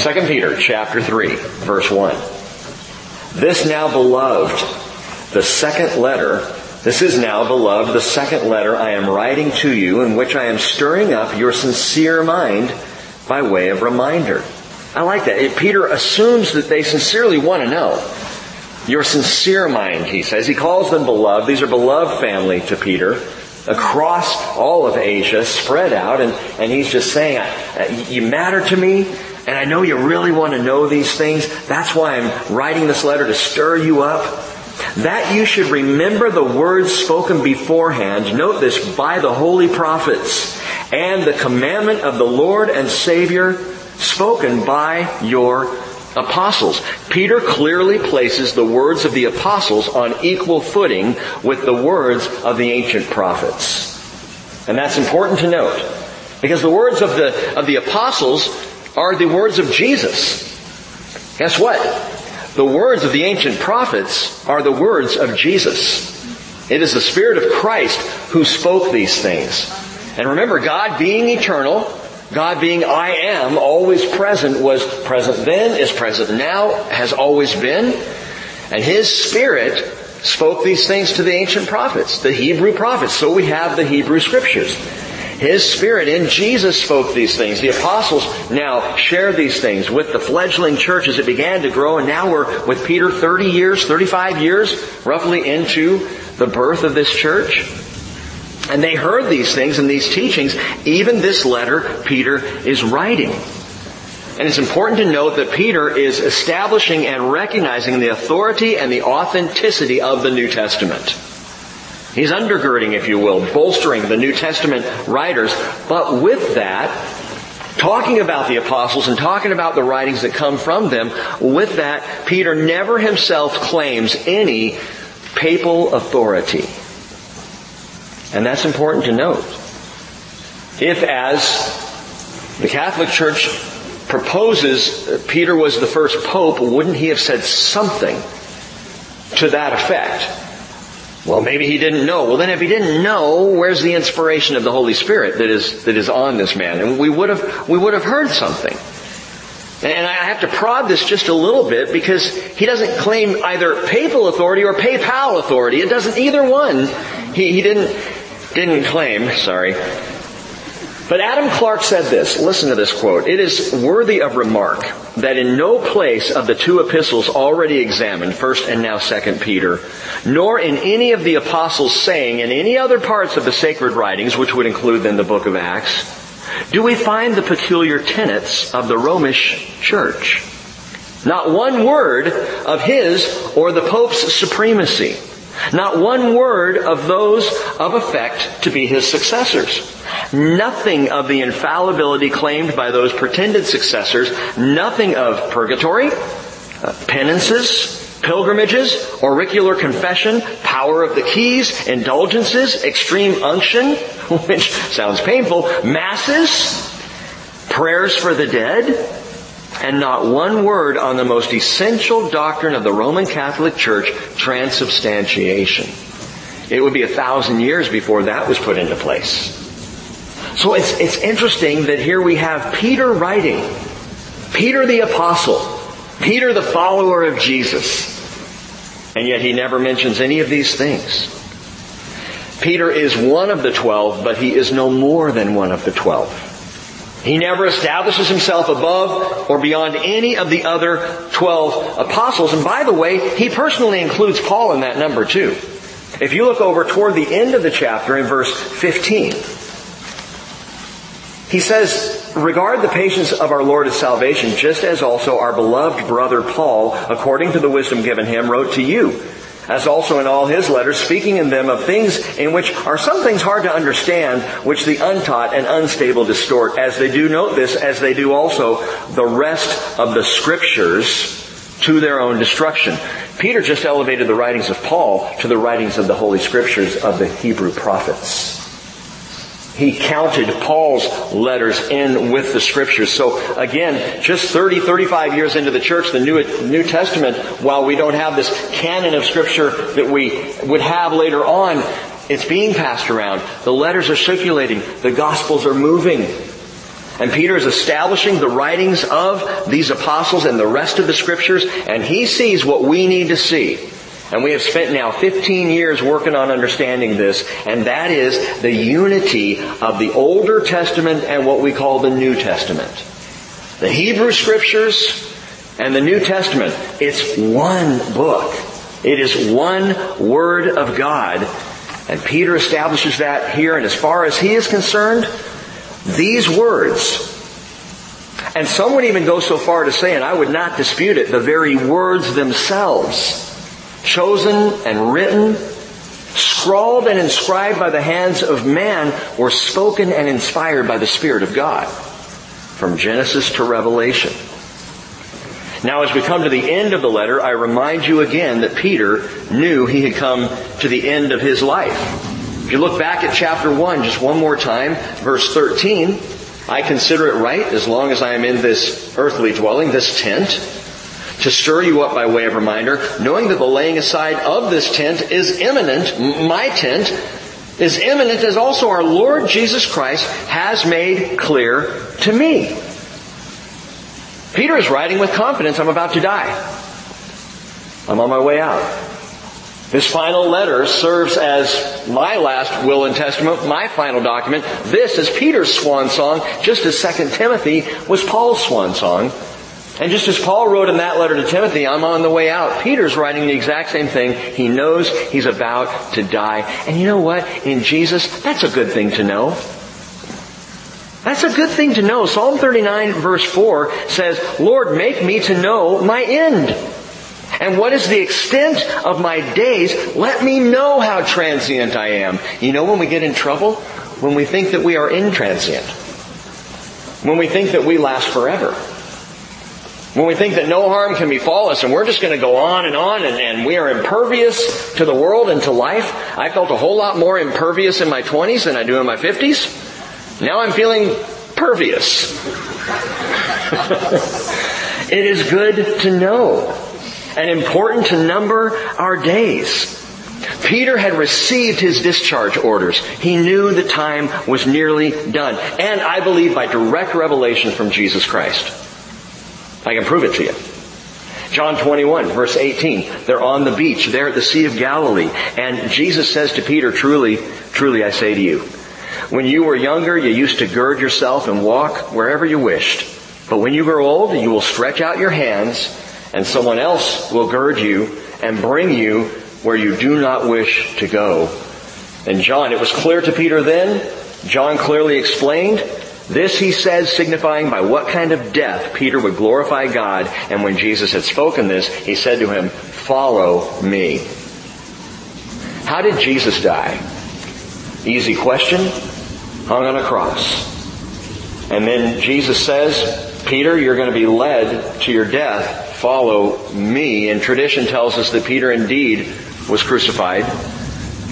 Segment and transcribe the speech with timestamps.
[0.00, 2.14] 2 Peter chapter 3, verse 1.
[3.34, 4.58] This now beloved,
[5.34, 6.38] the second letter,
[6.82, 10.44] this is now beloved, the second letter I am writing to you in which I
[10.44, 12.72] am stirring up your sincere mind
[13.28, 14.42] by way of reminder.
[14.94, 15.58] I like that.
[15.58, 17.96] Peter assumes that they sincerely want to know.
[18.88, 20.46] Your sincere mind, he says.
[20.46, 21.46] He calls them beloved.
[21.46, 23.20] These are beloved family to Peter
[23.68, 27.46] across all of Asia, spread out, and, and he's just saying,
[28.08, 29.04] you matter to me,
[29.46, 31.48] and I know you really want to know these things.
[31.66, 34.24] That's why I'm writing this letter to stir you up.
[34.96, 40.60] That you should remember the words spoken beforehand, note this, by the holy prophets,
[40.92, 43.54] and the commandment of the Lord and Savior
[43.96, 45.66] spoken by your
[46.16, 46.82] apostles.
[47.08, 51.14] Peter clearly places the words of the apostles on equal footing
[51.44, 53.88] with the words of the ancient prophets.
[54.68, 55.78] And that's important to note.
[56.40, 58.48] Because the words of the, of the apostles
[58.96, 60.48] are the words of Jesus.
[61.38, 61.78] Guess what?
[62.54, 66.18] The words of the ancient prophets are the words of Jesus.
[66.70, 67.98] It is the Spirit of Christ
[68.30, 69.70] who spoke these things.
[70.18, 71.90] And remember, God being eternal,
[72.32, 77.94] God being I am, always present, was present then, is present now, has always been.
[78.72, 79.78] And His Spirit
[80.22, 83.14] spoke these things to the ancient prophets, the Hebrew prophets.
[83.14, 84.76] So we have the Hebrew scriptures.
[85.40, 87.62] His Spirit in Jesus spoke these things.
[87.62, 91.96] The apostles now share these things with the fledgling church as it began to grow,
[91.96, 97.10] and now we're with Peter 30 years, 35 years, roughly into the birth of this
[97.10, 97.66] church.
[98.68, 100.54] And they heard these things and these teachings.
[100.84, 103.30] Even this letter Peter is writing.
[103.30, 109.04] And it's important to note that Peter is establishing and recognizing the authority and the
[109.04, 111.18] authenticity of the New Testament.
[112.14, 115.54] He's undergirding, if you will, bolstering the New Testament writers.
[115.88, 116.90] But with that,
[117.78, 122.26] talking about the apostles and talking about the writings that come from them, with that,
[122.26, 124.78] Peter never himself claims any
[125.36, 126.64] papal authority.
[128.36, 129.44] And that's important to note.
[130.80, 133.48] If as the Catholic Church
[134.08, 138.16] proposes Peter was the first pope, wouldn't he have said something
[139.36, 140.49] to that effect?
[141.26, 142.24] Well, maybe he didn't know.
[142.24, 145.84] Well, then if he didn't know, where's the inspiration of the Holy Spirit that is,
[145.84, 146.80] that is on this man?
[146.80, 148.76] And we would have, we would have heard something.
[149.82, 153.86] And I have to prod this just a little bit because he doesn't claim either
[153.86, 155.80] papal authority or papal authority.
[155.80, 156.86] It doesn't either one.
[157.34, 157.96] He, he didn't,
[158.54, 159.74] didn't claim, sorry.
[161.10, 163.26] But Adam Clarke said this, listen to this quote.
[163.26, 168.32] It is worthy of remark that in no place of the two epistles already examined,
[168.32, 169.80] first and now second Peter,
[170.24, 174.36] nor in any of the apostles saying in any other parts of the sacred writings,
[174.36, 176.04] which would include then the book of Acts,
[176.70, 180.44] do we find the peculiar tenets of the Romish church.
[181.26, 185.16] Not one word of his or the Pope's supremacy.
[185.72, 187.46] Not one word of those
[187.78, 189.96] of effect to be his successors.
[190.32, 194.30] Nothing of the infallibility claimed by those pretended successors.
[194.56, 203.96] Nothing of purgatory, uh, penances, pilgrimages, auricular confession, power of the keys, indulgences, extreme unction,
[204.46, 206.88] which sounds painful, masses,
[207.70, 209.19] prayers for the dead,
[209.82, 215.88] and not one word on the most essential doctrine of the Roman Catholic Church, transubstantiation.
[216.70, 219.56] It would be a thousand years before that was put into place.
[220.56, 223.74] So it's, it's interesting that here we have Peter writing,
[224.52, 225.80] Peter the apostle,
[226.20, 228.18] Peter the follower of Jesus,
[229.16, 231.36] and yet he never mentions any of these things.
[232.60, 235.92] Peter is one of the twelve, but he is no more than one of the
[235.92, 236.28] twelve.
[237.22, 242.52] He never establishes himself above or beyond any of the other 12 apostles.
[242.54, 245.50] And by the way, he personally includes Paul in that number too.
[246.20, 249.32] If you look over toward the end of the chapter in verse 15,
[251.50, 256.06] he says, regard the patience of our Lord as salvation, just as also our beloved
[256.06, 259.20] brother Paul, according to the wisdom given him, wrote to you
[259.70, 263.22] as also in all his letters, speaking in them of things in which are some
[263.22, 267.76] things hard to understand, which the untaught and unstable distort, as they do note this,
[267.76, 271.46] as they do also the rest of the scriptures
[271.82, 272.98] to their own destruction.
[273.38, 277.20] Peter just elevated the writings of Paul to the writings of the Holy Scriptures of
[277.20, 278.59] the Hebrew prophets
[279.74, 283.12] he counted Paul's letters in with the scriptures.
[283.12, 287.96] So again, just 30, 35 years into the church, the New, New Testament, while we
[287.96, 291.82] don't have this canon of scripture that we would have later on,
[292.28, 293.42] it's being passed around.
[293.64, 294.82] The letters are circulating.
[295.02, 296.26] The gospels are moving.
[297.20, 301.64] And Peter is establishing the writings of these apostles and the rest of the scriptures,
[301.64, 303.76] and he sees what we need to see.
[304.32, 308.72] And we have spent now 15 years working on understanding this, and that is the
[308.72, 312.92] unity of the Older Testament and what we call the New Testament.
[313.80, 315.34] The Hebrew scriptures
[315.80, 318.54] and the New Testament, it's one book.
[319.02, 321.42] It is one Word of God.
[322.08, 325.26] And Peter establishes that here, and as far as he is concerned,
[326.06, 327.26] these words,
[328.54, 331.30] and some would even go so far to say, and I would not dispute it,
[331.30, 333.49] the very words themselves,
[334.02, 334.56] chosen
[334.86, 335.56] and written,
[336.34, 341.42] scrawled and inscribed by the hands of man, were spoken and inspired by the Spirit
[341.42, 341.86] of God.
[341.88, 344.32] From Genesis to Revelation.
[345.82, 348.74] Now as we come to the end of the letter, I remind you again that
[348.74, 350.48] Peter knew he had come
[350.80, 351.96] to the end of his life.
[352.64, 354.94] If you look back at chapter 1 just one more time,
[355.24, 356.20] verse 13,
[356.68, 360.50] I consider it right, as long as I am in this earthly dwelling, this tent,
[361.42, 364.94] to stir you up by way of reminder, knowing that the laying aside of this
[364.94, 367.10] tent is imminent, my tent,
[367.78, 372.78] is imminent as also our Lord Jesus Christ has made clear to me.
[374.52, 376.48] Peter is writing with confidence, I'm about to die.
[378.08, 378.82] I'm on my way out.
[379.90, 384.64] This final letter serves as my last will and testament, my final document.
[384.84, 389.32] This is Peter's swan song, just as 2 Timothy was Paul's swan song.
[390.00, 392.82] And just as Paul wrote in that letter to Timothy, I'm on the way out,
[392.82, 394.54] Peter's writing the exact same thing.
[394.54, 396.60] He knows he's about to die.
[396.86, 397.46] And you know what?
[397.66, 399.50] In Jesus, that's a good thing to know.
[401.22, 402.24] That's a good thing to know.
[402.24, 406.70] Psalm 39 verse 4 says, Lord, make me to know my end.
[407.60, 410.16] And what is the extent of my days?
[410.16, 412.38] Let me know how transient I am.
[412.62, 413.74] You know when we get in trouble?
[413.74, 415.84] When we think that we are intransient.
[417.22, 418.74] When we think that we last forever.
[420.14, 422.56] When we think that no harm can befall us and we're just going to go
[422.56, 426.36] on and on and, and, we are impervious to the world and to life.
[426.36, 429.16] I felt a whole lot more impervious in my 20s than I do in my
[429.16, 430.40] 50s.
[430.40, 431.14] Now I'm feeling
[431.54, 432.32] pervious.
[435.12, 436.76] it is good to know
[437.36, 439.96] and important to number our days.
[440.64, 442.98] Peter had received his discharge orders.
[442.98, 445.54] He knew the time was nearly done.
[445.78, 448.88] And I believe by direct revelation from Jesus Christ.
[449.86, 450.54] I can prove it to you.
[451.52, 453.24] John 21 verse 18.
[453.26, 454.06] They're on the beach.
[454.08, 455.30] They're at the Sea of Galilee.
[455.58, 457.38] And Jesus says to Peter, truly,
[457.72, 458.60] truly I say to you,
[459.30, 463.06] when you were younger, you used to gird yourself and walk wherever you wished.
[463.48, 465.96] But when you grow old, you will stretch out your hands
[466.32, 469.24] and someone else will gird you and bring you
[469.62, 471.48] where you do not wish to go.
[472.26, 474.06] And John, it was clear to Peter then,
[474.46, 475.80] John clearly explained,
[476.30, 480.76] this he says, signifying by what kind of death Peter would glorify God, and when
[480.76, 484.26] Jesus had spoken this, he said to him, follow me.
[485.84, 486.98] How did Jesus die?
[488.04, 488.86] Easy question.
[489.66, 490.70] Hung on a cross.
[491.70, 497.28] And then Jesus says, Peter, you're going to be led to your death follow me.
[497.28, 499.32] And tradition tells us that Peter indeed
[499.68, 500.44] was crucified.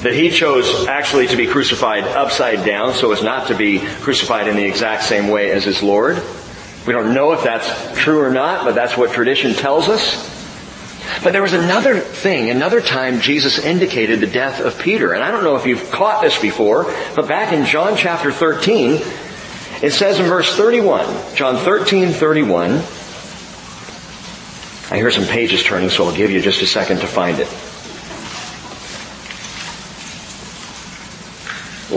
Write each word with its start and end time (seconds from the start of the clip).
That 0.02 0.14
he 0.14 0.30
chose 0.30 0.86
actually 0.86 1.26
to 1.28 1.36
be 1.36 1.46
crucified 1.46 2.04
upside 2.04 2.64
down 2.64 2.94
so 2.94 3.10
as 3.12 3.22
not 3.22 3.48
to 3.48 3.56
be 3.56 3.80
crucified 3.80 4.46
in 4.46 4.56
the 4.56 4.64
exact 4.64 5.02
same 5.02 5.28
way 5.28 5.50
as 5.50 5.64
his 5.64 5.82
Lord. 5.82 6.22
We 6.86 6.92
don't 6.92 7.14
know 7.14 7.32
if 7.32 7.42
that's 7.42 7.98
true 7.98 8.20
or 8.20 8.30
not, 8.30 8.64
but 8.64 8.74
that's 8.74 8.96
what 8.96 9.12
tradition 9.12 9.54
tells 9.54 9.88
us. 9.88 10.38
But 11.22 11.32
there 11.32 11.42
was 11.42 11.52
another 11.52 11.98
thing, 11.98 12.48
another 12.50 12.80
time 12.80 13.20
Jesus 13.20 13.58
indicated 13.58 14.20
the 14.20 14.26
death 14.26 14.60
of 14.60 14.78
Peter. 14.78 15.12
And 15.12 15.22
I 15.22 15.30
don't 15.30 15.42
know 15.42 15.56
if 15.56 15.66
you've 15.66 15.90
caught 15.90 16.22
this 16.22 16.38
before, 16.40 16.84
but 17.16 17.26
back 17.26 17.52
in 17.52 17.66
John 17.66 17.96
chapter 17.96 18.30
13, 18.30 19.02
it 19.82 19.92
says 19.92 20.18
in 20.18 20.26
verse 20.26 20.54
31, 20.54 21.34
John 21.34 21.56
13, 21.56 22.10
31, 22.10 22.82
I 24.90 24.96
hear 24.96 25.10
some 25.10 25.26
pages 25.26 25.62
turning, 25.62 25.90
so 25.90 26.04
I'll 26.04 26.16
give 26.16 26.30
you 26.30 26.40
just 26.40 26.62
a 26.62 26.66
second 26.66 27.00
to 27.00 27.06
find 27.06 27.38
it. 27.38 27.48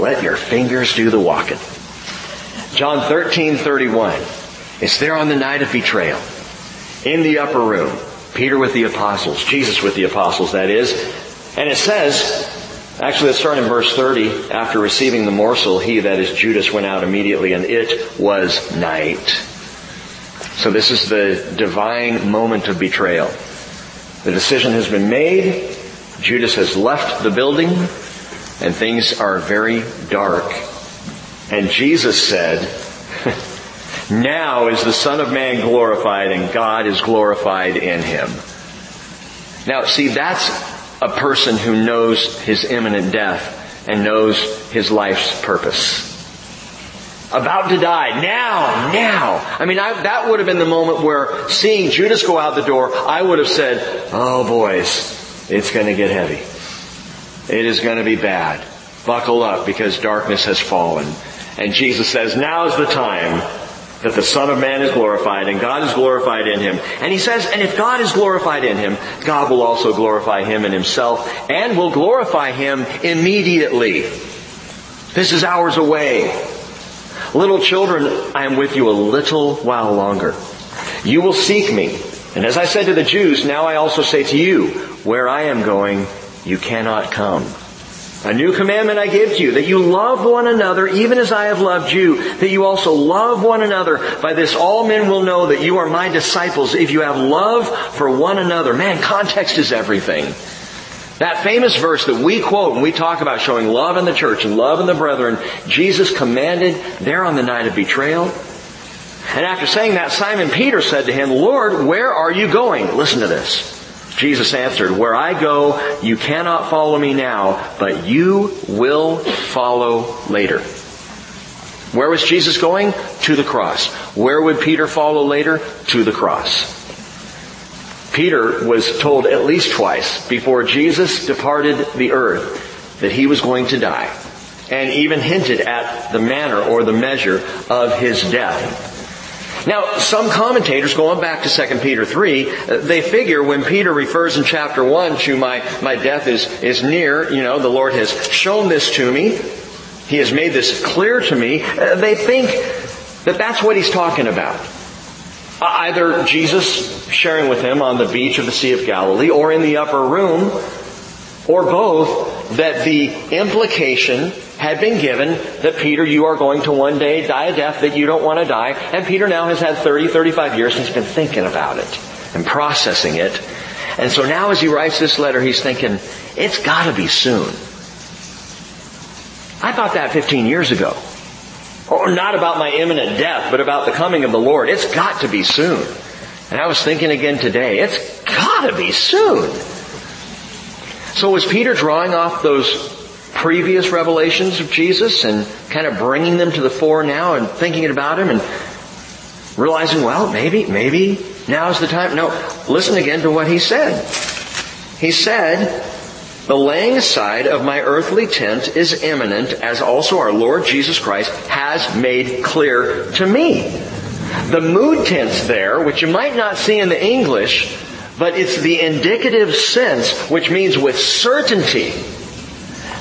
Let 0.01 0.23
your 0.23 0.35
fingers 0.35 0.95
do 0.95 1.11
the 1.11 1.19
walking. 1.19 1.59
John 2.73 3.07
13, 3.07 3.57
31. 3.57 4.19
It's 4.81 4.99
there 4.99 5.15
on 5.15 5.29
the 5.29 5.35
night 5.35 5.61
of 5.61 5.71
betrayal. 5.71 6.19
In 7.05 7.21
the 7.21 7.37
upper 7.37 7.59
room. 7.59 7.95
Peter 8.33 8.57
with 8.57 8.73
the 8.73 8.85
apostles. 8.85 9.43
Jesus 9.45 9.83
with 9.83 9.93
the 9.93 10.05
apostles, 10.05 10.53
that 10.53 10.71
is. 10.71 10.91
And 11.55 11.69
it 11.69 11.77
says, 11.77 12.49
actually 12.99 13.27
let's 13.27 13.37
start 13.37 13.59
in 13.59 13.65
verse 13.65 13.95
30. 13.95 14.49
After 14.49 14.79
receiving 14.79 15.25
the 15.25 15.31
morsel, 15.31 15.77
he, 15.77 15.99
that 15.99 16.19
is 16.19 16.33
Judas, 16.33 16.73
went 16.73 16.87
out 16.87 17.03
immediately 17.03 17.53
and 17.53 17.63
it 17.63 18.19
was 18.19 18.75
night. 18.75 19.27
So 20.57 20.71
this 20.71 20.89
is 20.89 21.09
the 21.09 21.53
divine 21.55 22.31
moment 22.31 22.69
of 22.69 22.79
betrayal. 22.79 23.27
The 24.23 24.31
decision 24.31 24.71
has 24.71 24.89
been 24.89 25.11
made. 25.11 25.77
Judas 26.21 26.55
has 26.55 26.75
left 26.75 27.21
the 27.21 27.29
building 27.29 27.69
and 28.61 28.75
things 28.75 29.19
are 29.19 29.39
very 29.39 29.83
dark. 30.09 30.51
And 31.51 31.69
Jesus 31.69 32.21
said, 32.21 32.59
now 34.11 34.67
is 34.67 34.83
the 34.83 34.93
Son 34.93 35.19
of 35.19 35.31
Man 35.31 35.61
glorified 35.61 36.31
and 36.31 36.53
God 36.53 36.87
is 36.87 37.01
glorified 37.01 37.77
in 37.77 38.01
him. 38.01 38.29
Now 39.67 39.85
see, 39.85 40.09
that's 40.09 40.49
a 41.01 41.09
person 41.09 41.57
who 41.57 41.83
knows 41.83 42.39
his 42.41 42.65
imminent 42.65 43.11
death 43.11 43.87
and 43.87 44.03
knows 44.03 44.71
his 44.71 44.91
life's 44.91 45.41
purpose 45.41 46.11
about 47.31 47.69
to 47.69 47.77
die. 47.77 48.21
Now, 48.21 48.91
now. 48.91 49.57
I 49.59 49.65
mean, 49.65 49.79
I, 49.79 50.03
that 50.03 50.29
would 50.29 50.39
have 50.39 50.45
been 50.45 50.59
the 50.59 50.65
moment 50.65 51.01
where 51.01 51.49
seeing 51.49 51.89
Judas 51.89 52.23
go 52.23 52.37
out 52.37 52.55
the 52.55 52.61
door, 52.61 52.93
I 52.93 53.21
would 53.21 53.39
have 53.39 53.47
said, 53.47 54.09
oh 54.11 54.45
boys, 54.45 55.49
it's 55.49 55.71
going 55.71 55.85
to 55.85 55.95
get 55.95 56.11
heavy. 56.11 56.43
It 57.51 57.65
is 57.65 57.81
going 57.81 57.97
to 57.97 58.03
be 58.03 58.15
bad. 58.15 58.65
Buckle 59.05 59.43
up 59.43 59.65
because 59.65 59.99
darkness 59.99 60.45
has 60.45 60.59
fallen. 60.59 61.05
And 61.57 61.73
Jesus 61.73 62.07
says, 62.07 62.37
now 62.37 62.65
is 62.65 62.77
the 62.77 62.85
time. 62.85 63.41
that 64.03 64.13
the 64.13 64.23
Son 64.23 64.49
of 64.49 64.59
Man 64.59 64.81
is 64.81 64.91
glorified 64.93 65.47
and 65.47 65.59
God 65.59 65.87
is 65.87 65.93
glorified 65.93 66.47
in 66.47 66.59
him. 66.59 66.79
And 66.99 67.11
he 67.11 67.19
says, 67.19 67.45
and 67.45 67.61
if 67.61 67.77
God 67.77 68.01
is 68.01 68.11
glorified 68.11 68.63
in 68.63 68.77
him, 68.77 68.97
God 69.25 69.51
will 69.51 69.61
also 69.61 69.93
glorify 69.93 70.43
him 70.43 70.65
in 70.65 70.71
himself 70.71 71.29
and 71.49 71.77
will 71.77 71.91
glorify 71.91 72.51
him 72.51 72.81
immediately. 73.03 74.01
This 75.13 75.31
is 75.31 75.43
hours 75.43 75.77
away. 75.77 76.29
Little 77.33 77.59
children, 77.59 78.05
I 78.35 78.45
am 78.45 78.57
with 78.57 78.75
you 78.75 78.89
a 78.89 78.91
little 78.91 79.55
while 79.57 79.93
longer. 79.93 80.35
You 81.05 81.21
will 81.21 81.33
seek 81.33 81.73
me. 81.73 82.01
And 82.35 82.45
as 82.45 82.57
I 82.57 82.65
said 82.65 82.85
to 82.85 82.93
the 82.93 83.03
Jews, 83.03 83.45
now 83.45 83.65
I 83.65 83.75
also 83.75 84.01
say 84.01 84.23
to 84.23 84.37
you, 84.37 84.69
where 85.03 85.27
I 85.27 85.43
am 85.43 85.63
going, 85.63 86.07
you 86.45 86.57
cannot 86.57 87.11
come. 87.11 87.45
A 88.23 88.33
new 88.33 88.53
commandment 88.53 88.99
I 88.99 89.07
give 89.07 89.37
to 89.37 89.43
you, 89.43 89.51
that 89.53 89.65
you 89.65 89.79
love 89.83 90.23
one 90.23 90.45
another 90.45 90.87
even 90.87 91.17
as 91.17 91.31
I 91.31 91.45
have 91.45 91.59
loved 91.59 91.91
you, 91.91 92.35
that 92.35 92.51
you 92.51 92.65
also 92.65 92.93
love 92.93 93.43
one 93.43 93.63
another. 93.63 93.97
By 94.21 94.33
this 94.33 94.53
all 94.53 94.87
men 94.87 95.09
will 95.09 95.23
know 95.23 95.47
that 95.47 95.63
you 95.63 95.77
are 95.77 95.89
my 95.89 96.07
disciples 96.07 96.75
if 96.75 96.91
you 96.91 97.01
have 97.01 97.17
love 97.17 97.67
for 97.95 98.15
one 98.15 98.37
another. 98.37 98.75
Man, 98.75 99.01
context 99.01 99.57
is 99.57 99.71
everything. 99.71 100.25
That 101.17 101.43
famous 101.43 101.75
verse 101.77 102.05
that 102.05 102.23
we 102.23 102.41
quote 102.41 102.73
when 102.73 102.83
we 102.83 102.91
talk 102.91 103.21
about 103.21 103.41
showing 103.41 103.67
love 103.67 103.97
in 103.97 104.05
the 104.05 104.13
church 104.13 104.45
and 104.45 104.55
love 104.55 104.79
in 104.79 104.85
the 104.85 104.93
brethren, 104.93 105.39
Jesus 105.67 106.15
commanded 106.15 106.75
there 106.99 107.25
on 107.25 107.35
the 107.35 107.43
night 107.43 107.65
of 107.65 107.75
betrayal. 107.75 108.25
And 108.25 109.45
after 109.45 109.65
saying 109.65 109.95
that, 109.95 110.11
Simon 110.11 110.49
Peter 110.49 110.81
said 110.81 111.05
to 111.05 111.13
him, 111.13 111.31
Lord, 111.31 111.85
where 111.87 112.13
are 112.13 112.31
you 112.31 112.51
going? 112.51 112.97
Listen 112.97 113.21
to 113.21 113.27
this. 113.27 113.80
Jesus 114.21 114.53
answered, 114.53 114.91
Where 114.91 115.15
I 115.15 115.39
go, 115.39 115.99
you 116.01 116.15
cannot 116.15 116.69
follow 116.69 116.97
me 116.99 117.15
now, 117.15 117.75
but 117.79 118.05
you 118.05 118.55
will 118.67 119.17
follow 119.17 120.15
later. 120.29 120.59
Where 121.91 122.07
was 122.07 122.23
Jesus 122.23 122.59
going? 122.59 122.93
To 123.23 123.35
the 123.35 123.43
cross. 123.43 123.87
Where 124.15 124.39
would 124.39 124.61
Peter 124.61 124.85
follow 124.85 125.23
later? 125.23 125.59
To 125.87 126.03
the 126.03 126.11
cross. 126.11 126.79
Peter 128.13 128.67
was 128.67 128.99
told 128.99 129.25
at 129.25 129.45
least 129.45 129.71
twice 129.71 130.29
before 130.29 130.65
Jesus 130.65 131.25
departed 131.25 131.83
the 131.95 132.11
earth 132.11 132.99
that 132.99 133.11
he 133.11 133.25
was 133.25 133.41
going 133.41 133.65
to 133.67 133.79
die 133.79 134.15
and 134.69 134.93
even 134.93 135.19
hinted 135.19 135.61
at 135.61 136.11
the 136.11 136.19
manner 136.19 136.61
or 136.61 136.83
the 136.83 136.93
measure 136.93 137.41
of 137.71 137.97
his 137.97 138.21
death. 138.29 138.90
Now, 139.67 139.97
some 139.97 140.29
commentators, 140.29 140.95
going 140.95 141.21
back 141.21 141.43
to 141.43 141.49
2 141.49 141.79
Peter 141.79 142.03
3, 142.03 142.49
uh, 142.49 142.77
they 142.77 143.01
figure 143.01 143.43
when 143.43 143.63
Peter 143.63 143.93
refers 143.93 144.37
in 144.37 144.43
chapter 144.43 144.83
1 144.83 145.17
to 145.19 145.37
my, 145.37 145.59
my 145.81 145.95
death 145.95 146.27
is, 146.27 146.63
is 146.63 146.81
near, 146.81 147.31
you 147.31 147.43
know, 147.43 147.59
the 147.59 147.69
Lord 147.69 147.93
has 147.93 148.11
shown 148.31 148.69
this 148.69 148.95
to 148.95 149.11
me, 149.11 149.39
He 150.07 150.17
has 150.17 150.33
made 150.33 150.53
this 150.53 150.83
clear 150.83 151.19
to 151.19 151.35
me, 151.35 151.61
uh, 151.61 151.95
they 151.95 152.15
think 152.15 152.49
that 153.25 153.37
that's 153.37 153.61
what 153.61 153.75
He's 153.75 153.91
talking 153.91 154.25
about. 154.27 154.59
Uh, 155.61 155.65
either 155.81 156.23
Jesus 156.23 157.07
sharing 157.11 157.47
with 157.47 157.61
him 157.61 157.83
on 157.83 157.99
the 157.99 158.07
beach 158.07 158.39
of 158.39 158.47
the 158.47 158.51
Sea 158.51 158.71
of 158.71 158.83
Galilee 158.83 159.29
or 159.29 159.51
in 159.51 159.61
the 159.61 159.77
upper 159.77 160.07
room, 160.07 160.49
or 161.47 161.63
both, 161.65 162.30
that 162.57 162.85
the 162.85 163.13
implication 163.35 164.31
had 164.57 164.79
been 164.79 165.01
given 165.01 165.29
that 165.63 165.77
Peter, 165.77 166.05
you 166.05 166.25
are 166.25 166.35
going 166.35 166.61
to 166.63 166.71
one 166.71 166.99
day 166.99 167.25
die 167.25 167.45
a 167.45 167.55
death 167.55 167.81
that 167.81 167.97
you 167.97 168.05
don't 168.05 168.23
want 168.23 168.39
to 168.39 168.45
die. 168.45 168.71
And 168.71 169.05
Peter 169.05 169.27
now 169.27 169.47
has 169.47 169.59
had 169.59 169.77
30, 169.77 170.07
35 170.09 170.57
years 170.57 170.77
he's 170.77 170.89
been 170.89 171.03
thinking 171.03 171.45
about 171.45 171.77
it 171.77 171.99
and 172.35 172.45
processing 172.45 173.15
it. 173.15 173.41
And 173.97 174.11
so 174.11 174.23
now 174.23 174.51
as 174.51 174.61
he 174.61 174.67
writes 174.67 174.99
this 174.99 175.19
letter, 175.19 175.41
he's 175.41 175.61
thinking, 175.61 175.99
it's 176.37 176.63
gotta 176.63 176.95
be 176.95 177.07
soon. 177.07 177.47
I 179.63 179.73
thought 179.73 179.93
that 179.93 180.11
15 180.11 180.45
years 180.45 180.71
ago. 180.71 180.97
Or 181.89 182.11
not 182.11 182.35
about 182.35 182.57
my 182.57 182.69
imminent 182.69 183.17
death, 183.17 183.51
but 183.51 183.59
about 183.59 183.85
the 183.85 183.91
coming 183.91 184.23
of 184.23 184.31
the 184.31 184.39
Lord. 184.39 184.69
It's 184.69 184.93
got 184.93 185.21
to 185.21 185.27
be 185.27 185.43
soon. 185.43 185.85
And 186.49 186.59
I 186.59 186.67
was 186.67 186.81
thinking 186.81 187.11
again 187.11 187.37
today, 187.37 187.79
it's 187.79 188.23
gotta 188.23 188.75
be 188.75 188.91
soon. 188.91 189.49
So 191.13 191.29
was 191.29 191.45
Peter 191.45 191.73
drawing 191.73 192.13
off 192.13 192.41
those 192.41 192.99
previous 193.33 193.89
revelations 193.89 194.59
of 194.59 194.71
Jesus 194.71 195.23
and 195.23 195.47
kind 195.69 195.85
of 195.85 195.97
bringing 195.97 196.37
them 196.37 196.51
to 196.51 196.61
the 196.61 196.69
fore 196.69 197.03
now 197.03 197.35
and 197.35 197.47
thinking 197.47 197.85
about 197.85 198.19
him 198.19 198.29
and 198.29 198.41
realizing, 199.57 200.03
well, 200.03 200.31
maybe, 200.31 200.65
maybe 200.65 201.23
now's 201.47 201.79
the 201.79 201.87
time. 201.87 202.15
No, 202.15 202.27
listen 202.69 202.95
again 202.95 203.21
to 203.21 203.31
what 203.31 203.47
he 203.47 203.59
said. 203.59 204.05
He 204.99 205.11
said, 205.11 205.83
the 206.47 206.57
laying 206.57 206.97
aside 206.97 207.47
of 207.47 207.63
my 207.63 207.81
earthly 207.81 208.27
tent 208.27 208.75
is 208.75 209.03
imminent 209.03 209.53
as 209.53 209.81
also 209.81 210.19
our 210.19 210.33
Lord 210.33 210.65
Jesus 210.65 210.99
Christ 210.99 211.31
has 211.47 211.95
made 211.95 212.43
clear 212.43 213.11
to 213.13 213.27
me. 213.27 213.69
The 214.49 214.61
mood 214.61 215.05
tense 215.07 215.47
there, 215.47 215.83
which 215.83 216.01
you 216.01 216.07
might 216.07 216.35
not 216.35 216.57
see 216.57 216.79
in 216.79 216.89
the 216.89 217.03
English, 217.03 217.77
but 218.21 218.37
it's 218.37 218.61
the 218.61 218.79
indicative 218.79 219.55
sense, 219.55 220.29
which 220.29 220.51
means 220.51 220.77
with 220.77 220.95
certainty. 220.95 221.91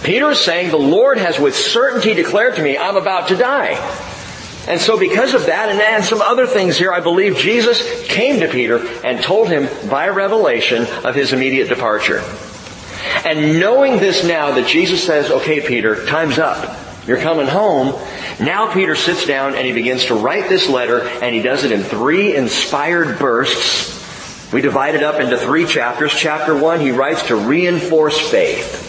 Peter 0.02 0.30
is 0.30 0.40
saying, 0.40 0.70
the 0.70 0.78
Lord 0.78 1.18
has 1.18 1.38
with 1.38 1.54
certainty 1.54 2.14
declared 2.14 2.56
to 2.56 2.62
me, 2.62 2.78
I'm 2.78 2.96
about 2.96 3.28
to 3.28 3.36
die. 3.36 3.74
And 4.66 4.80
so 4.80 4.98
because 4.98 5.34
of 5.34 5.44
that 5.44 5.68
and, 5.68 5.78
and 5.78 6.02
some 6.02 6.22
other 6.22 6.46
things 6.46 6.78
here, 6.78 6.90
I 6.90 7.00
believe 7.00 7.36
Jesus 7.36 8.08
came 8.08 8.40
to 8.40 8.48
Peter 8.48 8.78
and 9.04 9.22
told 9.22 9.50
him 9.50 9.68
by 9.90 10.08
revelation 10.08 10.86
of 11.04 11.14
his 11.14 11.34
immediate 11.34 11.68
departure. 11.68 12.24
And 13.26 13.60
knowing 13.60 13.98
this 13.98 14.24
now 14.24 14.52
that 14.52 14.68
Jesus 14.68 15.04
says, 15.04 15.30
okay 15.30 15.60
Peter, 15.60 16.06
time's 16.06 16.38
up. 16.38 16.78
You're 17.06 17.20
coming 17.20 17.46
home. 17.46 17.88
Now 18.40 18.72
Peter 18.72 18.96
sits 18.96 19.26
down 19.26 19.54
and 19.54 19.66
he 19.66 19.74
begins 19.74 20.06
to 20.06 20.14
write 20.14 20.48
this 20.48 20.66
letter 20.66 21.06
and 21.06 21.34
he 21.34 21.42
does 21.42 21.64
it 21.64 21.72
in 21.72 21.82
three 21.82 22.34
inspired 22.34 23.18
bursts. 23.18 23.99
We 24.52 24.60
divide 24.60 24.94
it 24.94 25.02
up 25.02 25.20
into 25.20 25.36
three 25.36 25.66
chapters. 25.66 26.12
Chapter 26.12 26.56
one, 26.56 26.80
he 26.80 26.90
writes 26.90 27.28
to 27.28 27.36
reinforce 27.36 28.18
faith. 28.18 28.88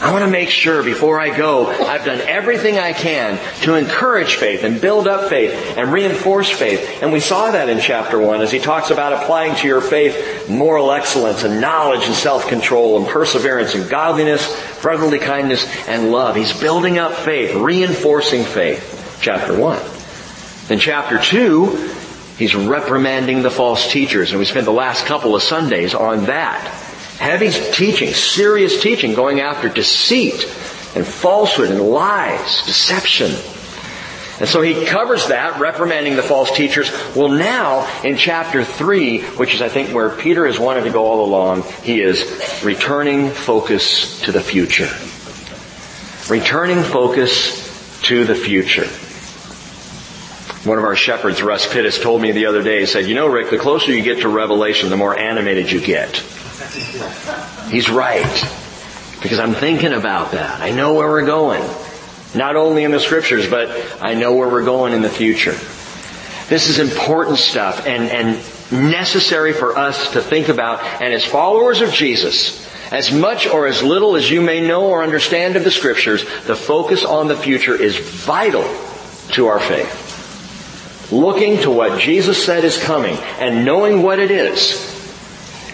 I 0.00 0.12
want 0.12 0.24
to 0.24 0.30
make 0.30 0.50
sure 0.50 0.82
before 0.82 1.18
I 1.20 1.34
go, 1.34 1.66
I've 1.68 2.04
done 2.04 2.20
everything 2.20 2.78
I 2.78 2.92
can 2.92 3.38
to 3.62 3.74
encourage 3.74 4.34
faith 4.34 4.62
and 4.62 4.80
build 4.80 5.06
up 5.08 5.30
faith 5.30 5.52
and 5.78 5.92
reinforce 5.92 6.50
faith. 6.50 7.02
And 7.02 7.12
we 7.12 7.20
saw 7.20 7.52
that 7.52 7.68
in 7.68 7.80
chapter 7.80 8.18
one 8.18 8.42
as 8.42 8.50
he 8.50 8.58
talks 8.58 8.90
about 8.90 9.12
applying 9.12 9.54
to 9.56 9.66
your 9.66 9.80
faith 9.80 10.50
moral 10.50 10.92
excellence 10.92 11.44
and 11.44 11.60
knowledge 11.60 12.04
and 12.04 12.14
self-control 12.14 12.98
and 12.98 13.08
perseverance 13.08 13.74
and 13.74 13.88
godliness, 13.88 14.80
brotherly 14.82 15.20
kindness 15.20 15.64
and 15.88 16.10
love. 16.10 16.36
He's 16.36 16.58
building 16.60 16.98
up 16.98 17.12
faith, 17.12 17.54
reinforcing 17.54 18.44
faith. 18.44 19.18
Chapter 19.22 19.56
one. 19.56 19.80
In 20.70 20.80
chapter 20.80 21.18
two, 21.18 21.93
he's 22.38 22.54
reprimanding 22.54 23.42
the 23.42 23.50
false 23.50 23.90
teachers 23.90 24.30
and 24.30 24.38
we 24.38 24.44
spent 24.44 24.64
the 24.64 24.72
last 24.72 25.06
couple 25.06 25.34
of 25.34 25.42
Sundays 25.42 25.94
on 25.94 26.26
that. 26.26 26.62
Heavy 27.18 27.50
teaching, 27.50 28.12
serious 28.12 28.82
teaching, 28.82 29.14
going 29.14 29.40
after 29.40 29.68
deceit 29.68 30.44
and 30.96 31.06
falsehood 31.06 31.70
and 31.70 31.80
lies, 31.80 32.64
deception. 32.66 33.30
And 34.40 34.48
so 34.48 34.62
he 34.62 34.84
covers 34.84 35.28
that, 35.28 35.60
reprimanding 35.60 36.16
the 36.16 36.22
false 36.22 36.50
teachers. 36.50 36.90
Well 37.14 37.28
now, 37.28 37.88
in 38.02 38.16
chapter 38.16 38.64
3, 38.64 39.20
which 39.22 39.54
is 39.54 39.62
I 39.62 39.68
think 39.68 39.94
where 39.94 40.10
Peter 40.10 40.46
has 40.46 40.58
wanted 40.58 40.84
to 40.84 40.90
go 40.90 41.04
all 41.04 41.24
along, 41.24 41.62
he 41.82 42.00
is 42.00 42.62
returning 42.64 43.30
focus 43.30 44.20
to 44.22 44.32
the 44.32 44.40
future. 44.40 44.90
Returning 46.28 46.82
focus 46.82 47.62
to 48.02 48.24
the 48.24 48.34
future. 48.34 48.88
One 50.64 50.78
of 50.78 50.84
our 50.84 50.96
shepherds, 50.96 51.42
Russ 51.42 51.66
Pittis, 51.66 52.00
told 52.00 52.22
me 52.22 52.32
the 52.32 52.46
other 52.46 52.62
day, 52.62 52.80
he 52.80 52.86
said, 52.86 53.06
you 53.06 53.14
know 53.14 53.26
Rick, 53.26 53.50
the 53.50 53.58
closer 53.58 53.92
you 53.92 54.02
get 54.02 54.20
to 54.20 54.28
Revelation, 54.28 54.88
the 54.88 54.96
more 54.96 55.16
animated 55.16 55.70
you 55.70 55.80
get. 55.80 56.16
He's 57.70 57.90
right. 57.90 58.24
Because 59.22 59.38
I'm 59.38 59.54
thinking 59.54 59.92
about 59.92 60.32
that. 60.32 60.60
I 60.60 60.70
know 60.70 60.94
where 60.94 61.08
we're 61.08 61.26
going. 61.26 61.62
Not 62.34 62.56
only 62.56 62.84
in 62.84 62.92
the 62.92 63.00
scriptures, 63.00 63.48
but 63.48 63.70
I 64.02 64.14
know 64.14 64.34
where 64.34 64.48
we're 64.48 64.64
going 64.64 64.94
in 64.94 65.02
the 65.02 65.10
future. 65.10 65.54
This 66.48 66.68
is 66.68 66.78
important 66.78 67.38
stuff 67.38 67.86
and, 67.86 68.10
and 68.10 68.90
necessary 68.90 69.52
for 69.52 69.76
us 69.76 70.12
to 70.12 70.20
think 70.20 70.48
about. 70.48 70.82
And 71.02 71.12
as 71.12 71.24
followers 71.24 71.80
of 71.80 71.92
Jesus, 71.92 72.66
as 72.90 73.12
much 73.12 73.46
or 73.46 73.66
as 73.66 73.82
little 73.82 74.16
as 74.16 74.30
you 74.30 74.40
may 74.40 74.66
know 74.66 74.88
or 74.88 75.02
understand 75.02 75.56
of 75.56 75.64
the 75.64 75.70
scriptures, 75.70 76.24
the 76.46 76.56
focus 76.56 77.04
on 77.04 77.28
the 77.28 77.36
future 77.36 77.74
is 77.74 77.98
vital 77.98 78.62
to 79.32 79.46
our 79.46 79.60
faith. 79.60 80.03
Looking 81.12 81.58
to 81.62 81.70
what 81.70 82.00
Jesus 82.00 82.44
said 82.44 82.64
is 82.64 82.82
coming 82.82 83.16
and 83.38 83.64
knowing 83.64 84.02
what 84.02 84.18
it 84.18 84.30
is 84.30 84.94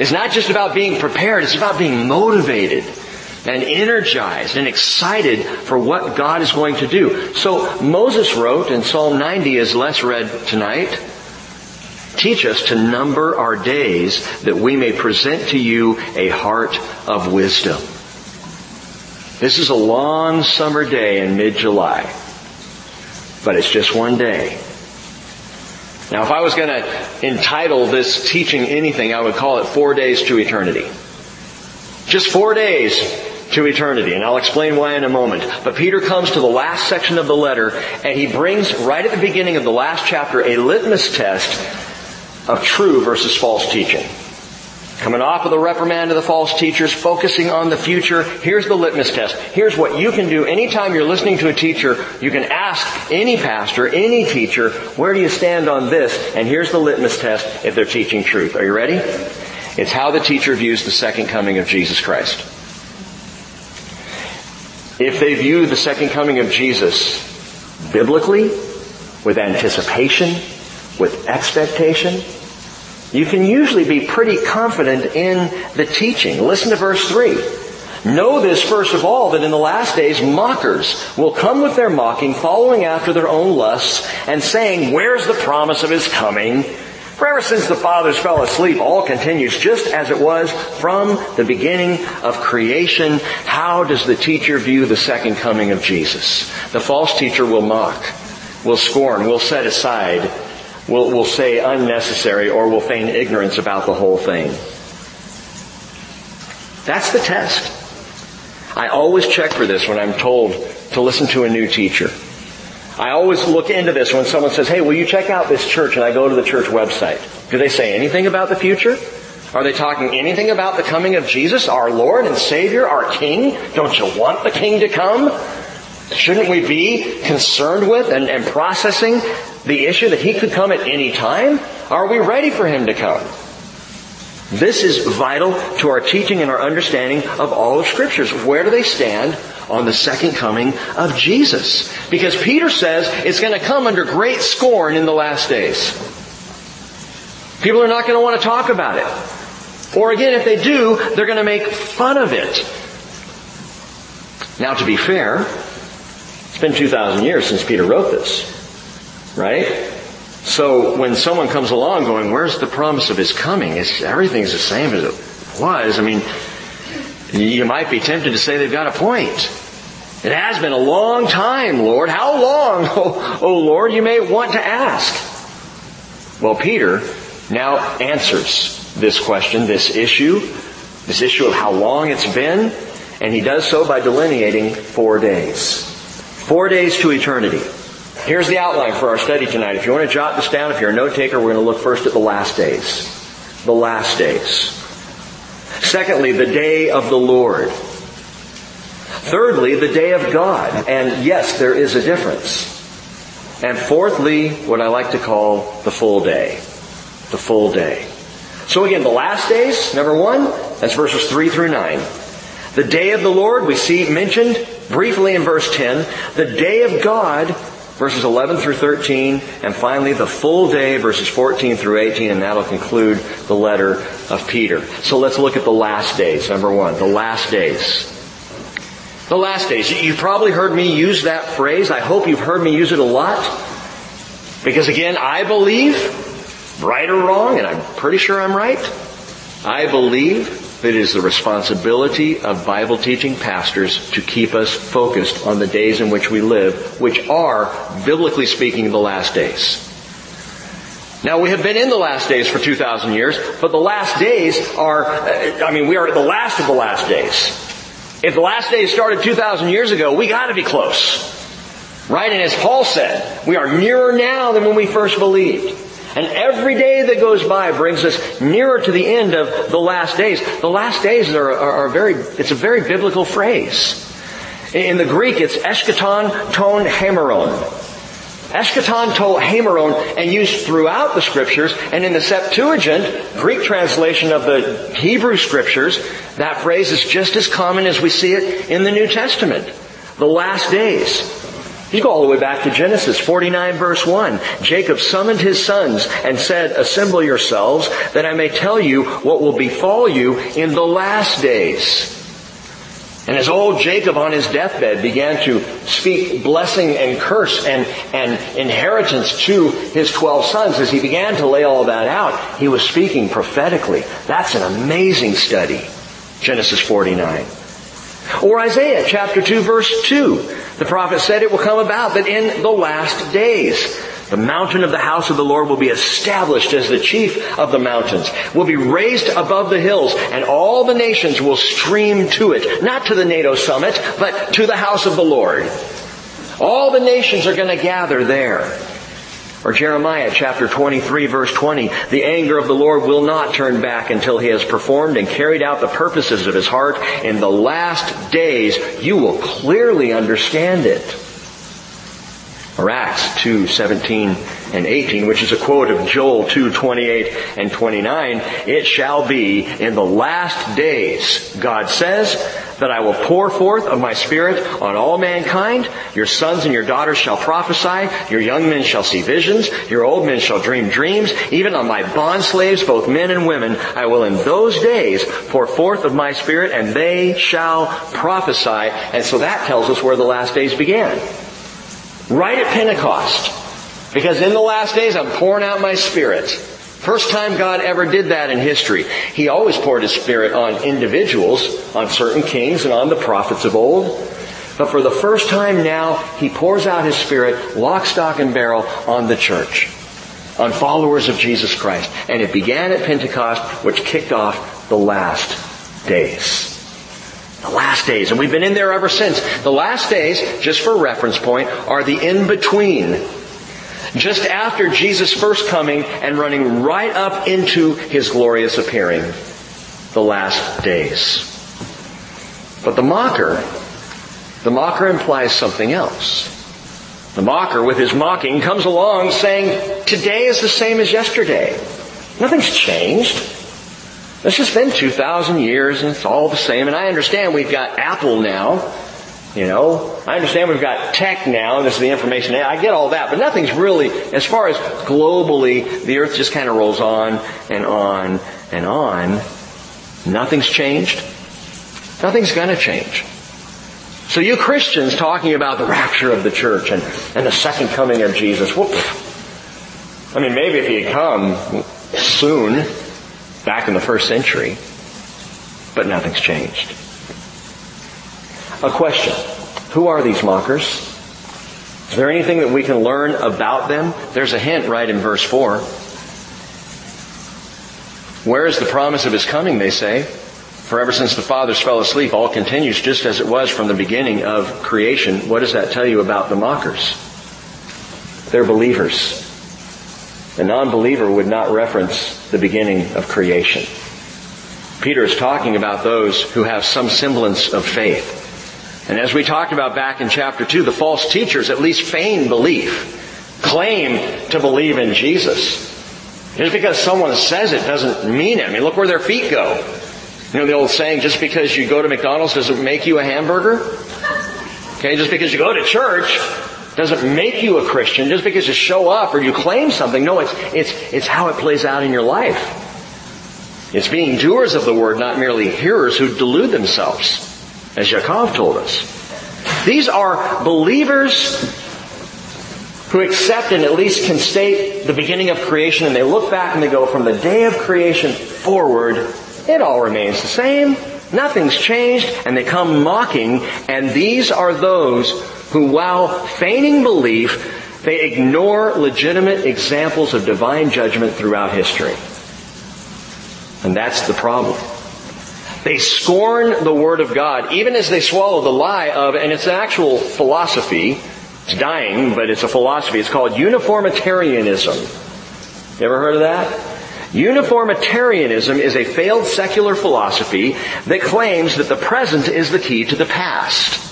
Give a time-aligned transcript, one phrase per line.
[0.01, 2.85] it's not just about being prepared, it's about being motivated
[3.47, 7.35] and energized and excited for what God is going to do.
[7.35, 10.89] So Moses wrote in Psalm 90 as Les read tonight,
[12.17, 17.31] teach us to number our days that we may present to you a heart of
[17.31, 17.77] wisdom.
[19.39, 22.11] This is a long summer day in mid-July,
[23.45, 24.59] but it's just one day.
[26.11, 29.95] Now, if I was going to entitle this teaching anything, I would call it Four
[29.95, 30.88] Days to Eternity.
[32.07, 32.99] Just four days
[33.52, 35.45] to eternity, and I'll explain why in a moment.
[35.62, 37.71] But Peter comes to the last section of the letter,
[38.05, 41.49] and he brings right at the beginning of the last chapter a litmus test
[42.49, 44.07] of true versus false teaching.
[45.00, 48.75] Coming off of the reprimand of the false teachers, focusing on the future, here's the
[48.75, 49.35] litmus test.
[49.35, 52.04] Here's what you can do anytime you're listening to a teacher.
[52.21, 56.35] You can ask any pastor, any teacher, where do you stand on this?
[56.35, 58.54] And here's the litmus test if they're teaching truth.
[58.57, 58.97] Are you ready?
[59.80, 62.40] It's how the teacher views the second coming of Jesus Christ.
[65.00, 67.26] If they view the second coming of Jesus
[67.90, 68.50] biblically,
[69.25, 70.35] with anticipation,
[70.99, 72.21] with expectation,
[73.12, 76.43] you can usually be pretty confident in the teaching.
[76.43, 77.35] Listen to verse 3.
[78.05, 81.90] Know this first of all that in the last days mockers will come with their
[81.90, 86.62] mocking, following after their own lusts, and saying, Where's the promise of his coming?
[86.62, 90.50] For ever since the fathers fell asleep, all continues just as it was
[90.81, 93.19] from the beginning of creation.
[93.45, 96.49] How does the teacher view the second coming of Jesus?
[96.73, 98.02] The false teacher will mock,
[98.64, 100.31] will scorn, will set aside
[100.89, 104.49] will, will say unnecessary or will feign ignorance about the whole thing.
[106.85, 107.77] That's the test.
[108.77, 110.53] I always check for this when I'm told
[110.93, 112.11] to listen to a new teacher.
[112.99, 115.97] I always look into this when someone says, hey, will you check out this church?
[115.97, 117.51] And I go to the church website.
[117.51, 118.99] Do they say anything about the future?
[119.53, 123.59] Are they talking anything about the coming of Jesus, our Lord and Savior, our King?
[123.75, 125.29] Don't you want the King to come?
[126.12, 129.21] Shouldn't we be concerned with and, and processing
[129.64, 131.61] the issue that he could come at any time?
[131.88, 133.25] Are we ready for him to come?
[134.50, 138.33] This is vital to our teaching and our understanding of all of scriptures.
[138.33, 139.38] Where do they stand
[139.69, 141.95] on the second coming of Jesus?
[142.11, 145.93] Because Peter says it's going to come under great scorn in the last days.
[147.62, 149.97] People are not going to want to talk about it.
[149.97, 152.67] Or again, if they do, they're going to make fun of it.
[154.58, 155.47] Now to be fair,
[156.61, 158.45] it's been 2,000 years since Peter wrote this.
[159.35, 159.65] Right?
[160.43, 163.79] So when someone comes along going, where's the promise of his coming?
[163.79, 165.99] Everything's the same as it was.
[165.99, 166.21] I mean,
[167.33, 169.39] you might be tempted to say they've got a point.
[170.23, 172.11] It has been a long time, Lord.
[172.11, 176.43] How long, oh, oh Lord, you may want to ask.
[176.43, 177.01] Well, Peter
[177.49, 180.41] now answers this question, this issue,
[181.07, 182.71] this issue of how long it's been,
[183.23, 185.90] and he does so by delineating four days.
[186.50, 187.63] Four days to eternity.
[188.25, 189.76] Here's the outline for our study tonight.
[189.76, 191.71] If you want to jot this down, if you're a note taker, we're going to
[191.71, 193.65] look first at the last days.
[193.65, 194.73] The last days.
[195.80, 197.71] Secondly, the day of the Lord.
[197.71, 200.89] Thirdly, the day of God.
[200.89, 202.65] And yes, there is a difference.
[203.63, 206.56] And fourthly, what I like to call the full day.
[206.56, 208.08] The full day.
[208.67, 210.47] So again, the last days, number one,
[210.80, 212.00] that's verses three through nine.
[212.75, 216.07] The day of the Lord, we see mentioned briefly in verse 10.
[216.35, 217.55] The day of God,
[217.97, 222.65] verses 11 through 13, and finally the full day, verses 14 through 18, and that'll
[222.65, 224.85] conclude the letter of Peter.
[225.03, 226.50] So let's look at the last days.
[226.50, 228.17] Number one, the last days.
[229.29, 229.91] The last days.
[230.03, 231.91] You've probably heard me use that phrase.
[231.91, 233.39] I hope you've heard me use it a lot.
[234.65, 238.79] Because again, I believe, right or wrong, and I'm pretty sure I'm right,
[239.65, 245.58] I believe it is the responsibility of Bible teaching pastors to keep us focused on
[245.58, 247.66] the days in which we live, which are,
[248.04, 249.86] biblically speaking, the last days.
[251.23, 254.75] Now we have been in the last days for 2,000 years, but the last days
[254.76, 257.34] are, uh, I mean, we are at the last of the last days.
[258.23, 261.38] If the last days started 2,000 years ago, we gotta be close.
[262.08, 262.32] Right?
[262.32, 265.90] And as Paul said, we are nearer now than when we first believed.
[266.17, 270.17] And every day that goes by brings us nearer to the end of the last
[270.17, 270.41] days.
[270.61, 274.07] The last days are, are, are very, it's a very biblical phrase.
[274.75, 277.51] In the Greek, it's eschaton ton hemeron.
[278.51, 284.43] Eschaton ton hemeron, and used throughout the scriptures, and in the Septuagint, Greek translation of
[284.43, 285.99] the Hebrew scriptures,
[286.37, 289.73] that phrase is just as common as we see it in the New Testament.
[290.19, 291.40] The last days.
[291.93, 294.39] You go all the way back to Genesis 49 verse 1.
[294.63, 299.57] Jacob summoned his sons and said, assemble yourselves that I may tell you what will
[299.57, 302.17] befall you in the last days.
[303.26, 308.59] And as old Jacob on his deathbed began to speak blessing and curse and, and
[308.59, 312.83] inheritance to his twelve sons, as he began to lay all that out, he was
[312.83, 314.03] speaking prophetically.
[314.26, 315.87] That's an amazing study.
[316.41, 317.47] Genesis 49.
[318.43, 320.57] Or Isaiah chapter 2 verse 2.
[320.80, 324.00] The prophet said it will come about that in the last days.
[324.30, 327.71] The mountain of the house of the Lord will be established as the chief of
[327.71, 332.52] the mountains, will be raised above the hills, and all the nations will stream to
[332.52, 332.82] it.
[332.82, 335.71] Not to the NATO summit, but to the house of the Lord.
[336.58, 338.80] All the nations are going to gather there.
[339.63, 344.09] Or Jeremiah chapter 23 verse 20, the anger of the Lord will not turn back
[344.11, 346.97] until he has performed and carried out the purposes of his heart.
[347.25, 351.03] In the last days, you will clearly understand it.
[352.79, 354.37] Or Acts 2, 17
[354.73, 358.41] and 18, which is a quote of Joel 2, 28 and 29.
[358.67, 362.35] It shall be in the last days, God says,
[362.80, 365.89] that I will pour forth of my spirit on all mankind.
[366.15, 368.11] Your sons and your daughters shall prophesy.
[368.33, 369.69] Your young men shall see visions.
[369.91, 371.30] Your old men shall dream dreams.
[371.52, 375.67] Even on my bond slaves, both men and women, I will in those days pour
[375.67, 378.71] forth of my spirit and they shall prophesy.
[378.71, 381.19] And so that tells us where the last days began.
[382.30, 383.60] Right at Pentecost.
[384.13, 386.49] Because in the last days I'm pouring out my spirit.
[386.49, 389.05] First time God ever did that in history.
[389.33, 393.75] He always poured His Spirit on individuals, on certain kings and on the prophets of
[393.75, 394.19] old.
[394.77, 398.83] But for the first time now, He pours out His Spirit, lock, stock, and barrel,
[399.07, 399.87] on the church.
[400.59, 402.11] On followers of Jesus Christ.
[402.29, 406.77] And it began at Pentecost, which kicked off the last days.
[407.63, 408.31] The last days.
[408.31, 409.41] And we've been in there ever since.
[409.63, 413.40] The last days, just for reference point, are the in-between
[414.17, 419.23] just after Jesus' first coming and running right up into his glorious appearing,
[420.13, 421.47] the last days.
[422.85, 423.63] But the mocker,
[424.65, 426.57] the mocker implies something else.
[427.35, 431.73] The mocker, with his mocking, comes along saying, today is the same as yesterday.
[432.41, 433.37] Nothing's changed.
[434.43, 436.89] It's just been 2,000 years and it's all the same.
[436.89, 438.79] And I understand we've got Apple now
[439.54, 442.54] you know, I understand we've got tech now, and this is the information.
[442.54, 446.69] I get all that, but nothing's really, as far as globally, the earth just kind
[446.69, 448.39] of rolls on and on
[448.71, 449.41] and on.
[450.25, 451.17] Nothing's changed.
[452.23, 453.25] Nothing's gonna change.
[454.28, 457.02] So you Christians talking about the rapture of the church and,
[457.34, 458.93] and the second coming of Jesus, whoop.
[460.36, 461.82] I mean, maybe if he had come
[462.15, 462.86] soon,
[463.65, 464.76] back in the first century,
[465.97, 466.95] but nothing's changed.
[468.82, 469.34] A question.
[469.93, 470.84] Who are these mockers?
[472.10, 474.14] Is there anything that we can learn about them?
[474.32, 475.80] There's a hint right in verse 4.
[478.50, 480.23] Where is the promise of his coming, they say?
[480.23, 483.95] For ever since the fathers fell asleep, all continues just as it was from the
[483.95, 485.49] beginning of creation.
[485.49, 487.14] What does that tell you about the mockers?
[488.50, 489.47] They're believers.
[490.58, 493.82] A non-believer would not reference the beginning of creation.
[495.02, 498.40] Peter is talking about those who have some semblance of faith.
[499.11, 502.49] And as we talked about back in chapter 2, the false teachers at least feign
[502.49, 505.91] belief, claim to believe in Jesus.
[506.57, 508.69] Just because someone says it doesn't mean it.
[508.69, 509.75] I mean, look where their feet go.
[510.53, 513.25] You know the old saying, just because you go to McDonald's doesn't make you a
[513.25, 513.81] hamburger?
[514.99, 516.39] Okay, just because you go to church
[516.95, 518.29] doesn't make you a Christian.
[518.29, 520.23] Just because you show up or you claim something.
[520.23, 523.93] No, it's, it's, it's how it plays out in your life.
[523.93, 527.50] It's being doers of the word, not merely hearers who delude themselves
[527.97, 529.85] as Yaakov told us.
[529.85, 531.61] These are believers
[533.11, 536.75] who accept and at least can state the beginning of creation and they look back
[536.75, 539.17] and they go from the day of creation forward,
[539.69, 540.97] it all remains the same.
[541.33, 545.31] Nothing's changed and they come mocking and these are those
[545.71, 552.15] who while feigning belief, they ignore legitimate examples of divine judgment throughout history.
[553.85, 554.76] And that's the problem.
[555.84, 559.66] They scorn the Word of God, even as they swallow the lie of, and it's
[559.66, 561.21] an actual philosophy.
[561.64, 563.19] It's dying, but it's a philosophy.
[563.19, 564.97] It's called uniformitarianism.
[565.99, 567.34] You ever heard of that?
[567.34, 573.16] Uniformitarianism is a failed secular philosophy that claims that the present is the key to
[573.16, 574.10] the past.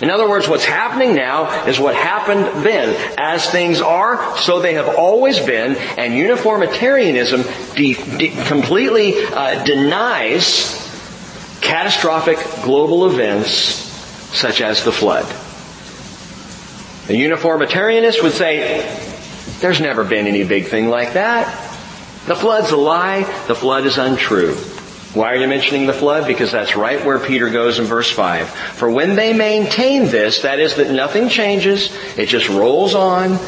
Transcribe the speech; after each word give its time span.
In 0.00 0.10
other 0.10 0.28
words, 0.28 0.48
what's 0.48 0.64
happening 0.64 1.14
now 1.14 1.66
is 1.66 1.80
what 1.80 1.96
happened 1.96 2.64
then. 2.64 3.14
As 3.18 3.48
things 3.50 3.80
are, 3.80 4.36
so 4.38 4.60
they 4.60 4.74
have 4.74 4.88
always 4.96 5.40
been, 5.40 5.76
and 5.76 6.14
uniformitarianism 6.14 7.42
de- 7.74 7.94
de- 7.94 8.44
completely 8.46 9.24
uh, 9.24 9.64
denies 9.64 10.84
catastrophic 11.60 12.38
global 12.62 13.10
events 13.10 13.48
such 13.48 14.60
as 14.60 14.84
the 14.84 14.92
flood. 14.92 15.24
A 17.08 17.12
uniformitarianist 17.12 18.22
would 18.22 18.32
say, 18.32 18.86
there's 19.60 19.80
never 19.80 20.04
been 20.04 20.26
any 20.26 20.44
big 20.44 20.66
thing 20.66 20.88
like 20.88 21.14
that. 21.14 21.46
The 22.26 22.36
flood's 22.36 22.70
a 22.70 22.76
lie. 22.76 23.22
The 23.48 23.54
flood 23.54 23.86
is 23.86 23.98
untrue. 23.98 24.54
Why 25.14 25.32
are 25.32 25.36
you 25.36 25.48
mentioning 25.48 25.86
the 25.86 25.94
flood? 25.94 26.26
Because 26.26 26.52
that's 26.52 26.76
right 26.76 27.04
where 27.04 27.18
Peter 27.18 27.48
goes 27.48 27.78
in 27.78 27.86
verse 27.86 28.10
5. 28.10 28.48
For 28.50 28.90
when 28.90 29.16
they 29.16 29.32
maintain 29.32 30.04
this, 30.04 30.42
that 30.42 30.60
is 30.60 30.76
that 30.76 30.90
nothing 30.90 31.28
changes, 31.28 31.90
it 32.16 32.26
just 32.26 32.48
rolls 32.48 32.94
on. 32.94 33.38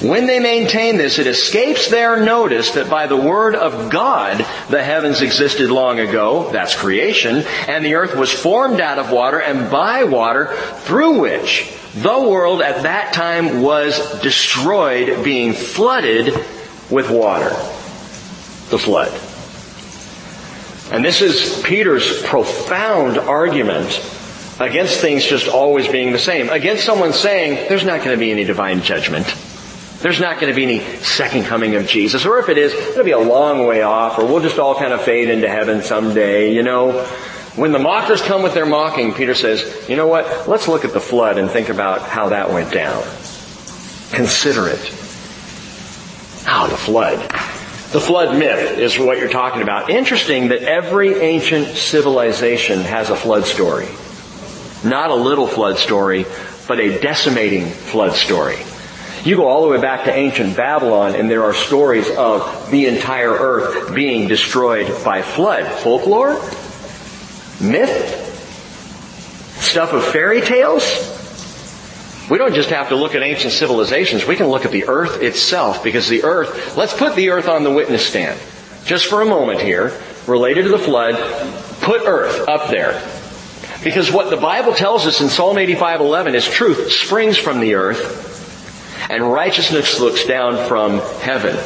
When 0.00 0.26
they 0.26 0.40
maintain 0.40 0.96
this, 0.96 1.18
it 1.18 1.26
escapes 1.26 1.88
their 1.88 2.24
notice 2.24 2.70
that 2.72 2.88
by 2.88 3.06
the 3.06 3.16
word 3.16 3.54
of 3.54 3.90
God, 3.90 4.38
the 4.70 4.82
heavens 4.82 5.20
existed 5.20 5.70
long 5.70 6.00
ago, 6.00 6.50
that's 6.50 6.74
creation, 6.74 7.44
and 7.68 7.84
the 7.84 7.94
earth 7.94 8.16
was 8.16 8.32
formed 8.32 8.80
out 8.80 8.98
of 8.98 9.12
water 9.12 9.38
and 9.38 9.70
by 9.70 10.04
water, 10.04 10.56
through 10.84 11.20
which 11.20 11.70
The 11.94 12.20
world 12.20 12.62
at 12.62 12.84
that 12.84 13.12
time 13.12 13.62
was 13.62 14.20
destroyed, 14.20 15.24
being 15.24 15.54
flooded 15.54 16.32
with 16.88 17.10
water. 17.10 17.50
The 18.70 18.78
flood. 18.78 19.29
And 20.90 21.04
this 21.04 21.22
is 21.22 21.62
Peter's 21.62 22.22
profound 22.24 23.16
argument 23.16 23.88
against 24.58 25.00
things 25.00 25.24
just 25.24 25.48
always 25.48 25.86
being 25.88 26.12
the 26.12 26.18
same. 26.18 26.48
Against 26.48 26.84
someone 26.84 27.12
saying, 27.12 27.68
there's 27.68 27.84
not 27.84 27.98
going 27.98 28.10
to 28.10 28.18
be 28.18 28.30
any 28.30 28.44
divine 28.44 28.82
judgment. 28.82 29.26
There's 30.00 30.18
not 30.18 30.40
going 30.40 30.52
to 30.52 30.56
be 30.56 30.62
any 30.62 30.80
second 31.02 31.44
coming 31.44 31.76
of 31.76 31.86
Jesus. 31.86 32.26
Or 32.26 32.38
if 32.38 32.48
it 32.48 32.58
is, 32.58 32.72
it'll 32.72 33.04
be 33.04 33.10
a 33.12 33.18
long 33.18 33.66
way 33.66 33.82
off, 33.82 34.18
or 34.18 34.26
we'll 34.26 34.40
just 34.40 34.58
all 34.58 34.74
kind 34.74 34.92
of 34.92 35.02
fade 35.02 35.28
into 35.28 35.48
heaven 35.48 35.82
someday, 35.82 36.54
you 36.54 36.62
know. 36.62 37.04
When 37.54 37.72
the 37.72 37.78
mockers 37.78 38.22
come 38.22 38.42
with 38.42 38.54
their 38.54 38.66
mocking, 38.66 39.12
Peter 39.12 39.34
says, 39.34 39.88
you 39.88 39.96
know 39.96 40.06
what? 40.06 40.48
Let's 40.48 40.68
look 40.68 40.84
at 40.84 40.92
the 40.92 41.00
flood 41.00 41.36
and 41.36 41.50
think 41.50 41.68
about 41.68 42.02
how 42.02 42.30
that 42.30 42.50
went 42.50 42.72
down. 42.72 43.02
Consider 44.12 44.68
it. 44.68 44.94
Ah, 46.46 46.66
the 46.70 46.76
flood. 46.76 47.18
The 47.92 48.00
flood 48.00 48.38
myth 48.38 48.78
is 48.78 48.96
what 49.00 49.18
you're 49.18 49.28
talking 49.28 49.62
about. 49.62 49.90
Interesting 49.90 50.48
that 50.48 50.62
every 50.62 51.12
ancient 51.14 51.76
civilization 51.76 52.82
has 52.82 53.10
a 53.10 53.16
flood 53.16 53.44
story. 53.44 53.88
Not 54.84 55.10
a 55.10 55.14
little 55.16 55.48
flood 55.48 55.76
story, 55.76 56.24
but 56.68 56.78
a 56.78 57.00
decimating 57.00 57.66
flood 57.66 58.12
story. 58.12 58.58
You 59.24 59.34
go 59.34 59.48
all 59.48 59.62
the 59.62 59.68
way 59.68 59.80
back 59.80 60.04
to 60.04 60.14
ancient 60.14 60.56
Babylon 60.56 61.16
and 61.16 61.28
there 61.28 61.42
are 61.42 61.52
stories 61.52 62.08
of 62.10 62.70
the 62.70 62.86
entire 62.86 63.32
earth 63.32 63.92
being 63.92 64.28
destroyed 64.28 65.04
by 65.04 65.22
flood. 65.22 65.66
Folklore? 65.66 66.34
Myth? 67.60 68.28
Stuff 69.60 69.92
of 69.92 70.04
fairy 70.04 70.42
tales? 70.42 71.19
We 72.30 72.38
don't 72.38 72.54
just 72.54 72.70
have 72.70 72.90
to 72.90 72.96
look 72.96 73.14
at 73.14 73.22
ancient 73.22 73.52
civilizations. 73.52 74.24
We 74.24 74.36
can 74.36 74.46
look 74.46 74.64
at 74.64 74.70
the 74.70 74.86
earth 74.86 75.20
itself 75.20 75.82
because 75.82 76.08
the 76.08 76.22
earth, 76.22 76.76
let's 76.76 76.94
put 76.94 77.16
the 77.16 77.30
earth 77.30 77.48
on 77.48 77.64
the 77.64 77.72
witness 77.72 78.06
stand. 78.06 78.40
Just 78.84 79.06
for 79.06 79.20
a 79.20 79.26
moment 79.26 79.60
here, 79.60 80.00
related 80.26 80.62
to 80.62 80.68
the 80.68 80.78
flood, 80.78 81.16
put 81.80 82.02
earth 82.06 82.48
up 82.48 82.70
there. 82.70 83.02
Because 83.82 84.12
what 84.12 84.30
the 84.30 84.36
Bible 84.36 84.74
tells 84.74 85.06
us 85.06 85.20
in 85.20 85.28
Psalm 85.28 85.56
85:11 85.56 86.34
is 86.34 86.46
truth 86.46 86.92
springs 86.92 87.36
from 87.36 87.60
the 87.60 87.74
earth 87.74 88.28
and 89.10 89.32
righteousness 89.32 89.98
looks 89.98 90.24
down 90.24 90.68
from 90.68 91.00
heaven. 91.20 91.56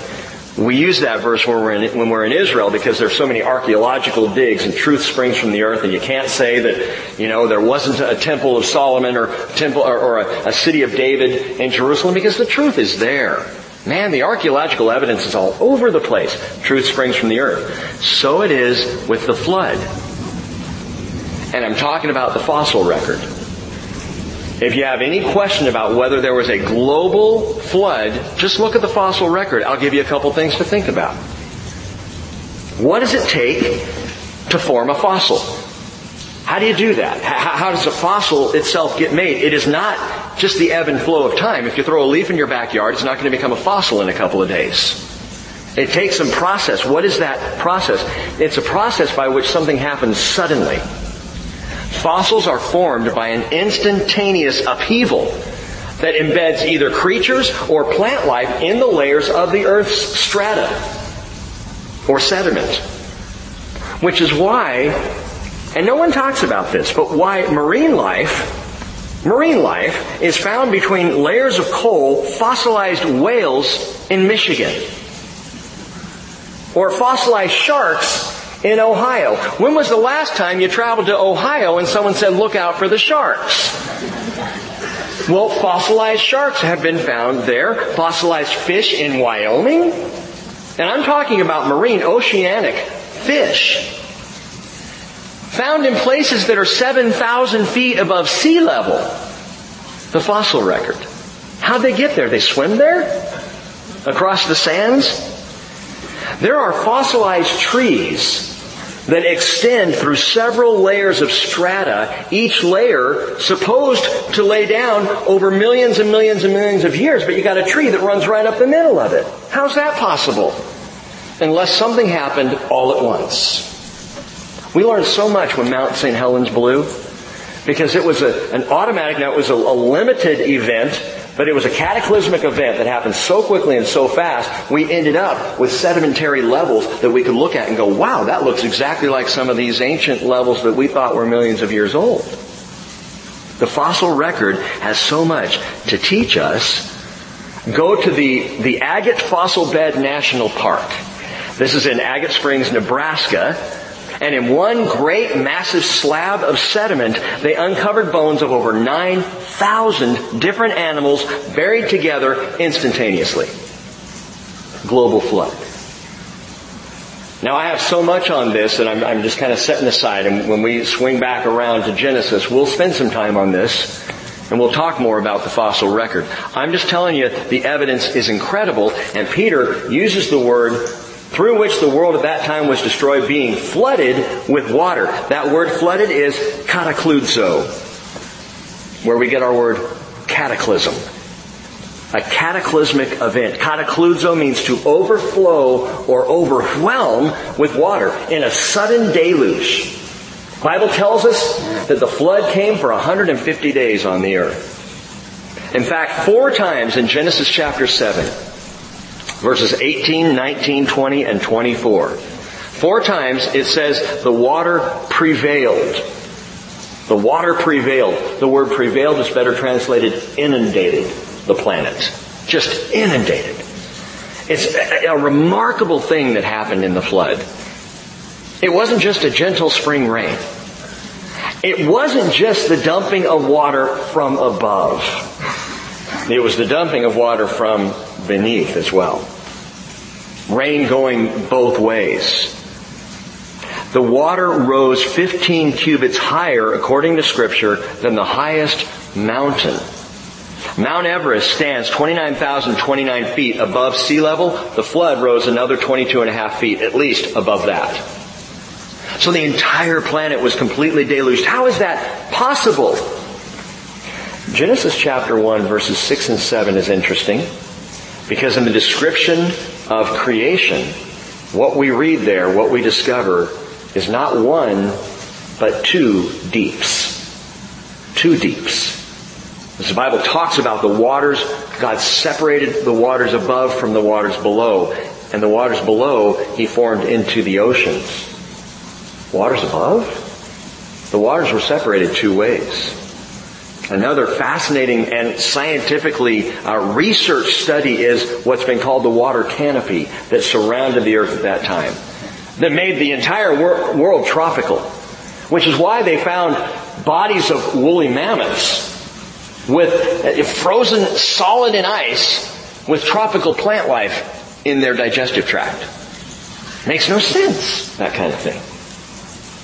We 0.56 0.76
use 0.76 1.00
that 1.00 1.20
verse 1.20 1.44
when 1.46 1.56
we're, 1.56 1.72
in, 1.72 1.98
when 1.98 2.10
we're 2.10 2.24
in 2.24 2.30
Israel 2.30 2.70
because 2.70 2.96
there's 2.98 3.16
so 3.16 3.26
many 3.26 3.42
archaeological 3.42 4.32
digs 4.32 4.64
and 4.64 4.72
truth 4.72 5.02
springs 5.02 5.36
from 5.36 5.50
the 5.50 5.62
earth 5.62 5.82
and 5.82 5.92
you 5.92 5.98
can't 5.98 6.28
say 6.28 6.60
that, 6.60 7.18
you 7.18 7.28
know, 7.28 7.48
there 7.48 7.60
wasn't 7.60 7.98
a 7.98 8.14
temple 8.20 8.56
of 8.56 8.64
Solomon 8.64 9.16
or 9.16 9.34
temple 9.56 9.82
or, 9.82 9.98
or 9.98 10.18
a, 10.20 10.48
a 10.48 10.52
city 10.52 10.82
of 10.82 10.92
David 10.92 11.60
in 11.60 11.72
Jerusalem 11.72 12.14
because 12.14 12.36
the 12.36 12.46
truth 12.46 12.78
is 12.78 13.00
there. 13.00 13.50
Man, 13.84 14.12
the 14.12 14.22
archaeological 14.22 14.92
evidence 14.92 15.26
is 15.26 15.34
all 15.34 15.56
over 15.60 15.90
the 15.90 16.00
place. 16.00 16.32
Truth 16.62 16.86
springs 16.86 17.16
from 17.16 17.30
the 17.30 17.40
earth. 17.40 18.00
So 18.00 18.42
it 18.42 18.52
is 18.52 19.08
with 19.08 19.26
the 19.26 19.34
flood. 19.34 19.76
And 21.52 21.64
I'm 21.64 21.74
talking 21.74 22.10
about 22.10 22.32
the 22.32 22.40
fossil 22.40 22.84
record. 22.84 23.18
If 24.64 24.76
you 24.76 24.84
have 24.84 25.02
any 25.02 25.22
question 25.30 25.68
about 25.68 25.94
whether 25.94 26.22
there 26.22 26.32
was 26.32 26.48
a 26.48 26.56
global 26.56 27.52
flood, 27.52 28.38
just 28.38 28.58
look 28.58 28.74
at 28.74 28.80
the 28.80 28.88
fossil 28.88 29.28
record. 29.28 29.62
I'll 29.62 29.78
give 29.78 29.92
you 29.92 30.00
a 30.00 30.04
couple 30.04 30.32
things 30.32 30.56
to 30.56 30.64
think 30.64 30.88
about. 30.88 31.14
What 32.80 33.00
does 33.00 33.12
it 33.12 33.28
take 33.28 33.60
to 34.48 34.58
form 34.58 34.88
a 34.88 34.94
fossil? 34.94 35.38
How 36.46 36.58
do 36.60 36.66
you 36.66 36.74
do 36.74 36.94
that? 36.94 37.22
How 37.22 37.72
does 37.72 37.86
a 37.86 37.90
fossil 37.90 38.54
itself 38.54 38.98
get 38.98 39.12
made? 39.12 39.42
It 39.42 39.52
is 39.52 39.66
not 39.66 40.38
just 40.38 40.58
the 40.58 40.72
ebb 40.72 40.88
and 40.88 40.98
flow 40.98 41.30
of 41.30 41.38
time. 41.38 41.66
If 41.66 41.76
you 41.76 41.84
throw 41.84 42.02
a 42.02 42.08
leaf 42.08 42.30
in 42.30 42.38
your 42.38 42.46
backyard, 42.46 42.94
it's 42.94 43.04
not 43.04 43.18
going 43.18 43.30
to 43.30 43.36
become 43.36 43.52
a 43.52 43.56
fossil 43.56 44.00
in 44.00 44.08
a 44.08 44.14
couple 44.14 44.42
of 44.42 44.48
days. 44.48 44.98
It 45.76 45.90
takes 45.90 46.16
some 46.16 46.30
process. 46.30 46.86
What 46.86 47.04
is 47.04 47.18
that 47.18 47.58
process? 47.58 48.02
It's 48.40 48.56
a 48.56 48.62
process 48.62 49.14
by 49.14 49.28
which 49.28 49.46
something 49.46 49.76
happens 49.76 50.16
suddenly. 50.16 50.78
Fossils 52.02 52.46
are 52.46 52.58
formed 52.58 53.14
by 53.14 53.28
an 53.28 53.52
instantaneous 53.52 54.64
upheaval 54.66 55.26
that 56.00 56.14
embeds 56.16 56.66
either 56.66 56.90
creatures 56.90 57.50
or 57.68 57.84
plant 57.94 58.26
life 58.26 58.60
in 58.60 58.78
the 58.78 58.86
layers 58.86 59.30
of 59.30 59.52
the 59.52 59.64
Earth's 59.64 60.14
strata 60.14 60.68
or 62.08 62.20
sediment. 62.20 62.76
Which 64.02 64.20
is 64.20 64.34
why, 64.34 64.88
and 65.74 65.86
no 65.86 65.96
one 65.96 66.12
talks 66.12 66.42
about 66.42 66.72
this, 66.72 66.92
but 66.92 67.10
why 67.10 67.46
marine 67.50 67.96
life, 67.96 69.24
marine 69.24 69.62
life 69.62 70.20
is 70.20 70.36
found 70.36 70.72
between 70.72 71.22
layers 71.22 71.58
of 71.58 71.66
coal, 71.70 72.24
fossilized 72.24 73.04
whales 73.04 74.06
in 74.10 74.26
Michigan. 74.26 74.74
Or 76.74 76.90
fossilized 76.90 77.52
sharks 77.52 78.33
in 78.64 78.80
Ohio. 78.80 79.36
When 79.58 79.74
was 79.74 79.90
the 79.90 79.96
last 79.96 80.36
time 80.36 80.60
you 80.60 80.68
traveled 80.68 81.06
to 81.06 81.16
Ohio 81.16 81.78
and 81.78 81.86
someone 81.86 82.14
said, 82.14 82.32
look 82.32 82.56
out 82.56 82.78
for 82.78 82.88
the 82.88 82.98
sharks? 82.98 83.72
Well, 85.28 85.50
fossilized 85.50 86.22
sharks 86.22 86.62
have 86.62 86.82
been 86.82 86.98
found 86.98 87.40
there. 87.40 87.74
Fossilized 87.94 88.54
fish 88.54 88.94
in 88.94 89.20
Wyoming. 89.20 89.92
And 89.92 90.88
I'm 90.88 91.04
talking 91.04 91.40
about 91.40 91.68
marine, 91.68 92.02
oceanic 92.02 92.74
fish. 92.74 94.00
Found 95.52 95.86
in 95.86 95.94
places 95.96 96.48
that 96.48 96.58
are 96.58 96.64
7,000 96.64 97.66
feet 97.66 97.98
above 97.98 98.28
sea 98.28 98.60
level. 98.60 98.96
The 100.10 100.20
fossil 100.20 100.62
record. 100.62 100.96
How'd 101.60 101.82
they 101.82 101.94
get 101.94 102.16
there? 102.16 102.28
They 102.28 102.40
swim 102.40 102.76
there? 102.76 103.02
Across 104.06 104.48
the 104.48 104.54
sands? 104.54 105.30
There 106.40 106.58
are 106.58 106.72
fossilized 106.72 107.60
trees 107.60 108.53
that 109.06 109.26
extend 109.30 109.94
through 109.94 110.16
several 110.16 110.80
layers 110.80 111.20
of 111.20 111.30
strata, 111.30 112.26
each 112.30 112.64
layer 112.64 113.38
supposed 113.38 114.04
to 114.34 114.42
lay 114.42 114.66
down 114.66 115.06
over 115.26 115.50
millions 115.50 115.98
and 115.98 116.10
millions 116.10 116.44
and 116.44 116.54
millions 116.54 116.84
of 116.84 116.96
years, 116.96 117.24
but 117.24 117.36
you 117.36 117.42
got 117.42 117.58
a 117.58 117.64
tree 117.64 117.90
that 117.90 118.00
runs 118.00 118.26
right 118.26 118.46
up 118.46 118.58
the 118.58 118.66
middle 118.66 118.98
of 118.98 119.12
it. 119.12 119.26
How's 119.50 119.74
that 119.74 119.98
possible? 119.98 120.54
Unless 121.40 121.76
something 121.76 122.06
happened 122.06 122.58
all 122.70 122.96
at 122.96 123.04
once. 123.04 123.70
We 124.74 124.84
learned 124.84 125.06
so 125.06 125.28
much 125.28 125.56
when 125.56 125.70
Mount 125.70 125.94
St. 125.96 126.16
Helens 126.16 126.48
blew 126.48 126.84
because 127.66 127.94
it 127.94 128.04
was 128.04 128.22
a, 128.22 128.54
an 128.54 128.64
automatic, 128.64 129.18
now 129.18 129.32
it 129.32 129.36
was 129.36 129.50
a, 129.50 129.54
a 129.54 129.74
limited 129.74 130.40
event 130.40 130.92
but 131.36 131.48
it 131.48 131.54
was 131.54 131.64
a 131.64 131.70
cataclysmic 131.70 132.44
event 132.44 132.78
that 132.78 132.86
happened 132.86 133.14
so 133.14 133.42
quickly 133.42 133.76
and 133.76 133.86
so 133.86 134.06
fast, 134.06 134.70
we 134.70 134.92
ended 134.92 135.16
up 135.16 135.58
with 135.58 135.72
sedimentary 135.72 136.42
levels 136.42 137.00
that 137.00 137.10
we 137.10 137.24
could 137.24 137.34
look 137.34 137.56
at 137.56 137.68
and 137.68 137.76
go, 137.76 137.86
wow, 137.86 138.24
that 138.24 138.44
looks 138.44 138.62
exactly 138.62 139.08
like 139.08 139.28
some 139.28 139.48
of 139.48 139.56
these 139.56 139.80
ancient 139.80 140.22
levels 140.22 140.62
that 140.62 140.74
we 140.74 140.86
thought 140.86 141.14
were 141.14 141.26
millions 141.26 141.60
of 141.62 141.72
years 141.72 141.94
old. 141.94 142.22
The 143.58 143.66
fossil 143.66 144.14
record 144.14 144.56
has 144.80 144.98
so 144.98 145.24
much 145.24 145.58
to 145.88 145.98
teach 145.98 146.36
us. 146.36 146.92
Go 147.74 148.00
to 148.00 148.10
the, 148.10 148.58
the 148.58 148.80
Agate 148.82 149.20
Fossil 149.20 149.72
Bed 149.72 149.98
National 149.98 150.48
Park. 150.48 150.88
This 151.56 151.74
is 151.74 151.86
in 151.86 151.98
Agate 151.98 152.32
Springs, 152.32 152.72
Nebraska. 152.72 153.56
And 154.24 154.34
in 154.34 154.48
one 154.48 154.88
great 154.88 155.36
massive 155.36 155.84
slab 155.84 156.40
of 156.40 156.58
sediment, 156.58 157.20
they 157.42 157.56
uncovered 157.56 158.10
bones 158.10 158.40
of 158.40 158.52
over 158.52 158.72
9,000 158.72 160.40
different 160.40 160.78
animals 160.78 161.22
buried 161.54 161.90
together 161.90 162.56
instantaneously. 162.56 163.48
Global 164.88 165.20
flood. 165.20 165.52
Now 167.42 167.54
I 167.54 167.66
have 167.66 167.82
so 167.82 168.02
much 168.02 168.30
on 168.30 168.54
this 168.54 168.78
that 168.78 168.88
I'm, 168.88 169.04
I'm 169.04 169.22
just 169.22 169.36
kind 169.36 169.52
of 169.52 169.58
setting 169.58 169.86
aside 169.86 170.24
and 170.24 170.48
when 170.48 170.62
we 170.62 170.86
swing 170.86 171.20
back 171.20 171.44
around 171.44 171.82
to 171.82 171.94
Genesis, 171.94 172.50
we'll 172.50 172.64
spend 172.64 172.94
some 172.94 173.10
time 173.10 173.36
on 173.36 173.52
this 173.52 174.08
and 174.50 174.58
we'll 174.58 174.72
talk 174.72 174.98
more 175.00 175.18
about 175.18 175.44
the 175.44 175.50
fossil 175.50 175.92
record. 175.92 176.26
I'm 176.54 176.72
just 176.72 176.88
telling 176.88 177.14
you 177.14 177.28
the 177.28 177.66
evidence 177.66 178.16
is 178.16 178.30
incredible 178.30 178.90
and 179.14 179.28
Peter 179.28 179.92
uses 179.92 180.30
the 180.30 180.38
word 180.38 180.88
through 181.34 181.58
which 181.58 181.80
the 181.80 181.88
world 181.88 182.14
at 182.14 182.22
that 182.22 182.44
time 182.44 182.68
was 182.68 182.80
destroyed, 182.82 183.26
being 183.26 183.56
flooded 183.56 184.48
with 184.48 184.70
water. 184.70 185.06
That 185.28 185.52
word 185.52 185.70
flooded 185.72 186.10
is 186.10 186.34
katakludzo, 186.66 187.64
where 189.04 189.18
we 189.18 189.28
get 189.28 189.42
our 189.42 189.52
word 189.52 189.78
cataclysm. 190.28 190.94
A 192.14 192.20
cataclysmic 192.20 193.20
event. 193.20 193.58
Katakludzo 193.58 194.38
means 194.38 194.62
to 194.64 194.78
overflow 194.84 196.04
or 196.06 196.24
overwhelm 196.26 197.58
with 197.58 197.76
water 197.76 198.10
in 198.30 198.44
a 198.44 198.50
sudden 198.50 199.12
deluge. 199.12 199.98
Bible 200.62 200.88
tells 200.88 201.24
us 201.24 201.58
that 201.88 201.98
the 201.98 202.06
flood 202.06 202.52
came 202.52 202.78
for 202.78 202.92
150 202.92 203.72
days 203.72 204.06
on 204.06 204.22
the 204.22 204.36
earth. 204.36 205.74
In 205.74 205.82
fact, 205.82 206.24
four 206.24 206.52
times 206.52 206.96
in 206.96 207.08
Genesis 207.08 207.48
chapter 207.48 207.88
7, 207.88 208.53
verses 209.44 209.74
18, 209.74 210.34
19, 210.34 210.86
20, 210.86 211.24
and 211.24 211.40
24. 211.40 212.08
Four 212.08 213.00
times 213.02 213.46
it 213.54 213.66
says 213.66 214.24
the 214.24 214.32
water 214.32 214.80
prevailed. 215.10 215.94
The 217.06 217.16
water 217.16 217.54
prevailed. 217.54 218.40
The 218.40 218.48
word 218.48 218.72
prevailed 218.72 219.18
is 219.20 219.28
better 219.28 219.54
translated 219.54 220.38
inundated 220.38 221.04
the 221.46 221.54
planet. 221.54 222.12
Just 222.46 222.90
inundated. 222.92 223.56
It's 224.48 224.74
a, 224.74 225.16
remarkable 225.16 226.00
thing 226.00 226.34
that 226.34 226.44
happened 226.44 226.84
in 226.84 226.94
the 226.94 227.02
flood. 227.02 227.38
It 228.62 228.72
wasn't 228.72 229.00
just 229.00 229.24
a 229.24 229.30
gentle 229.30 229.70
spring 229.70 230.08
rain. 230.08 230.36
It 231.62 231.88
wasn't 231.88 232.32
just 232.32 232.68
the 232.68 232.76
dumping 232.76 233.26
of 233.26 233.46
water 233.46 233.96
from 233.96 234.36
above. 234.36 235.02
It 236.30 236.42
was 236.42 236.56
the 236.56 236.66
dumping 236.66 237.04
of 237.04 237.16
water 237.16 237.46
from 237.46 237.94
beneath 238.26 238.76
as 238.76 238.92
well. 238.92 239.26
Rain 240.48 240.88
going 240.88 241.48
both 241.48 241.78
ways. 241.78 242.60
The 243.92 244.02
water 244.02 244.48
rose 244.48 245.02
15 245.02 245.72
cubits 245.72 246.18
higher, 246.18 246.74
according 246.74 247.16
to 247.16 247.22
scripture, 247.22 247.76
than 247.76 248.14
the 248.14 248.24
highest 248.24 248.86
mountain. 249.16 249.78
Mount 250.76 251.06
Everest 251.06 251.54
stands 251.54 251.88
29,029 251.90 253.24
feet 253.36 253.56
above 253.56 253.96
sea 253.96 254.20
level. 254.20 254.50
The 254.74 254.82
flood 254.82 255.22
rose 255.22 255.46
another 255.46 255.76
22 255.76 256.22
and 256.22 256.28
a 256.28 256.32
half 256.32 256.58
feet, 256.58 256.80
at 256.80 256.94
least 256.94 257.36
above 257.36 257.66
that. 257.66 257.94
So 259.20 259.30
the 259.30 259.44
entire 259.44 260.00
planet 260.00 260.40
was 260.40 260.56
completely 260.56 261.04
deluged. 261.04 261.44
How 261.44 261.66
is 261.66 261.78
that 261.78 262.32
possible? 262.32 262.96
Genesis 264.52 264.96
chapter 264.96 265.38
1 265.38 265.62
verses 265.62 265.98
6 265.98 266.30
and 266.30 266.38
7 266.38 266.76
is 266.76 266.88
interesting 266.88 267.46
because 268.28 268.56
in 268.56 268.64
the 268.64 268.72
description 268.72 269.52
of 269.88 270.08
creation, 270.08 270.86
what 271.52 271.76
we 271.76 271.90
read 271.90 272.20
there, 272.20 272.54
what 272.54 272.70
we 272.70 272.82
discover 272.82 273.50
is 273.94 274.08
not 274.08 274.38
one, 274.38 274.92
but 275.60 275.84
two 275.84 276.30
deeps. 276.50 277.14
Two 278.14 278.36
deeps. 278.36 279.02
As 279.78 279.88
the 279.88 279.94
Bible 279.94 280.18
talks 280.18 280.58
about 280.58 280.82
the 280.82 280.88
waters, 280.88 281.42
God 281.80 281.98
separated 282.00 282.84
the 282.84 282.92
waters 282.92 283.34
above 283.34 283.74
from 283.74 283.92
the 283.92 284.00
waters 284.00 284.36
below, 284.38 284.92
and 285.32 285.42
the 285.42 285.48
waters 285.48 285.80
below 285.80 286.34
He 286.54 286.66
formed 286.66 287.04
into 287.04 287.42
the 287.42 287.58
oceans. 287.58 288.30
Waters 289.32 289.64
above? 289.64 290.20
The 291.10 291.18
waters 291.18 291.52
were 291.52 291.60
separated 291.60 292.14
two 292.14 292.36
ways. 292.36 293.03
Another 293.90 294.26
fascinating 294.26 295.12
and 295.12 295.38
scientifically 295.38 296.50
uh, 296.50 296.94
research 296.94 297.54
study 297.54 297.96
is 298.02 298.44
what's 298.44 298.64
been 298.64 298.80
called 298.80 299.02
the 299.02 299.10
water 299.10 299.44
canopy 299.44 300.04
that 300.30 300.42
surrounded 300.42 301.04
the 301.04 301.16
earth 301.16 301.36
at 301.36 301.42
that 301.42 301.64
time. 301.64 301.92
That 302.60 302.72
made 302.72 302.98
the 302.98 303.12
entire 303.12 303.58
wor- 303.58 303.94
world 303.96 304.26
tropical. 304.26 304.78
Which 305.50 305.66
is 305.66 305.76
why 305.76 306.02
they 306.02 306.22
found 306.22 306.56
bodies 307.04 307.50
of 307.50 307.74
woolly 307.74 308.08
mammoths 308.08 308.90
with 309.68 309.92
uh, 310.24 310.42
frozen 310.44 311.04
solid 311.16 311.74
in 311.74 311.84
ice 311.84 312.50
with 312.88 313.04
tropical 313.04 313.52
plant 313.52 313.88
life 313.88 314.66
in 314.66 314.80
their 314.80 314.94
digestive 314.94 315.46
tract. 315.46 315.80
Makes 316.86 317.10
no 317.10 317.18
sense, 317.18 317.96
that 317.98 318.14
kind 318.14 318.32
of 318.32 318.40
thing. 318.40 318.60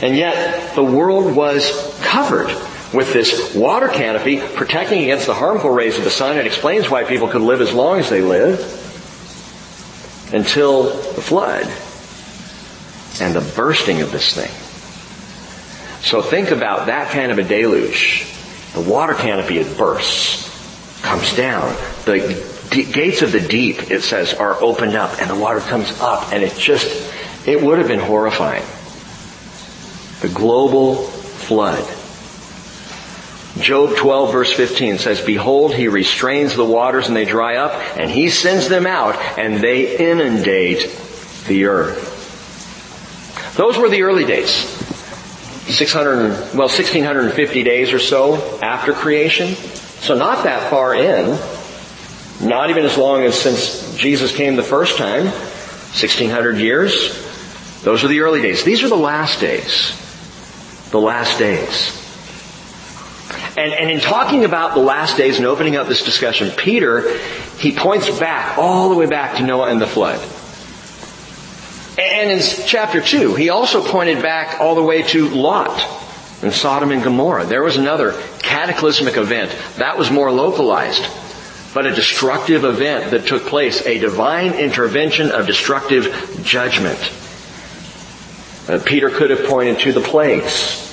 And 0.06 0.16
yet, 0.16 0.74
the 0.74 0.84
world 0.84 1.34
was 1.34 1.70
covered 2.02 2.50
with 2.92 3.12
this 3.12 3.54
water 3.54 3.88
canopy 3.88 4.40
protecting 4.40 5.02
against 5.02 5.26
the 5.26 5.34
harmful 5.34 5.70
rays 5.70 5.98
of 5.98 6.04
the 6.04 6.10
sun. 6.10 6.38
It 6.38 6.46
explains 6.46 6.90
why 6.90 7.04
people 7.04 7.28
could 7.28 7.42
live 7.42 7.60
as 7.60 7.72
long 7.72 7.98
as 8.00 8.10
they 8.10 8.20
lived 8.20 8.60
until 10.32 10.84
the 10.84 11.20
flood 11.20 11.66
and 13.20 13.34
the 13.34 13.52
bursting 13.54 14.00
of 14.02 14.10
this 14.10 14.34
thing. 14.34 14.50
So 16.02 16.22
think 16.22 16.50
about 16.50 16.86
that 16.86 17.12
kind 17.12 17.30
of 17.30 17.38
a 17.38 17.44
deluge. 17.44 18.26
The 18.74 18.80
water 18.80 19.14
canopy 19.14 19.58
it 19.58 19.76
bursts, 19.76 20.48
comes 21.02 21.36
down. 21.36 21.74
The 22.06 22.42
gates 22.70 23.22
of 23.22 23.32
the 23.32 23.40
deep, 23.40 23.90
it 23.90 24.02
says, 24.02 24.32
are 24.34 24.60
opened 24.62 24.94
up 24.94 25.20
and 25.20 25.28
the 25.28 25.34
water 25.34 25.60
comes 25.60 25.90
up 26.00 26.32
and 26.32 26.42
it 26.42 26.54
just, 26.54 26.86
it 27.46 27.60
would 27.60 27.78
have 27.78 27.88
been 27.88 28.00
horrifying 28.00 28.64
the 30.20 30.28
global 30.28 30.96
flood. 30.96 31.84
Job 33.60 33.96
12 33.96 34.32
verse 34.32 34.52
15 34.52 34.98
says, 34.98 35.20
Behold, 35.20 35.74
he 35.74 35.88
restrains 35.88 36.54
the 36.54 36.64
waters 36.64 37.08
and 37.08 37.16
they 37.16 37.24
dry 37.24 37.56
up, 37.56 37.72
and 37.96 38.10
he 38.10 38.28
sends 38.28 38.68
them 38.68 38.86
out 38.86 39.16
and 39.38 39.62
they 39.62 39.96
inundate 39.96 40.90
the 41.46 41.66
earth. 41.66 42.16
Those 43.56 43.76
were 43.78 43.88
the 43.88 44.02
early 44.02 44.24
days. 44.24 44.50
600, 44.50 46.30
well, 46.54 46.68
1650 46.68 47.62
days 47.62 47.92
or 47.92 47.98
so 47.98 48.58
after 48.60 48.92
creation. 48.92 49.54
So 49.54 50.16
not 50.16 50.44
that 50.44 50.70
far 50.70 50.94
in. 50.94 51.38
Not 52.46 52.70
even 52.70 52.84
as 52.84 52.96
long 52.96 53.22
as 53.22 53.38
since 53.38 53.96
Jesus 53.96 54.34
came 54.34 54.56
the 54.56 54.62
first 54.62 54.96
time. 54.96 55.24
1600 55.26 56.58
years. 56.58 57.26
Those 57.82 58.02
are 58.04 58.08
the 58.08 58.20
early 58.20 58.40
days. 58.40 58.64
These 58.64 58.82
are 58.82 58.88
the 58.88 58.96
last 58.96 59.40
days 59.40 59.96
the 60.90 61.00
last 61.00 61.38
days. 61.38 61.99
And, 63.56 63.72
and 63.72 63.90
in 63.90 64.00
talking 64.00 64.44
about 64.44 64.74
the 64.74 64.80
last 64.80 65.16
days 65.16 65.38
and 65.38 65.46
opening 65.46 65.76
up 65.76 65.88
this 65.88 66.04
discussion, 66.04 66.50
Peter, 66.50 67.18
he 67.58 67.72
points 67.72 68.08
back, 68.18 68.58
all 68.58 68.88
the 68.88 68.94
way 68.94 69.06
back 69.06 69.36
to 69.36 69.42
Noah 69.42 69.70
and 69.70 69.80
the 69.80 69.86
flood. 69.86 70.20
And 71.98 72.30
in 72.30 72.40
chapter 72.66 73.00
2, 73.00 73.34
he 73.34 73.50
also 73.50 73.84
pointed 73.84 74.22
back 74.22 74.60
all 74.60 74.74
the 74.74 74.82
way 74.82 75.02
to 75.02 75.28
Lot 75.28 75.84
and 76.42 76.52
Sodom 76.52 76.92
and 76.92 77.02
Gomorrah. 77.02 77.44
There 77.44 77.62
was 77.62 77.76
another 77.76 78.12
cataclysmic 78.38 79.16
event. 79.16 79.54
That 79.76 79.98
was 79.98 80.10
more 80.10 80.32
localized, 80.32 81.04
but 81.74 81.86
a 81.86 81.94
destructive 81.94 82.64
event 82.64 83.10
that 83.10 83.26
took 83.26 83.42
place, 83.46 83.84
a 83.84 83.98
divine 83.98 84.54
intervention 84.54 85.30
of 85.30 85.46
destructive 85.46 86.40
judgment. 86.42 86.98
Uh, 88.68 88.78
Peter 88.84 89.10
could 89.10 89.30
have 89.30 89.44
pointed 89.44 89.80
to 89.80 89.92
the 89.92 90.00
plagues 90.00 90.86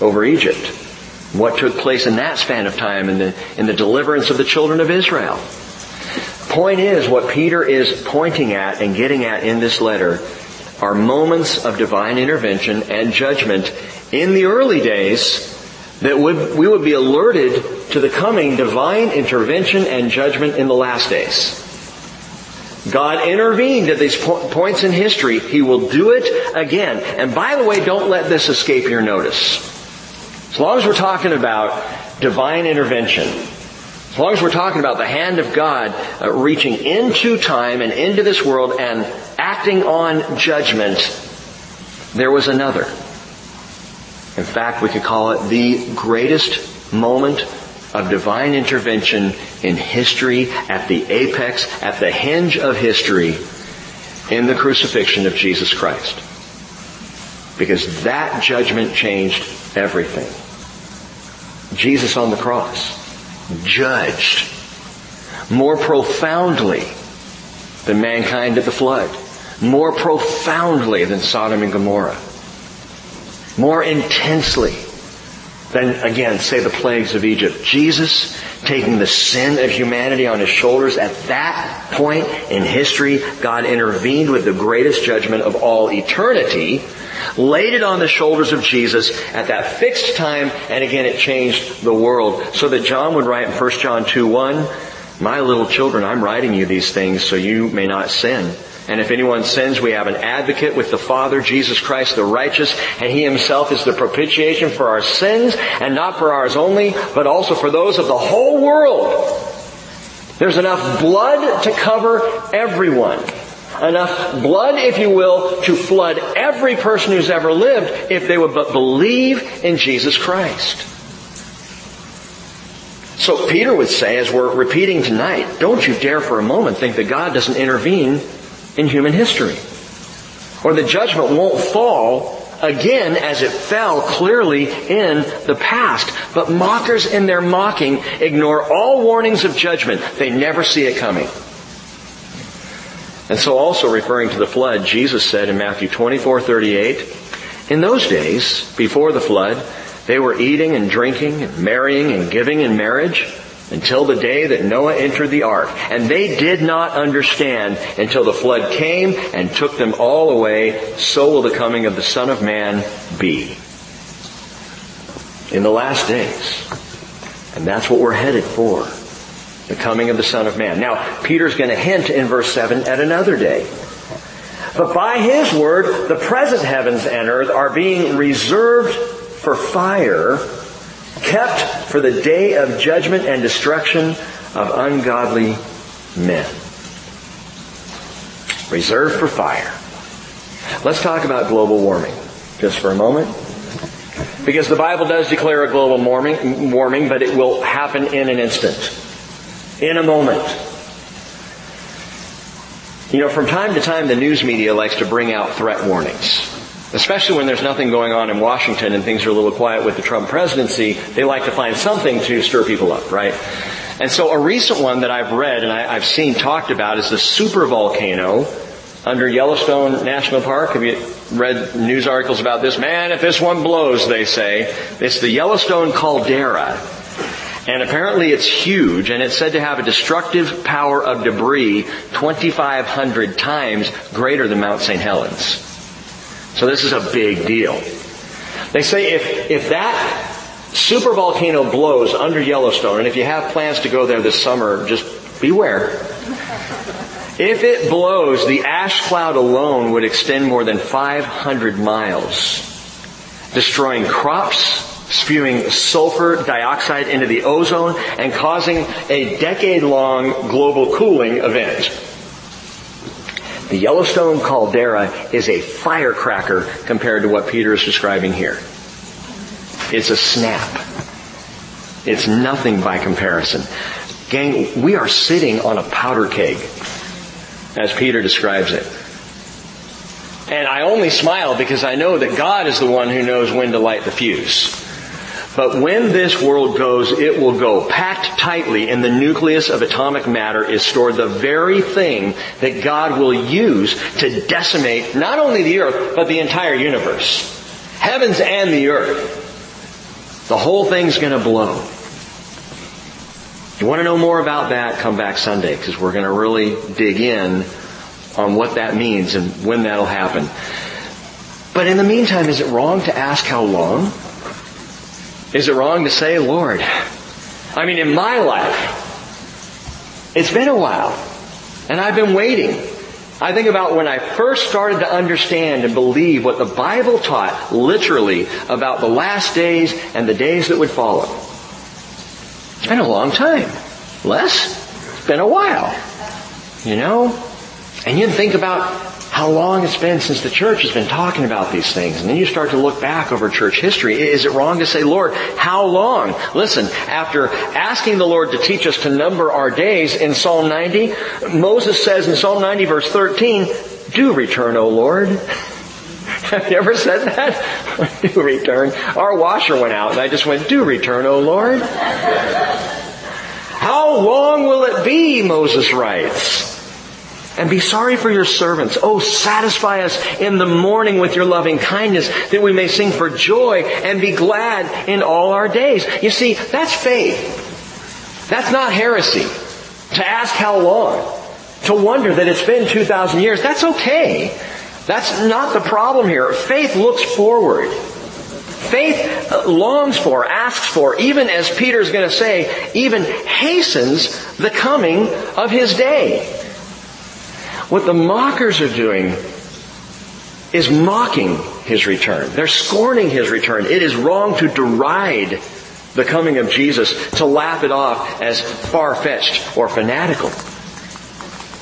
over 0.00 0.24
Egypt. 0.24 0.87
What 1.32 1.58
took 1.58 1.76
place 1.76 2.06
in 2.06 2.16
that 2.16 2.38
span 2.38 2.66
of 2.66 2.76
time 2.76 3.08
in 3.08 3.18
the, 3.18 3.34
in 3.58 3.66
the 3.66 3.74
deliverance 3.74 4.30
of 4.30 4.38
the 4.38 4.44
children 4.44 4.80
of 4.80 4.90
Israel. 4.90 5.38
Point 6.48 6.80
is, 6.80 7.06
what 7.08 7.30
Peter 7.30 7.62
is 7.62 8.02
pointing 8.06 8.54
at 8.54 8.80
and 8.80 8.96
getting 8.96 9.24
at 9.24 9.44
in 9.44 9.60
this 9.60 9.80
letter 9.80 10.20
are 10.80 10.94
moments 10.94 11.64
of 11.64 11.76
divine 11.76 12.16
intervention 12.16 12.84
and 12.84 13.12
judgment 13.12 13.70
in 14.12 14.32
the 14.32 14.46
early 14.46 14.80
days 14.80 15.54
that 16.00 16.18
would, 16.18 16.56
we 16.56 16.66
would 16.66 16.84
be 16.84 16.92
alerted 16.92 17.90
to 17.90 18.00
the 18.00 18.08
coming 18.08 18.56
divine 18.56 19.10
intervention 19.10 19.84
and 19.84 20.10
judgment 20.10 20.56
in 20.56 20.68
the 20.68 20.74
last 20.74 21.10
days. 21.10 21.64
God 22.90 23.28
intervened 23.28 23.90
at 23.90 23.98
these 23.98 24.16
po- 24.16 24.48
points 24.48 24.84
in 24.84 24.92
history. 24.92 25.40
He 25.40 25.60
will 25.60 25.90
do 25.90 26.12
it 26.12 26.56
again. 26.56 26.98
And 27.18 27.34
by 27.34 27.56
the 27.56 27.64
way, 27.64 27.84
don't 27.84 28.08
let 28.08 28.28
this 28.28 28.48
escape 28.48 28.84
your 28.84 29.02
notice. 29.02 29.77
As 30.50 30.58
long 30.58 30.78
as 30.78 30.86
we're 30.86 30.94
talking 30.94 31.32
about 31.32 32.20
divine 32.20 32.66
intervention, 32.66 33.28
as 33.28 34.18
long 34.18 34.32
as 34.32 34.40
we're 34.40 34.50
talking 34.50 34.80
about 34.80 34.96
the 34.96 35.06
hand 35.06 35.38
of 35.38 35.52
God 35.52 35.94
uh, 36.22 36.32
reaching 36.32 36.74
into 36.74 37.36
time 37.38 37.82
and 37.82 37.92
into 37.92 38.22
this 38.22 38.42
world 38.42 38.72
and 38.80 39.04
acting 39.38 39.82
on 39.82 40.38
judgment, 40.38 40.98
there 42.14 42.30
was 42.30 42.48
another. 42.48 42.84
In 44.38 44.44
fact, 44.44 44.82
we 44.82 44.88
could 44.88 45.02
call 45.02 45.32
it 45.32 45.48
the 45.48 45.94
greatest 45.94 46.92
moment 46.92 47.42
of 47.94 48.08
divine 48.08 48.54
intervention 48.54 49.34
in 49.62 49.76
history 49.76 50.50
at 50.50 50.88
the 50.88 51.04
apex, 51.10 51.82
at 51.82 52.00
the 52.00 52.10
hinge 52.10 52.56
of 52.56 52.76
history 52.76 53.36
in 54.30 54.46
the 54.46 54.54
crucifixion 54.54 55.26
of 55.26 55.34
Jesus 55.34 55.74
Christ. 55.74 56.16
Because 57.58 58.04
that 58.04 58.42
judgment 58.42 58.94
changed 58.94 59.42
everything. 59.76 60.28
Jesus 61.76 62.16
on 62.16 62.30
the 62.30 62.36
cross 62.36 62.96
judged 63.64 64.50
more 65.50 65.76
profoundly 65.76 66.84
than 67.84 68.00
mankind 68.00 68.58
at 68.58 68.64
the 68.64 68.72
flood, 68.72 69.10
more 69.62 69.92
profoundly 69.92 71.04
than 71.04 71.20
Sodom 71.20 71.62
and 71.62 71.72
Gomorrah, 71.72 72.18
more 73.56 73.82
intensely 73.82 74.76
than, 75.72 75.94
again, 76.04 76.38
say 76.38 76.60
the 76.60 76.70
plagues 76.70 77.14
of 77.14 77.24
Egypt. 77.24 77.62
Jesus 77.62 78.40
taking 78.64 78.98
the 78.98 79.06
sin 79.06 79.62
of 79.62 79.70
humanity 79.70 80.26
on 80.26 80.40
his 80.40 80.48
shoulders. 80.48 80.96
At 80.96 81.14
that 81.28 81.90
point 81.92 82.26
in 82.50 82.62
history, 82.62 83.20
God 83.40 83.64
intervened 83.64 84.30
with 84.30 84.44
the 84.44 84.52
greatest 84.52 85.04
judgment 85.04 85.42
of 85.42 85.56
all 85.56 85.90
eternity, 85.90 86.82
laid 87.36 87.74
it 87.74 87.82
on 87.82 87.98
the 87.98 88.08
shoulders 88.08 88.52
of 88.52 88.62
Jesus 88.62 89.10
at 89.32 89.48
that 89.48 89.78
fixed 89.78 90.16
time, 90.16 90.50
and 90.70 90.82
again 90.82 91.06
it 91.06 91.18
changed 91.18 91.82
the 91.82 91.94
world. 91.94 92.54
So 92.54 92.68
that 92.70 92.84
John 92.84 93.14
would 93.14 93.26
write 93.26 93.48
in 93.48 93.52
1 93.52 93.70
John 93.72 94.04
2 94.04 94.26
1, 94.26 94.66
My 95.20 95.40
little 95.40 95.66
children, 95.66 96.04
I'm 96.04 96.24
writing 96.24 96.54
you 96.54 96.66
these 96.66 96.92
things 96.92 97.22
so 97.22 97.36
you 97.36 97.68
may 97.68 97.86
not 97.86 98.10
sin. 98.10 98.56
And 98.88 99.02
if 99.02 99.10
anyone 99.10 99.44
sins, 99.44 99.82
we 99.82 99.92
have 99.92 100.06
an 100.06 100.16
advocate 100.16 100.74
with 100.74 100.90
the 100.90 100.96
Father, 100.96 101.42
Jesus 101.42 101.78
Christ 101.78 102.16
the 102.16 102.24
righteous, 102.24 102.74
and 103.00 103.12
He 103.12 103.22
Himself 103.22 103.70
is 103.70 103.84
the 103.84 103.92
propitiation 103.92 104.70
for 104.70 104.88
our 104.88 105.02
sins, 105.02 105.54
and 105.58 105.94
not 105.94 106.18
for 106.18 106.32
ours 106.32 106.56
only, 106.56 106.92
but 107.14 107.26
also 107.26 107.54
for 107.54 107.70
those 107.70 107.98
of 107.98 108.06
the 108.06 108.16
whole 108.16 108.62
world. 108.62 109.44
There's 110.38 110.56
enough 110.56 111.00
blood 111.00 111.64
to 111.64 111.72
cover 111.72 112.22
everyone. 112.54 113.18
Enough 113.82 114.42
blood, 114.42 114.76
if 114.76 114.98
you 114.98 115.10
will, 115.10 115.60
to 115.62 115.76
flood 115.76 116.18
every 116.18 116.74
person 116.74 117.12
who's 117.12 117.28
ever 117.28 117.52
lived 117.52 118.10
if 118.10 118.26
they 118.26 118.38
would 118.38 118.54
but 118.54 118.72
believe 118.72 119.64
in 119.64 119.76
Jesus 119.76 120.16
Christ. 120.16 120.86
So 123.18 123.48
Peter 123.48 123.74
would 123.74 123.88
say, 123.88 124.16
as 124.16 124.32
we're 124.32 124.54
repeating 124.54 125.02
tonight, 125.02 125.58
don't 125.58 125.86
you 125.86 125.94
dare 125.94 126.20
for 126.20 126.38
a 126.38 126.42
moment 126.42 126.78
think 126.78 126.96
that 126.96 127.04
God 127.04 127.34
doesn't 127.34 127.56
intervene 127.56 128.20
in 128.78 128.86
human 128.86 129.12
history. 129.12 129.58
Or 130.64 130.72
the 130.72 130.84
judgment 130.84 131.30
won't 131.30 131.60
fall 131.60 132.42
again 132.62 133.16
as 133.16 133.42
it 133.42 133.50
fell 133.50 134.00
clearly 134.00 134.64
in 134.64 135.22
the 135.46 135.56
past. 135.58 136.12
But 136.34 136.50
mockers 136.50 137.06
in 137.06 137.26
their 137.26 137.40
mocking 137.40 137.98
ignore 138.20 138.62
all 138.62 139.02
warnings 139.02 139.44
of 139.44 139.56
judgment. 139.56 140.00
They 140.16 140.30
never 140.30 140.64
see 140.64 140.84
it 140.84 140.96
coming. 140.96 141.28
And 143.28 143.38
so 143.38 143.58
also 143.58 143.90
referring 143.90 144.30
to 144.30 144.38
the 144.38 144.46
flood, 144.46 144.86
Jesus 144.86 145.24
said 145.24 145.48
in 145.48 145.58
Matthew 145.58 145.88
24, 145.88 146.40
38, 146.40 147.16
in 147.68 147.82
those 147.82 148.08
days, 148.08 148.74
before 148.76 149.12
the 149.12 149.20
flood, 149.20 149.62
they 150.06 150.18
were 150.18 150.38
eating 150.38 150.74
and 150.74 150.90
drinking 150.90 151.42
and 151.42 151.58
marrying 151.58 152.12
and 152.12 152.30
giving 152.30 152.60
in 152.60 152.78
marriage 152.78 153.26
until 153.70 154.04
the 154.04 154.16
day 154.16 154.46
that 154.48 154.64
Noah 154.64 154.96
entered 154.96 155.28
the 155.28 155.42
ark. 155.42 155.68
And 155.90 156.08
they 156.08 156.36
did 156.36 156.62
not 156.62 156.92
understand 156.92 157.76
until 157.98 158.24
the 158.24 158.32
flood 158.32 158.72
came 158.72 159.14
and 159.34 159.50
took 159.50 159.76
them 159.76 159.94
all 159.98 160.30
away. 160.30 160.94
So 160.96 161.30
will 161.30 161.42
the 161.42 161.50
coming 161.50 161.86
of 161.86 161.96
the 161.96 162.02
Son 162.02 162.30
of 162.30 162.42
Man 162.42 162.84
be. 163.18 163.56
In 165.54 165.62
the 165.62 165.70
last 165.70 166.08
days. 166.08 166.68
And 167.56 167.66
that's 167.66 167.90
what 167.90 168.00
we're 168.00 168.12
headed 168.12 168.44
for. 168.44 168.86
The 169.68 169.80
coming 169.80 170.08
of 170.08 170.16
the 170.16 170.22
Son 170.22 170.46
of 170.46 170.56
Man. 170.56 170.80
Now, 170.80 171.22
Peter's 171.22 171.54
going 171.54 171.70
to 171.70 171.76
hint 171.76 172.08
in 172.08 172.26
verse 172.26 172.50
7 172.52 172.88
at 172.88 173.00
another 173.00 173.36
day. 173.36 173.68
But 174.76 174.94
by 174.94 175.18
his 175.18 175.52
word, 175.52 176.08
the 176.08 176.16
present 176.16 176.62
heavens 176.62 177.04
and 177.04 177.28
earth 177.28 177.50
are 177.50 177.70
being 177.70 178.16
reserved 178.16 178.94
for 178.94 179.56
fire 179.56 180.38
kept 181.22 181.90
for 181.90 182.00
the 182.00 182.22
day 182.22 182.54
of 182.54 182.78
judgment 182.78 183.26
and 183.26 183.42
destruction 183.42 184.16
of 184.54 184.70
ungodly 184.74 185.56
men. 186.16 186.46
Reserved 188.70 189.18
for 189.18 189.28
fire. 189.28 189.72
Let's 190.84 191.02
talk 191.02 191.24
about 191.24 191.48
global 191.48 191.80
warming 191.80 192.14
just 192.58 192.78
for 192.78 192.90
a 192.90 192.94
moment. 192.94 193.28
Because 194.44 194.68
the 194.68 194.76
Bible 194.76 195.06
does 195.06 195.28
declare 195.28 195.64
a 195.64 195.70
global 195.70 196.02
warming, 196.04 196.70
warming, 196.70 197.08
but 197.08 197.22
it 197.22 197.36
will 197.36 197.62
happen 197.62 198.14
in 198.14 198.28
an 198.28 198.38
instant. 198.38 198.76
In 199.80 199.96
a 199.96 200.02
moment. 200.02 200.42
You 203.12 203.20
know, 203.20 203.28
from 203.28 203.46
time 203.46 203.74
to 203.74 203.80
time 203.80 204.08
the 204.08 204.16
news 204.16 204.44
media 204.44 204.74
likes 204.74 204.96
to 204.96 205.06
bring 205.06 205.32
out 205.32 205.52
threat 205.52 205.86
warnings. 205.86 206.57
Especially 206.92 207.36
when 207.36 207.46
there's 207.46 207.62
nothing 207.62 207.90
going 207.90 208.12
on 208.12 208.30
in 208.30 208.40
Washington 208.40 208.94
and 208.94 209.04
things 209.04 209.26
are 209.26 209.30
a 209.30 209.32
little 209.32 209.52
quiet 209.52 209.84
with 209.84 209.96
the 209.96 210.02
Trump 210.02 210.28
presidency, 210.28 210.94
they 210.94 211.22
like 211.22 211.44
to 211.44 211.50
find 211.50 211.76
something 211.76 212.20
to 212.20 212.40
stir 212.40 212.64
people 212.64 212.92
up, 212.92 213.10
right? 213.12 213.34
And 214.00 214.10
so 214.10 214.30
a 214.30 214.38
recent 214.38 214.80
one 214.80 215.00
that 215.00 215.10
I've 215.10 215.32
read 215.32 215.64
and 215.64 215.72
I, 215.72 215.94
have 215.94 216.04
seen 216.04 216.34
talked 216.34 216.70
about 216.70 216.98
is 216.98 217.10
the 217.10 217.18
super 217.18 217.66
volcano 217.66 218.46
under 219.04 219.28
Yellowstone 219.28 220.04
National 220.04 220.40
Park. 220.40 220.70
Have 220.70 220.84
you 220.84 221.04
read 221.32 221.76
news 221.76 222.06
articles 222.06 222.40
about 222.40 222.62
this? 222.62 222.78
Man, 222.78 223.12
if 223.12 223.20
this 223.20 223.40
one 223.40 223.62
blows, 223.62 224.08
they 224.08 224.24
say. 224.24 224.74
It's 225.00 225.20
the 225.20 225.28
Yellowstone 225.28 225.92
caldera. 225.92 226.80
And 227.66 227.82
apparently 227.82 228.32
it's 228.32 228.46
huge 228.46 229.10
and 229.10 229.22
it's 229.22 229.36
said 229.36 229.52
to 229.52 229.60
have 229.60 229.78
a 229.78 229.82
destructive 229.82 230.64
power 230.64 231.04
of 231.04 231.22
debris 231.22 231.82
2,500 231.82 233.36
times 233.36 233.90
greater 234.14 234.48
than 234.48 234.60
Mount 234.60 234.80
St. 234.80 235.00
Helens. 235.00 235.67
So 236.58 236.66
this 236.66 236.82
is 236.82 236.92
a 236.92 237.08
big 237.12 237.46
deal. 237.46 237.74
They 238.72 238.82
say 238.82 239.12
if, 239.12 239.48
if 239.48 239.68
that 239.68 240.34
super 240.72 241.14
volcano 241.14 241.70
blows 241.70 242.12
under 242.14 242.40
Yellowstone, 242.42 242.98
and 242.98 243.06
if 243.06 243.14
you 243.14 243.24
have 243.24 243.52
plans 243.52 243.78
to 243.80 243.88
go 243.88 244.06
there 244.06 244.20
this 244.20 244.42
summer, 244.42 244.84
just 244.88 245.40
beware. 245.40 245.90
If 247.38 247.62
it 247.62 247.88
blows, 247.88 248.44
the 248.48 248.64
ash 248.64 249.06
cloud 249.06 249.36
alone 249.36 249.92
would 249.92 250.02
extend 250.02 250.46
more 250.46 250.64
than 250.64 250.78
500 250.78 251.78
miles, 251.78 252.58
destroying 253.54 254.04
crops, 254.04 254.58
spewing 255.14 255.70
sulfur 255.70 256.42
dioxide 256.44 257.06
into 257.06 257.28
the 257.28 257.44
ozone, 257.44 257.94
and 258.18 258.32
causing 258.32 258.78
a 259.08 259.38
decade-long 259.38 260.48
global 260.48 260.96
cooling 260.96 261.36
event. 261.36 261.88
The 263.68 263.76
Yellowstone 263.76 264.40
caldera 264.40 265.10
is 265.32 265.48
a 265.50 265.60
firecracker 265.60 266.62
compared 266.86 267.22
to 267.22 267.28
what 267.28 267.48
Peter 267.48 267.74
is 267.74 267.84
describing 267.84 268.32
here. 268.32 268.58
It's 269.92 270.08
a 270.08 270.16
snap. 270.16 270.86
It's 272.06 272.26
nothing 272.26 272.80
by 272.80 272.98
comparison. 272.98 273.62
Gang, 274.30 274.80
we 274.80 274.96
are 274.96 275.08
sitting 275.08 275.60
on 275.60 275.76
a 275.76 275.82
powder 275.82 276.28
keg, 276.28 276.56
as 277.76 277.92
Peter 277.92 278.22
describes 278.22 278.72
it. 278.72 278.86
And 280.50 280.66
I 280.66 280.82
only 280.82 281.10
smile 281.10 281.56
because 281.56 281.84
I 281.84 281.94
know 281.94 282.18
that 282.18 282.38
God 282.38 282.66
is 282.66 282.80
the 282.80 282.90
one 282.90 283.08
who 283.08 283.22
knows 283.22 283.52
when 283.52 283.72
to 283.72 283.78
light 283.78 284.04
the 284.04 284.10
fuse. 284.10 284.87
But 285.58 285.80
when 285.82 286.12
this 286.12 286.40
world 286.40 286.78
goes, 286.78 287.10
it 287.10 287.40
will 287.40 287.58
go. 287.58 287.84
Packed 287.88 288.38
tightly 288.38 288.88
in 288.88 289.00
the 289.00 289.10
nucleus 289.10 289.70
of 289.70 289.82
atomic 289.82 290.28
matter 290.28 290.64
is 290.64 290.82
stored 290.82 291.16
the 291.16 291.26
very 291.26 291.80
thing 291.80 292.36
that 292.60 292.84
God 292.84 293.18
will 293.18 293.34
use 293.34 294.00
to 294.18 294.46
decimate 294.46 295.16
not 295.16 295.40
only 295.40 295.64
the 295.64 295.80
earth, 295.80 296.14
but 296.14 296.28
the 296.28 296.38
entire 296.38 296.74
universe. 296.74 297.42
Heavens 297.98 298.38
and 298.38 298.70
the 298.72 298.90
earth. 298.90 300.46
The 300.46 300.56
whole 300.56 300.84
thing's 300.84 301.18
gonna 301.18 301.40
blow. 301.40 301.84
You 303.80 303.88
want 303.88 303.98
to 303.98 304.04
know 304.04 304.16
more 304.16 304.38
about 304.38 304.68
that? 304.68 305.00
Come 305.00 305.16
back 305.16 305.38
Sunday 305.38 305.76
because 305.76 305.98
we're 305.98 306.12
going 306.12 306.24
to 306.24 306.32
really 306.32 306.76
dig 306.94 307.20
in 307.20 307.64
on 308.36 308.54
what 308.54 308.76
that 308.76 308.96
means 308.96 309.34
and 309.36 309.50
when 309.64 309.84
that'll 309.84 310.04
happen. 310.04 310.48
But 311.74 311.88
in 311.88 311.96
the 311.96 312.04
meantime, 312.04 312.48
is 312.48 312.60
it 312.60 312.72
wrong 312.72 313.02
to 313.02 313.16
ask 313.16 313.44
how 313.44 313.62
long? 313.62 314.12
Is 315.52 315.68
it 315.68 315.74
wrong 315.74 316.04
to 316.04 316.10
say, 316.10 316.38
Lord? 316.38 316.80
I 316.82 317.86
mean, 317.86 317.98
in 317.98 318.14
my 318.14 318.38
life, 318.38 320.34
it's 320.36 320.52
been 320.52 320.68
a 320.68 320.76
while, 320.76 321.12
and 321.88 322.00
I've 322.00 322.14
been 322.14 322.34
waiting. 322.34 322.70
I 323.40 323.52
think 323.52 323.68
about 323.68 323.94
when 323.94 324.08
I 324.08 324.18
first 324.18 324.68
started 324.68 325.00
to 325.00 325.10
understand 325.10 325.84
and 325.84 325.94
believe 325.94 326.44
what 326.44 326.58
the 326.58 326.64
Bible 326.64 327.18
taught 327.18 327.72
literally 327.72 328.46
about 328.68 329.00
the 329.00 329.08
last 329.08 329.54
days 329.54 329.94
and 330.14 330.28
the 330.28 330.34
days 330.34 330.68
that 330.68 330.78
would 330.78 330.90
follow. 330.90 331.24
It's 332.78 332.86
been 332.86 332.98
a 332.98 333.08
long 333.08 333.30
time. 333.30 333.70
Les? 334.24 335.16
It's 335.16 335.26
been 335.26 335.40
a 335.40 335.46
while. 335.46 335.96
You 336.84 336.96
know? 336.96 337.28
And 338.04 338.18
you 338.18 338.28
think 338.28 338.54
about 338.54 339.17
how 339.38 339.48
long 339.48 339.84
it's 339.84 339.96
been 339.96 340.20
since 340.20 340.42
the 340.42 340.50
church 340.50 340.82
has 340.82 340.90
been 340.90 341.06
talking 341.06 341.44
about 341.44 341.70
these 341.70 341.92
things. 341.92 342.20
And 342.20 342.28
then 342.28 342.36
you 342.36 342.44
start 342.44 342.70
to 342.70 342.76
look 342.76 343.00
back 343.00 343.30
over 343.30 343.48
church 343.48 343.80
history. 343.80 344.20
Is 344.20 344.44
it 344.44 344.50
wrong 344.50 344.80
to 344.80 344.86
say, 344.86 345.04
Lord, 345.04 345.32
how 345.32 345.86
long? 345.86 346.34
Listen, 346.56 346.86
after 347.06 347.46
asking 347.46 348.18
the 348.18 348.26
Lord 348.26 348.50
to 348.50 348.58
teach 348.58 348.84
us 348.84 348.96
to 349.02 349.10
number 349.10 349.52
our 349.52 349.70
days 349.70 350.16
in 350.16 350.34
Psalm 350.34 350.68
90, 350.68 351.14
Moses 351.56 352.04
says 352.04 352.26
in 352.26 352.34
Psalm 352.34 352.60
90 352.60 352.86
verse 352.86 353.08
13, 353.12 353.68
do 354.10 354.32
return, 354.32 354.76
O 354.76 354.88
Lord. 354.88 355.28
Have 355.28 356.68
you 356.68 356.76
ever 356.76 356.96
said 356.96 357.24
that? 357.26 358.20
do 358.34 358.42
return. 358.42 358.90
Our 359.16 359.36
washer 359.36 359.80
went 359.80 359.92
out 359.92 360.10
and 360.10 360.20
I 360.20 360.26
just 360.26 360.46
went, 360.46 360.68
do 360.68 360.82
return, 360.82 361.26
O 361.26 361.38
Lord. 361.38 361.80
How 363.78 364.16
long 364.16 364.64
will 364.64 364.82
it 364.82 365.04
be, 365.04 365.44
Moses 365.44 365.92
writes 365.92 366.77
and 367.58 367.68
be 367.68 367.80
sorry 367.80 368.16
for 368.16 368.30
your 368.30 368.44
servants. 368.44 368.96
Oh, 369.02 369.18
satisfy 369.18 370.02
us 370.02 370.16
in 370.38 370.58
the 370.58 370.66
morning 370.66 371.18
with 371.18 371.34
your 371.34 371.44
loving 371.44 371.78
kindness 371.78 372.28
that 372.50 372.62
we 372.62 372.72
may 372.72 372.86
sing 372.86 373.10
for 373.10 373.28
joy 373.28 373.82
and 373.82 374.20
be 374.20 374.32
glad 374.32 375.08
in 375.08 375.22
all 375.22 375.52
our 375.52 375.68
days. 375.68 376.06
You 376.22 376.30
see, 376.30 376.54
that's 376.54 376.94
faith. 376.94 378.48
That's 378.48 378.70
not 378.70 378.92
heresy. 378.92 379.46
To 380.14 380.26
ask 380.26 380.54
how 380.54 380.80
long. 380.80 381.34
To 381.84 381.94
wonder 381.94 382.34
that 382.34 382.46
it's 382.46 382.62
been 382.62 382.88
2,000 382.88 383.42
years. 383.42 383.60
That's 383.60 383.84
okay. 383.84 384.56
That's 385.06 385.40
not 385.42 385.74
the 385.74 385.80
problem 385.80 386.28
here. 386.28 386.52
Faith 386.52 386.94
looks 386.94 387.22
forward. 387.22 387.90
Faith 387.90 389.50
uh, 389.50 389.68
longs 389.68 390.16
for, 390.16 390.46
asks 390.46 390.86
for, 390.86 391.16
even 391.16 391.50
as 391.50 391.68
Peter's 391.76 392.12
going 392.12 392.28
to 392.28 392.34
say, 392.34 392.92
even 392.94 393.24
hastens 393.24 394.56
the 394.56 394.70
coming 394.70 395.28
of 395.56 395.70
his 395.70 395.94
day. 395.94 396.57
What 397.88 398.04
the 398.04 398.14
mockers 398.14 398.80
are 398.80 398.94
doing 398.94 399.34
is 400.72 400.90
mocking 400.90 401.56
his 401.84 402.06
return. 402.06 402.50
They're 402.50 402.66
scorning 402.66 403.30
his 403.30 403.48
return. 403.50 403.86
It 403.86 404.02
is 404.02 404.14
wrong 404.14 404.58
to 404.58 404.68
deride 404.68 405.60
the 406.14 406.24
coming 406.24 406.58
of 406.58 406.70
Jesus, 406.70 407.30
to 407.32 407.46
laugh 407.46 407.84
it 407.84 407.92
off 407.92 408.42
as 408.42 408.60
far-fetched 408.60 409.76
or 409.76 409.88
fanatical. 409.88 410.50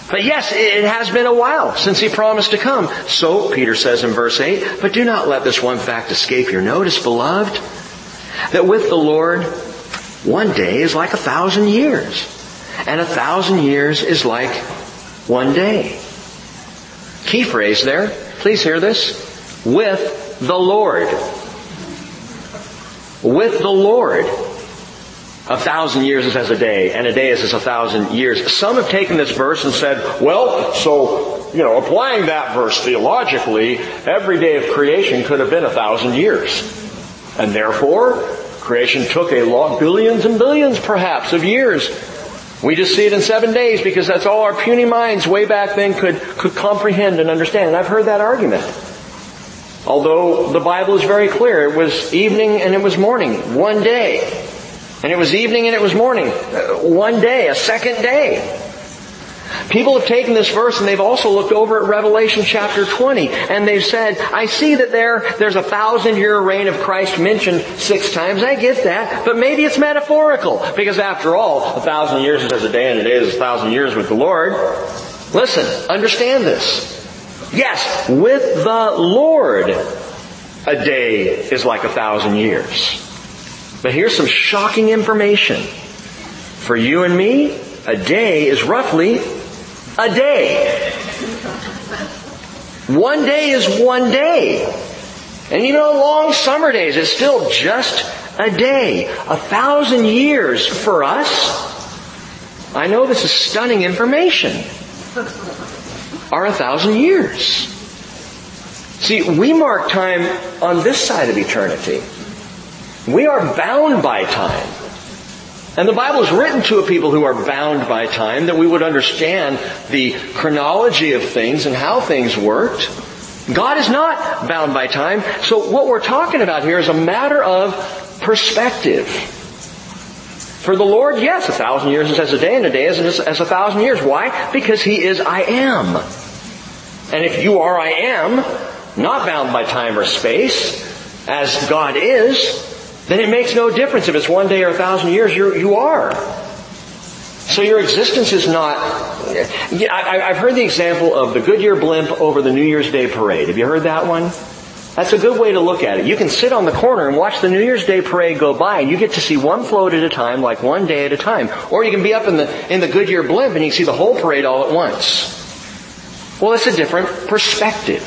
But 0.08 0.22
yes, 0.22 0.52
it 0.52 0.84
has 0.84 1.10
been 1.10 1.26
a 1.26 1.34
while 1.34 1.74
since 1.74 1.98
he 1.98 2.08
promised 2.08 2.52
to 2.52 2.58
come. 2.58 2.88
So, 3.08 3.52
Peter 3.52 3.74
says 3.74 4.04
in 4.04 4.10
verse 4.10 4.38
8, 4.38 4.80
but 4.80 4.92
do 4.92 5.04
not 5.04 5.26
let 5.26 5.42
this 5.42 5.60
one 5.60 5.78
fact 5.78 6.12
escape 6.12 6.52
your 6.52 6.62
notice, 6.62 7.02
beloved, 7.02 7.60
that 8.52 8.66
with 8.66 8.88
the 8.88 8.96
Lord, 8.96 9.42
one 10.24 10.52
day 10.52 10.82
is 10.82 10.94
like 10.94 11.12
a 11.12 11.16
thousand 11.16 11.68
years, 11.68 12.22
and 12.86 13.00
a 13.00 13.06
thousand 13.06 13.64
years 13.64 14.02
is 14.02 14.24
like 14.24 14.52
one 15.28 15.52
day. 15.52 16.00
Key 17.26 17.42
phrase 17.42 17.82
there, 17.82 18.10
please 18.38 18.62
hear 18.62 18.78
this, 18.80 19.64
with 19.64 20.38
the 20.40 20.58
Lord. 20.58 21.08
With 23.22 23.58
the 23.58 23.68
Lord. 23.70 24.26
A 25.48 25.56
thousand 25.56 26.04
years 26.04 26.26
is 26.26 26.34
as 26.34 26.50
a 26.50 26.58
day, 26.58 26.92
and 26.92 27.06
a 27.06 27.12
day 27.12 27.30
is 27.30 27.42
as 27.42 27.52
a 27.52 27.60
thousand 27.60 28.12
years. 28.12 28.52
Some 28.52 28.76
have 28.76 28.88
taken 28.88 29.16
this 29.16 29.30
verse 29.30 29.64
and 29.64 29.72
said, 29.72 30.20
well, 30.20 30.74
so, 30.74 31.52
you 31.52 31.62
know, 31.62 31.78
applying 31.78 32.26
that 32.26 32.54
verse 32.54 32.84
theologically, 32.84 33.78
every 33.78 34.40
day 34.40 34.56
of 34.56 34.74
creation 34.74 35.22
could 35.22 35.38
have 35.38 35.50
been 35.50 35.64
a 35.64 35.70
thousand 35.70 36.14
years. 36.14 36.62
And 37.38 37.52
therefore, 37.52 38.14
creation 38.60 39.04
took 39.04 39.30
a 39.30 39.42
long, 39.44 39.78
billions 39.78 40.24
and 40.24 40.36
billions 40.36 40.80
perhaps 40.80 41.32
of 41.32 41.44
years. 41.44 41.90
We 42.66 42.74
just 42.74 42.96
see 42.96 43.06
it 43.06 43.12
in 43.12 43.20
seven 43.20 43.54
days 43.54 43.80
because 43.80 44.08
that's 44.08 44.26
all 44.26 44.42
our 44.42 44.52
puny 44.52 44.84
minds 44.84 45.24
way 45.24 45.44
back 45.44 45.76
then 45.76 45.94
could, 45.94 46.20
could 46.20 46.56
comprehend 46.56 47.20
and 47.20 47.30
understand. 47.30 47.68
And 47.68 47.76
I've 47.76 47.86
heard 47.86 48.06
that 48.06 48.20
argument. 48.20 48.64
Although 49.86 50.52
the 50.52 50.58
Bible 50.58 50.96
is 50.96 51.04
very 51.04 51.28
clear, 51.28 51.70
it 51.70 51.76
was 51.76 52.12
evening 52.12 52.60
and 52.60 52.74
it 52.74 52.82
was 52.82 52.98
morning, 52.98 53.54
one 53.54 53.84
day. 53.84 54.18
And 55.04 55.12
it 55.12 55.16
was 55.16 55.32
evening 55.32 55.66
and 55.66 55.76
it 55.76 55.80
was 55.80 55.94
morning. 55.94 56.26
One 56.26 57.20
day, 57.20 57.46
a 57.46 57.54
second 57.54 58.02
day. 58.02 58.65
People 59.70 59.98
have 59.98 60.06
taken 60.06 60.34
this 60.34 60.48
verse 60.50 60.78
and 60.78 60.86
they've 60.86 61.00
also 61.00 61.30
looked 61.30 61.52
over 61.52 61.82
at 61.82 61.88
Revelation 61.88 62.44
chapter 62.44 62.84
20 62.84 63.28
and 63.28 63.66
they've 63.66 63.84
said, 63.84 64.18
I 64.18 64.46
see 64.46 64.76
that 64.76 64.92
there, 64.92 65.34
there's 65.38 65.56
a 65.56 65.62
thousand 65.62 66.16
year 66.16 66.38
reign 66.38 66.68
of 66.68 66.76
Christ 66.76 67.18
mentioned 67.18 67.62
six 67.78 68.12
times. 68.12 68.44
I 68.44 68.54
get 68.54 68.84
that, 68.84 69.24
but 69.24 69.36
maybe 69.36 69.64
it's 69.64 69.76
metaphorical 69.76 70.64
because 70.76 70.98
after 71.00 71.34
all, 71.34 71.74
a 71.76 71.80
thousand 71.80 72.22
years 72.22 72.44
is 72.44 72.52
as 72.52 72.62
a 72.62 72.70
day 72.70 72.92
and 72.92 73.00
a 73.00 73.04
day 73.04 73.14
is 73.14 73.34
a 73.34 73.38
thousand 73.38 73.72
years 73.72 73.96
with 73.96 74.08
the 74.08 74.14
Lord. 74.14 74.52
Listen, 75.34 75.90
understand 75.90 76.44
this. 76.44 76.94
Yes, 77.52 78.08
with 78.08 78.62
the 78.62 78.94
Lord, 78.96 79.68
a 79.68 80.84
day 80.84 81.28
is 81.28 81.64
like 81.64 81.82
a 81.82 81.88
thousand 81.88 82.36
years. 82.36 83.02
But 83.82 83.92
here's 83.94 84.16
some 84.16 84.26
shocking 84.26 84.90
information. 84.90 85.56
For 85.56 86.76
you 86.76 87.04
and 87.04 87.16
me, 87.16 87.58
a 87.86 87.96
day 87.96 88.46
is 88.46 88.62
roughly 88.62 89.20
a 89.98 90.14
day. 90.14 90.90
One 92.88 93.24
day 93.24 93.50
is 93.50 93.80
one 93.80 94.10
day. 94.10 94.64
And 95.50 95.62
even 95.62 95.80
on 95.80 95.96
long 95.96 96.32
summer 96.32 96.72
days, 96.72 96.96
it's 96.96 97.10
still 97.10 97.50
just 97.50 98.04
a 98.38 98.50
day. 98.50 99.06
A 99.06 99.36
thousand 99.36 100.04
years 100.04 100.66
for 100.66 101.04
us. 101.04 101.64
I 102.74 102.88
know 102.88 103.06
this 103.06 103.24
is 103.24 103.30
stunning 103.30 103.82
information. 103.82 104.52
Are 106.30 106.46
a 106.46 106.52
thousand 106.52 106.96
years. 106.96 107.68
See, 109.00 109.22
we 109.38 109.52
mark 109.52 109.90
time 109.90 110.22
on 110.62 110.82
this 110.82 111.00
side 111.00 111.30
of 111.30 111.38
eternity. 111.38 112.02
We 113.10 113.26
are 113.26 113.56
bound 113.56 114.02
by 114.02 114.24
time. 114.24 114.66
And 115.76 115.86
the 115.86 115.92
Bible 115.92 116.22
is 116.22 116.30
written 116.30 116.62
to 116.64 116.78
a 116.78 116.86
people 116.86 117.10
who 117.10 117.24
are 117.24 117.34
bound 117.34 117.86
by 117.86 118.06
time 118.06 118.46
that 118.46 118.56
we 118.56 118.66
would 118.66 118.82
understand 118.82 119.58
the 119.90 120.12
chronology 120.32 121.12
of 121.12 121.22
things 121.22 121.66
and 121.66 121.76
how 121.76 122.00
things 122.00 122.34
worked. 122.34 122.88
God 123.52 123.76
is 123.76 123.90
not 123.90 124.48
bound 124.48 124.72
by 124.72 124.86
time. 124.86 125.22
So 125.42 125.70
what 125.70 125.86
we're 125.86 126.02
talking 126.02 126.40
about 126.40 126.64
here 126.64 126.78
is 126.78 126.88
a 126.88 126.94
matter 126.94 127.42
of 127.42 128.18
perspective. 128.22 129.06
For 129.06 130.76
the 130.76 130.84
Lord, 130.84 131.18
yes, 131.18 131.48
a 131.50 131.52
thousand 131.52 131.90
years 131.90 132.10
is 132.10 132.18
as 132.18 132.32
a 132.32 132.38
day 132.38 132.56
and 132.56 132.64
a 132.64 132.70
day 132.70 132.86
is 132.86 133.20
as 133.20 133.40
a 133.40 133.44
thousand 133.44 133.82
years. 133.82 134.02
Why? 134.02 134.50
Because 134.52 134.82
He 134.82 135.04
is 135.04 135.20
I 135.20 135.42
am. 135.42 135.94
And 137.12 137.24
if 137.24 137.44
you 137.44 137.60
are 137.60 137.78
I 137.78 137.90
am, 137.90 138.36
not 139.00 139.26
bound 139.26 139.52
by 139.52 139.64
time 139.64 139.98
or 139.98 140.06
space, 140.06 141.28
as 141.28 141.68
God 141.68 141.96
is, 141.96 142.75
then 143.06 143.20
it 143.20 143.28
makes 143.28 143.54
no 143.54 143.70
difference 143.70 144.08
if 144.08 144.14
it's 144.14 144.28
one 144.28 144.48
day 144.48 144.64
or 144.64 144.68
a 144.68 144.74
thousand 144.74 145.12
years, 145.12 145.34
you're, 145.34 145.56
you 145.56 145.76
are. 145.76 146.14
So 147.46 147.62
your 147.62 147.78
existence 147.78 148.32
is 148.32 148.48
not, 148.48 148.76
I, 148.76 150.20
I've 150.28 150.36
heard 150.36 150.56
the 150.56 150.64
example 150.64 151.14
of 151.14 151.32
the 151.32 151.40
Goodyear 151.40 151.76
blimp 151.76 152.10
over 152.20 152.42
the 152.42 152.52
New 152.52 152.64
Year's 152.64 152.90
Day 152.90 153.08
parade. 153.08 153.48
Have 153.48 153.56
you 153.56 153.66
heard 153.66 153.84
that 153.84 154.06
one? 154.06 154.32
That's 154.96 155.12
a 155.12 155.18
good 155.18 155.38
way 155.38 155.52
to 155.52 155.60
look 155.60 155.84
at 155.84 156.00
it. 156.00 156.06
You 156.06 156.16
can 156.16 156.28
sit 156.28 156.52
on 156.52 156.64
the 156.64 156.72
corner 156.72 157.06
and 157.06 157.16
watch 157.16 157.40
the 157.42 157.48
New 157.48 157.62
Year's 157.62 157.84
Day 157.84 158.02
parade 158.02 158.40
go 158.40 158.52
by 158.52 158.80
and 158.80 158.90
you 158.90 158.96
get 158.96 159.12
to 159.12 159.20
see 159.20 159.36
one 159.36 159.62
float 159.62 159.94
at 159.94 160.02
a 160.02 160.08
time, 160.08 160.40
like 160.42 160.62
one 160.62 160.86
day 160.86 161.04
at 161.04 161.12
a 161.12 161.16
time. 161.16 161.50
Or 161.70 161.84
you 161.84 161.92
can 161.92 162.02
be 162.02 162.14
up 162.14 162.26
in 162.26 162.36
the, 162.36 162.72
in 162.72 162.80
the 162.80 162.88
Goodyear 162.88 163.22
blimp 163.22 163.54
and 163.54 163.64
you 163.64 163.70
see 163.70 163.84
the 163.84 163.92
whole 163.92 164.20
parade 164.20 164.44
all 164.44 164.66
at 164.66 164.74
once. 164.74 166.40
Well, 166.40 166.54
it's 166.54 166.66
a 166.66 166.74
different 166.74 167.28
perspective. 167.28 168.02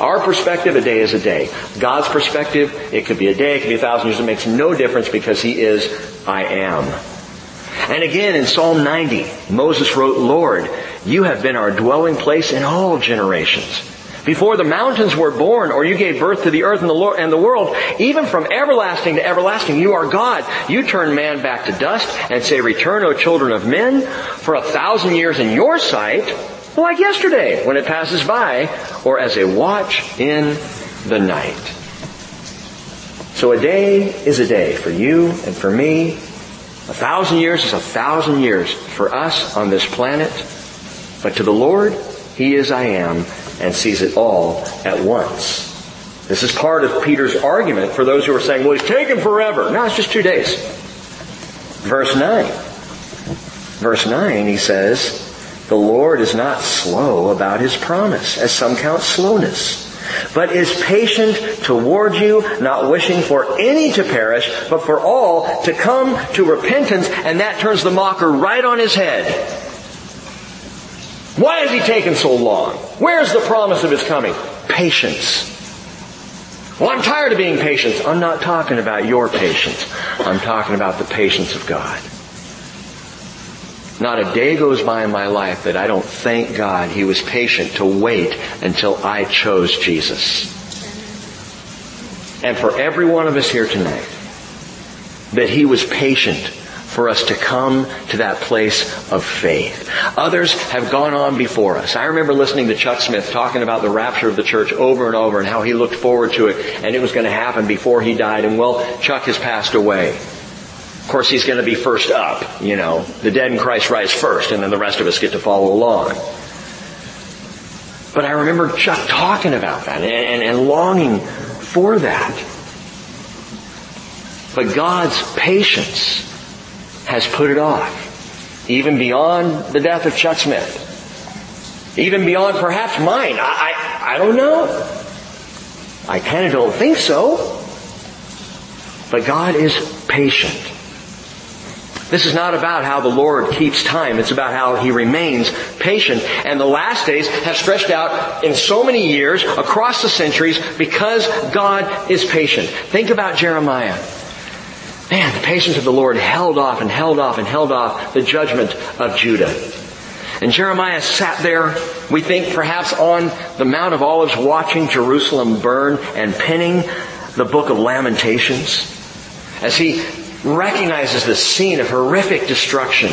Our 0.00 0.20
perspective, 0.20 0.76
a 0.76 0.80
day 0.80 1.00
is 1.00 1.12
a 1.12 1.20
day. 1.20 1.50
God's 1.78 2.08
perspective, 2.08 2.74
it 2.92 3.04
could 3.04 3.18
be 3.18 3.28
a 3.28 3.34
day, 3.34 3.56
it 3.56 3.60
could 3.60 3.68
be 3.68 3.74
a 3.74 3.78
thousand 3.78 4.08
years. 4.08 4.20
It 4.20 4.24
makes 4.24 4.46
no 4.46 4.74
difference 4.74 5.10
because 5.10 5.42
He 5.42 5.60
is 5.60 6.26
I 6.26 6.44
am. 6.44 6.84
And 7.90 8.02
again 8.02 8.34
in 8.34 8.46
Psalm 8.46 8.82
90, 8.82 9.26
Moses 9.52 9.94
wrote, 9.96 10.18
Lord, 10.18 10.70
you 11.04 11.24
have 11.24 11.42
been 11.42 11.56
our 11.56 11.70
dwelling 11.70 12.16
place 12.16 12.52
in 12.52 12.62
all 12.62 12.98
generations. 12.98 13.86
Before 14.24 14.56
the 14.56 14.64
mountains 14.64 15.16
were 15.16 15.30
born, 15.30 15.72
or 15.72 15.84
you 15.84 15.96
gave 15.96 16.20
birth 16.20 16.42
to 16.42 16.50
the 16.50 16.64
earth 16.64 16.80
and 16.80 16.90
the, 16.90 16.94
Lord, 16.94 17.18
and 17.18 17.32
the 17.32 17.38
world, 17.38 17.74
even 17.98 18.26
from 18.26 18.46
everlasting 18.50 19.16
to 19.16 19.26
everlasting, 19.26 19.78
you 19.78 19.94
are 19.94 20.08
God. 20.08 20.44
You 20.70 20.86
turn 20.86 21.14
man 21.14 21.42
back 21.42 21.66
to 21.66 21.72
dust 21.72 22.08
and 22.30 22.42
say, 22.42 22.60
return, 22.60 23.02
O 23.04 23.14
children 23.14 23.52
of 23.52 23.66
men, 23.66 24.02
for 24.02 24.54
a 24.54 24.62
thousand 24.62 25.16
years 25.16 25.38
in 25.38 25.54
your 25.54 25.78
sight 25.78 26.28
like 26.76 26.98
yesterday 26.98 27.66
when 27.66 27.76
it 27.76 27.86
passes 27.86 28.24
by, 28.24 28.68
or 29.04 29.18
as 29.18 29.36
a 29.36 29.44
watch 29.44 30.18
in 30.18 30.56
the 31.06 31.18
night. 31.18 31.56
So 33.34 33.52
a 33.52 33.60
day 33.60 34.02
is 34.02 34.38
a 34.38 34.46
day 34.46 34.76
for 34.76 34.90
you 34.90 35.28
and 35.28 35.56
for 35.56 35.70
me. 35.70 36.12
A 36.12 36.92
thousand 36.92 37.38
years 37.38 37.64
is 37.64 37.72
a 37.72 37.80
thousand 37.80 38.40
years 38.40 38.72
for 38.72 39.14
us 39.14 39.56
on 39.56 39.70
this 39.70 39.86
planet. 39.86 40.32
But 41.22 41.36
to 41.36 41.42
the 41.42 41.52
Lord, 41.52 41.94
He 42.36 42.54
is 42.54 42.70
I 42.70 42.84
am 42.84 43.24
and 43.60 43.74
sees 43.74 44.02
it 44.02 44.16
all 44.16 44.64
at 44.84 45.04
once. 45.04 45.70
This 46.26 46.42
is 46.42 46.52
part 46.52 46.84
of 46.84 47.02
Peter's 47.02 47.34
argument 47.36 47.92
for 47.92 48.04
those 48.04 48.24
who 48.24 48.34
are 48.36 48.40
saying, 48.40 48.64
well, 48.64 48.78
he's 48.78 48.88
taken 48.88 49.18
forever. 49.18 49.70
No, 49.70 49.84
it's 49.84 49.96
just 49.96 50.12
two 50.12 50.22
days. 50.22 50.54
Verse 51.82 52.14
9. 52.14 52.44
Verse 53.80 54.06
9, 54.06 54.46
he 54.46 54.56
says, 54.56 55.19
the 55.70 55.76
Lord 55.76 56.20
is 56.20 56.34
not 56.34 56.60
slow 56.60 57.30
about 57.30 57.60
his 57.60 57.76
promise, 57.76 58.36
as 58.36 58.50
some 58.50 58.76
count 58.76 59.02
slowness, 59.02 59.88
but 60.34 60.50
is 60.50 60.82
patient 60.82 61.36
toward 61.62 62.16
you, 62.16 62.42
not 62.60 62.90
wishing 62.90 63.22
for 63.22 63.56
any 63.60 63.92
to 63.92 64.02
perish, 64.02 64.50
but 64.68 64.82
for 64.82 64.98
all 64.98 65.62
to 65.62 65.72
come 65.72 66.18
to 66.34 66.44
repentance, 66.44 67.08
and 67.08 67.38
that 67.38 67.60
turns 67.60 67.84
the 67.84 67.90
mocker 67.92 68.32
right 68.32 68.64
on 68.64 68.80
his 68.80 68.96
head. 68.96 69.32
Why 71.38 71.60
has 71.60 71.70
he 71.70 71.78
taken 71.78 72.16
so 72.16 72.34
long? 72.34 72.74
Where's 72.98 73.32
the 73.32 73.38
promise 73.38 73.84
of 73.84 73.92
his 73.92 74.02
coming? 74.02 74.34
Patience. 74.66 75.46
Well, 76.80 76.90
I'm 76.90 77.02
tired 77.02 77.30
of 77.30 77.38
being 77.38 77.58
patient. 77.58 78.08
I'm 78.08 78.18
not 78.18 78.42
talking 78.42 78.80
about 78.80 79.06
your 79.06 79.28
patience. 79.28 79.88
I'm 80.18 80.40
talking 80.40 80.74
about 80.74 80.98
the 80.98 81.04
patience 81.04 81.54
of 81.54 81.64
God. 81.68 82.02
Not 84.00 84.18
a 84.18 84.34
day 84.34 84.56
goes 84.56 84.82
by 84.82 85.04
in 85.04 85.10
my 85.10 85.26
life 85.26 85.64
that 85.64 85.76
I 85.76 85.86
don't 85.86 86.04
thank 86.04 86.56
God 86.56 86.90
He 86.90 87.04
was 87.04 87.20
patient 87.20 87.72
to 87.72 87.84
wait 87.84 88.34
until 88.62 88.96
I 88.96 89.24
chose 89.24 89.76
Jesus. 89.78 90.58
And 92.42 92.56
for 92.56 92.80
every 92.80 93.04
one 93.04 93.26
of 93.26 93.36
us 93.36 93.50
here 93.50 93.66
tonight, 93.66 94.08
that 95.34 95.50
He 95.50 95.66
was 95.66 95.84
patient 95.84 96.38
for 96.90 97.08
us 97.08 97.24
to 97.24 97.34
come 97.34 97.86
to 98.08 98.16
that 98.16 98.38
place 98.38 99.12
of 99.12 99.24
faith. 99.24 99.88
Others 100.16 100.52
have 100.70 100.90
gone 100.90 101.14
on 101.14 101.38
before 101.38 101.76
us. 101.76 101.94
I 101.94 102.06
remember 102.06 102.32
listening 102.32 102.66
to 102.68 102.74
Chuck 102.74 103.00
Smith 103.00 103.30
talking 103.30 103.62
about 103.62 103.82
the 103.82 103.90
rapture 103.90 104.28
of 104.28 104.34
the 104.34 104.42
church 104.42 104.72
over 104.72 105.06
and 105.06 105.14
over 105.14 105.38
and 105.38 105.46
how 105.46 105.62
he 105.62 105.72
looked 105.72 105.94
forward 105.94 106.32
to 106.32 106.48
it 106.48 106.56
and 106.84 106.96
it 106.96 107.00
was 107.00 107.12
going 107.12 107.26
to 107.26 107.30
happen 107.30 107.68
before 107.68 108.02
he 108.02 108.14
died. 108.14 108.44
And 108.44 108.58
well, 108.58 108.84
Chuck 108.98 109.22
has 109.24 109.38
passed 109.38 109.74
away. 109.74 110.18
Course, 111.10 111.28
he's 111.28 111.44
going 111.44 111.58
to 111.58 111.64
be 111.64 111.74
first 111.74 112.12
up. 112.12 112.62
You 112.62 112.76
know, 112.76 113.02
the 113.02 113.32
dead 113.32 113.50
in 113.50 113.58
Christ 113.58 113.90
rise 113.90 114.12
first, 114.12 114.52
and 114.52 114.62
then 114.62 114.70
the 114.70 114.78
rest 114.78 115.00
of 115.00 115.08
us 115.08 115.18
get 115.18 115.32
to 115.32 115.40
follow 115.40 115.72
along. 115.72 116.10
But 118.14 118.24
I 118.24 118.30
remember 118.30 118.70
Chuck 118.76 119.08
talking 119.08 119.52
about 119.52 119.86
that 119.86 120.02
and, 120.02 120.04
and, 120.04 120.40
and 120.40 120.68
longing 120.68 121.18
for 121.18 121.98
that. 121.98 122.32
But 124.54 124.72
God's 124.72 125.20
patience 125.34 126.24
has 127.06 127.26
put 127.26 127.50
it 127.50 127.58
off. 127.58 128.68
Even 128.70 128.96
beyond 128.96 129.72
the 129.72 129.80
death 129.80 130.06
of 130.06 130.16
Chuck 130.16 130.36
Smith. 130.36 131.98
Even 131.98 132.24
beyond 132.24 132.56
perhaps 132.58 133.00
mine. 133.00 133.34
I, 133.34 133.74
I, 134.00 134.14
I 134.14 134.18
don't 134.18 134.36
know. 134.36 134.64
I 136.08 136.20
kind 136.20 136.46
of 136.46 136.52
don't 136.52 136.72
think 136.72 136.98
so. 136.98 137.60
But 139.10 139.26
God 139.26 139.56
is 139.56 140.04
patient. 140.06 140.69
This 142.10 142.26
is 142.26 142.34
not 142.34 142.54
about 142.54 142.84
how 142.84 143.00
the 143.00 143.08
Lord 143.08 143.52
keeps 143.52 143.84
time. 143.84 144.18
It's 144.18 144.32
about 144.32 144.52
how 144.52 144.74
He 144.76 144.90
remains 144.90 145.50
patient. 145.78 146.22
And 146.44 146.60
the 146.60 146.66
last 146.66 147.06
days 147.06 147.28
have 147.28 147.56
stretched 147.56 147.90
out 147.90 148.44
in 148.44 148.54
so 148.54 148.82
many 148.82 149.12
years 149.12 149.44
across 149.44 150.02
the 150.02 150.08
centuries 150.08 150.60
because 150.76 151.26
God 151.52 152.10
is 152.10 152.24
patient. 152.24 152.68
Think 152.68 153.10
about 153.10 153.36
Jeremiah. 153.36 153.96
Man, 155.10 155.34
the 155.34 155.44
patience 155.44 155.76
of 155.76 155.84
the 155.84 155.92
Lord 155.92 156.16
held 156.16 156.58
off 156.58 156.80
and 156.80 156.90
held 156.90 157.18
off 157.18 157.38
and 157.38 157.46
held 157.46 157.72
off 157.72 158.12
the 158.14 158.22
judgment 158.22 158.74
of 159.00 159.16
Judah. 159.16 159.52
And 160.40 160.52
Jeremiah 160.52 161.02
sat 161.02 161.42
there, 161.42 161.76
we 162.10 162.22
think 162.22 162.54
perhaps 162.54 162.92
on 162.92 163.30
the 163.58 163.64
Mount 163.64 163.92
of 163.94 164.02
Olives 164.02 164.36
watching 164.36 164.88
Jerusalem 164.88 165.60
burn 165.60 165.98
and 166.14 166.34
penning 166.34 166.82
the 167.36 167.44
book 167.44 167.70
of 167.70 167.78
Lamentations 167.78 168.96
as 169.62 169.76
he 169.76 170.02
recognizes 170.44 171.24
the 171.24 171.36
scene 171.36 171.80
of 171.80 171.88
horrific 171.90 172.46
destruction 172.46 173.12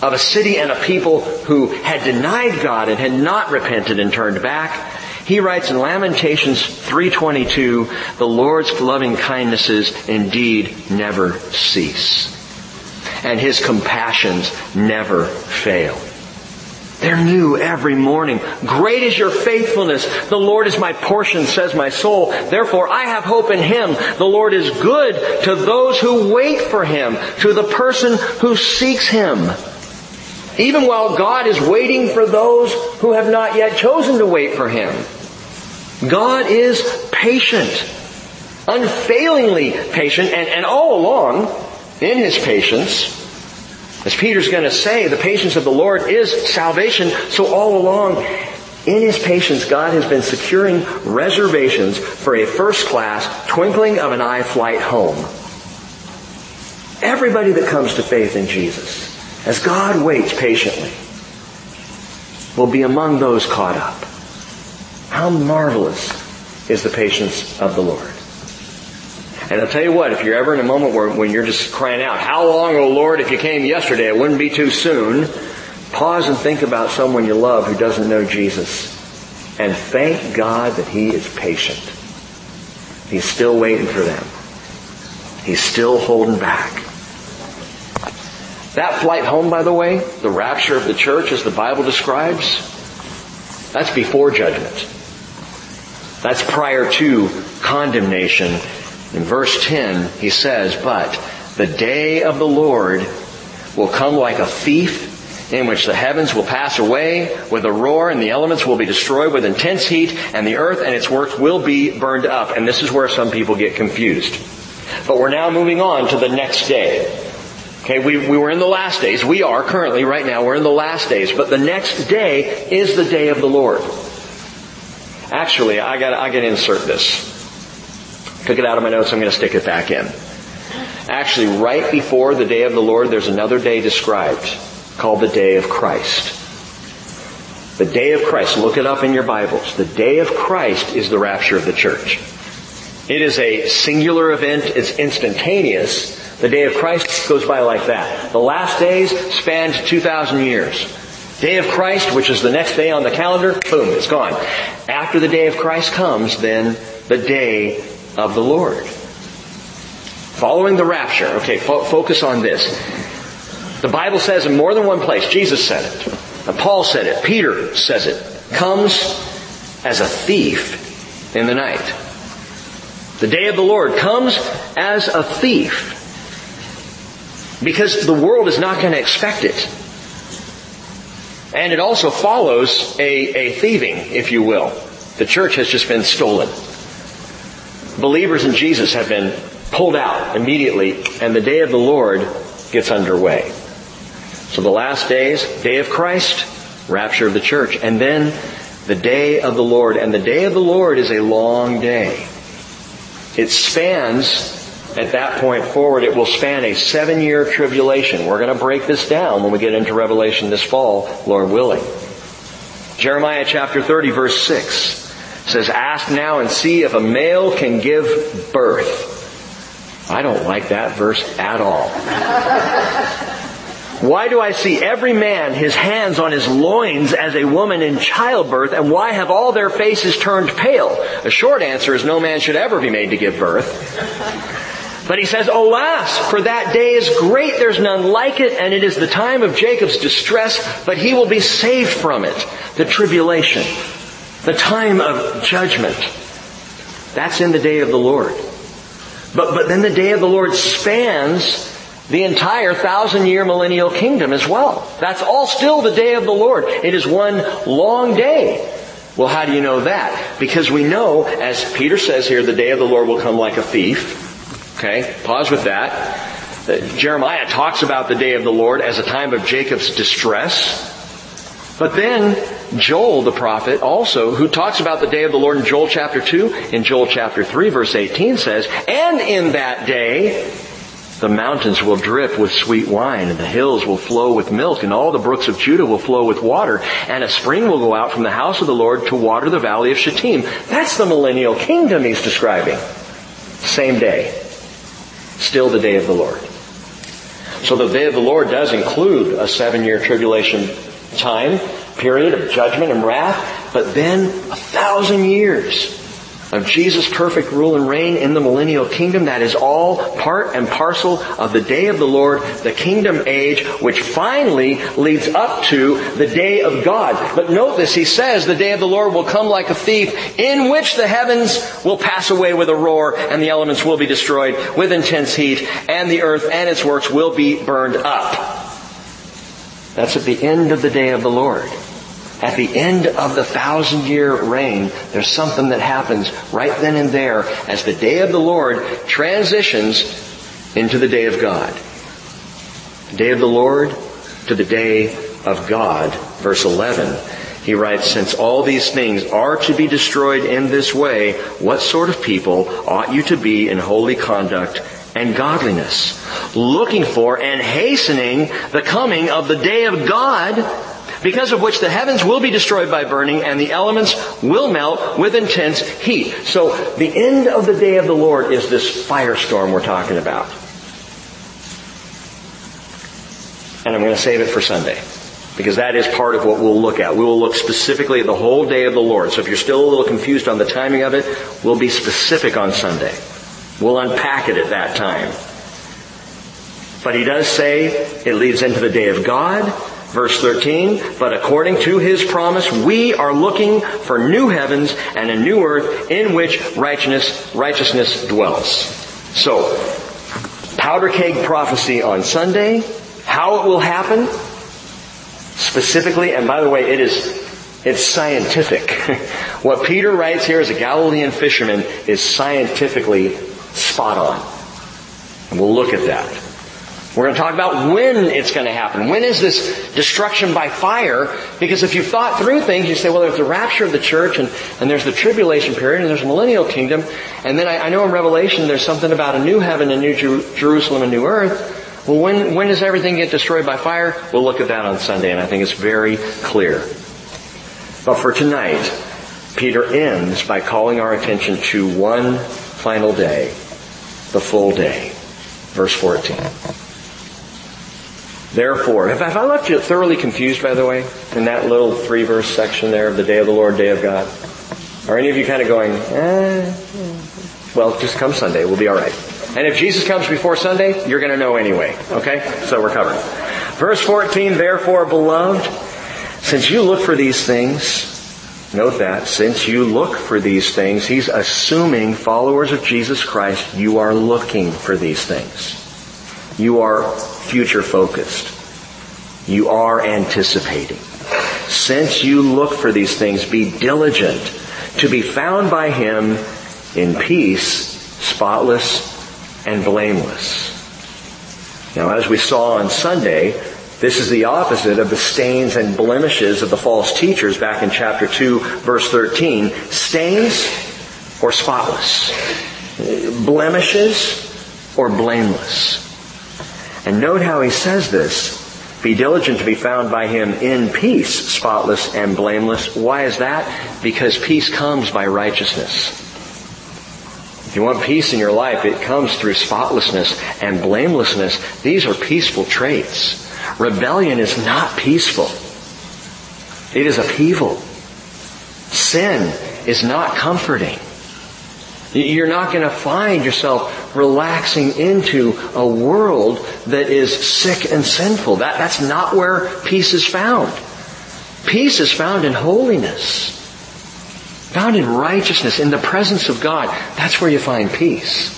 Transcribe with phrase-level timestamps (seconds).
[0.00, 4.12] of a city and a people who had denied God and had not repented and
[4.12, 4.96] turned back.
[5.24, 12.28] He writes in Lamentations 3:22, "The Lord's loving kindnesses indeed never cease,
[13.24, 15.98] and his compassions never fail."
[17.00, 18.40] They're new every morning.
[18.66, 20.04] Great is your faithfulness.
[20.28, 22.30] The Lord is my portion, says my soul.
[22.30, 23.94] Therefore I have hope in Him.
[24.18, 29.06] The Lord is good to those who wait for Him, to the person who seeks
[29.06, 29.48] Him.
[30.58, 34.68] Even while God is waiting for those who have not yet chosen to wait for
[34.68, 34.92] Him.
[36.08, 37.70] God is patient.
[38.66, 41.46] Unfailingly patient and, and all along
[42.00, 43.27] in His patience
[44.04, 47.10] as Peter's going to say, the patience of the Lord is salvation.
[47.30, 48.24] So all along,
[48.86, 54.20] in His patience, God has been securing reservations for a first class, twinkling of an
[54.20, 55.16] eye flight home.
[57.02, 60.92] Everybody that comes to faith in Jesus, as God waits patiently,
[62.56, 64.04] will be among those caught up.
[65.10, 66.10] How marvelous
[66.70, 68.12] is the patience of the Lord.
[69.50, 71.72] And I'll tell you what, if you're ever in a moment where when you're just
[71.72, 75.26] crying out, how long, O Lord, if you came yesterday, it wouldn't be too soon,
[75.90, 78.94] pause and think about someone you love who doesn't know Jesus.
[79.58, 81.78] And thank God that He is patient.
[83.08, 84.22] He's still waiting for them.
[85.44, 86.70] He's still holding back.
[88.74, 92.58] That flight home, by the way, the rapture of the church as the Bible describes,
[93.72, 94.74] that's before judgment.
[96.22, 97.30] That's prior to
[97.62, 98.60] condemnation
[99.14, 101.18] in verse 10, he says, But
[101.56, 103.06] the day of the Lord
[103.76, 108.10] will come like a thief in which the heavens will pass away with a roar
[108.10, 111.38] and the elements will be destroyed with intense heat and the earth and its works
[111.38, 112.56] will be burned up.
[112.56, 114.34] And this is where some people get confused.
[115.06, 117.06] But we're now moving on to the next day.
[117.84, 119.24] Okay, we, we were in the last days.
[119.24, 121.32] We are currently, right now, we're in the last days.
[121.32, 123.80] But the next day is the day of the Lord.
[125.30, 127.37] Actually, I got I got to insert this.
[128.48, 130.10] Took it out of my notes, I'm going to stick it back in.
[131.06, 134.56] Actually, right before the day of the Lord, there's another day described
[134.96, 136.32] called the day of Christ.
[137.76, 139.76] The day of Christ, look it up in your Bibles.
[139.76, 142.18] The day of Christ is the rapture of the church.
[143.10, 146.38] It is a singular event, it's instantaneous.
[146.38, 148.32] The day of Christ goes by like that.
[148.32, 151.38] The last days spanned 2,000 years.
[151.42, 154.32] Day of Christ, which is the next day on the calendar, boom, it's gone.
[154.88, 156.78] After the day of Christ comes, then
[157.08, 158.84] the day of the Lord.
[158.84, 162.66] Following the rapture, okay, fo- focus on this.
[163.80, 166.08] The Bible says in more than one place, Jesus said it,
[166.48, 168.92] uh, Paul said it, Peter says it, comes
[169.84, 171.94] as a thief in the night.
[173.20, 174.36] The day of the Lord comes
[174.76, 175.94] as a thief
[177.62, 179.68] because the world is not going to expect it.
[181.54, 184.70] And it also follows a, a thieving, if you will.
[185.18, 186.48] The church has just been stolen
[188.00, 189.38] believers in Jesus have been
[189.70, 192.20] pulled out immediately and the day of the Lord
[192.70, 193.50] gets underway.
[194.50, 196.46] So the last days, day of Christ,
[196.88, 198.32] rapture of the church, and then
[198.86, 199.96] the day of the Lord.
[199.96, 202.26] And the day of the Lord is a long day.
[203.36, 208.26] It spans, at that point forward, it will span a seven year tribulation.
[208.26, 211.84] We're going to break this down when we get into Revelation this fall, Lord willing.
[212.96, 215.07] Jeremiah chapter 30 verse 6
[215.48, 219.16] says, ask now and see if a male can give birth.
[220.10, 221.88] I don't like that verse at all.
[224.00, 227.98] Why do I see every man his hands on his loins as a woman in
[227.98, 230.94] childbirth, and why have all their faces turned pale?
[231.24, 233.66] The short answer is no man should ever be made to give birth.
[235.08, 238.84] But he says, Alas, for that day is great, there's none like it, and it
[238.84, 242.46] is the time of Jacob's distress, but he will be saved from it,
[242.76, 243.64] the tribulation.
[244.48, 245.94] The time of judgment.
[247.12, 248.34] That's in the day of the Lord.
[249.34, 251.70] But, but then the day of the Lord spans
[252.08, 254.90] the entire thousand year millennial kingdom as well.
[255.00, 256.64] That's all still the day of the Lord.
[256.64, 258.74] It is one long day.
[259.18, 260.38] Well, how do you know that?
[260.40, 263.58] Because we know, as Peter says here, the day of the Lord will come like
[263.58, 264.78] a thief.
[264.78, 265.92] Okay, pause with that.
[266.66, 270.96] Uh, Jeremiah talks about the day of the Lord as a time of Jacob's distress.
[271.78, 275.64] But then Joel the prophet also, who talks about the day of the Lord in
[275.64, 280.50] Joel chapter 2, in Joel chapter 3 verse 18 says, And in that day,
[281.20, 284.92] the mountains will drip with sweet wine, and the hills will flow with milk, and
[284.92, 288.12] all the brooks of Judah will flow with water, and a spring will go out
[288.12, 290.42] from the house of the Lord to water the valley of Shittim.
[290.68, 292.78] That's the millennial kingdom he's describing.
[293.58, 294.30] Same day.
[295.38, 296.40] Still the day of the Lord.
[297.64, 300.68] So the day of the Lord does include a seven year tribulation
[301.16, 301.58] time
[301.98, 305.98] period of judgment and wrath, but then a thousand years
[306.52, 309.26] of Jesus' perfect rule and reign in the millennial kingdom.
[309.26, 313.64] That is all part and parcel of the day of the Lord, the kingdom age,
[313.82, 317.36] which finally leads up to the day of God.
[317.36, 320.38] But note this, he says the day of the Lord will come like a thief,
[320.38, 324.06] in which the heavens will pass away with a roar, and the elements will be
[324.06, 328.32] destroyed with intense heat, and the earth and its works will be burned up.
[329.94, 331.68] That's at the end of the day of the Lord.
[332.40, 337.08] At the end of the thousand year reign, there's something that happens right then and
[337.08, 340.02] there as the day of the Lord transitions
[340.76, 341.72] into the day of God.
[343.10, 343.94] The day of the Lord
[344.46, 345.14] to the day
[345.44, 346.14] of God.
[346.40, 347.18] Verse 11.
[347.64, 352.08] He writes, since all these things are to be destroyed in this way, what sort
[352.08, 354.80] of people ought you to be in holy conduct
[355.14, 356.24] and godliness,
[356.54, 360.54] looking for and hastening the coming of the day of God,
[361.22, 365.18] because of which the heavens will be destroyed by burning and the elements will melt
[365.18, 366.32] with intense heat.
[366.44, 370.46] So the end of the day of the Lord is this firestorm we're talking about.
[373.84, 375.00] And I'm going to save it for Sunday.
[375.56, 377.16] Because that is part of what we'll look at.
[377.16, 379.32] We will look specifically at the whole day of the Lord.
[379.32, 381.24] So if you're still a little confused on the timing of it,
[381.64, 383.12] we'll be specific on Sunday.
[383.80, 385.32] We'll unpack it at that time.
[387.02, 389.64] But he does say it leads into the day of God,
[390.08, 395.38] Verse 13, but according to his promise, we are looking for new heavens and a
[395.38, 398.68] new earth in which righteousness, righteousness dwells.
[399.36, 399.76] So,
[400.78, 402.82] powder keg prophecy on Sunday,
[403.26, 404.28] how it will happen,
[405.58, 407.26] specifically, and by the way, it is,
[407.84, 408.90] it's scientific.
[409.62, 413.36] what Peter writes here as a Galilean fisherman is scientifically
[413.74, 414.58] spot on.
[415.50, 416.37] And we'll look at that.
[417.18, 419.08] We're going to talk about when it's going to happen.
[419.08, 421.36] When is this destruction by fire?
[421.58, 424.38] Because if you've thought through things, you say, well, there's the rapture of the church
[424.38, 424.48] and,
[424.80, 427.02] and there's the tribulation period and there's a millennial kingdom.
[427.44, 430.14] And then I, I know in Revelation there's something about a new heaven, a new
[430.14, 432.06] Jer- Jerusalem, a new earth.
[432.06, 434.14] Well, when, when does everything get destroyed by fire?
[434.32, 436.78] We'll look at that on Sunday and I think it's very clear.
[438.04, 438.92] But for tonight,
[439.56, 443.48] Peter ends by calling our attention to one final day,
[444.30, 445.10] the full day.
[445.74, 446.86] Verse 14.
[448.52, 452.48] Therefore, have, I left you thoroughly confused, by the way, in that little three verse
[452.48, 454.26] section there of the day of the Lord, day of God?
[455.08, 456.74] Are any of you kind of going, eh?
[457.74, 458.64] Well, just come Sunday.
[458.64, 459.12] We'll be alright.
[459.56, 461.96] And if Jesus comes before Sunday, you're going to know anyway.
[462.10, 462.40] Okay?
[462.66, 463.18] So we're covered.
[463.76, 465.64] Verse 14, therefore, beloved,
[466.42, 471.28] since you look for these things, note that, since you look for these things, he's
[471.28, 475.87] assuming followers of Jesus Christ, you are looking for these things.
[476.58, 478.54] You are future focused.
[479.48, 480.98] You are anticipating.
[481.68, 484.42] Since you look for these things, be diligent
[484.98, 486.36] to be found by Him
[486.96, 489.16] in peace, spotless,
[489.66, 490.74] and blameless.
[491.94, 493.52] Now, as we saw on Sunday,
[494.00, 497.90] this is the opposite of the stains and blemishes of the false teachers back in
[497.90, 499.70] chapter 2, verse 13.
[499.90, 500.66] Stains
[501.42, 502.30] or spotless?
[503.44, 506.07] Blemishes or blameless?
[507.06, 508.66] And note how he says this.
[509.02, 512.96] Be diligent to be found by him in peace, spotless and blameless.
[512.96, 514.02] Why is that?
[514.02, 516.26] Because peace comes by righteousness.
[517.68, 521.82] If you want peace in your life, it comes through spotlessness and blamelessness.
[521.82, 523.46] These are peaceful traits.
[523.78, 525.48] Rebellion is not peaceful.
[526.98, 527.76] It is upheaval.
[528.90, 529.52] Sin
[529.86, 530.98] is not comforting.
[532.14, 536.58] You're not going to find yourself relaxing into a world
[536.88, 538.56] that is sick and sinful.
[538.56, 540.72] That, that's not where peace is found.
[541.66, 543.56] Peace is found in holiness.
[544.72, 548.56] Found in righteousness, in the presence of God, that's where you find peace.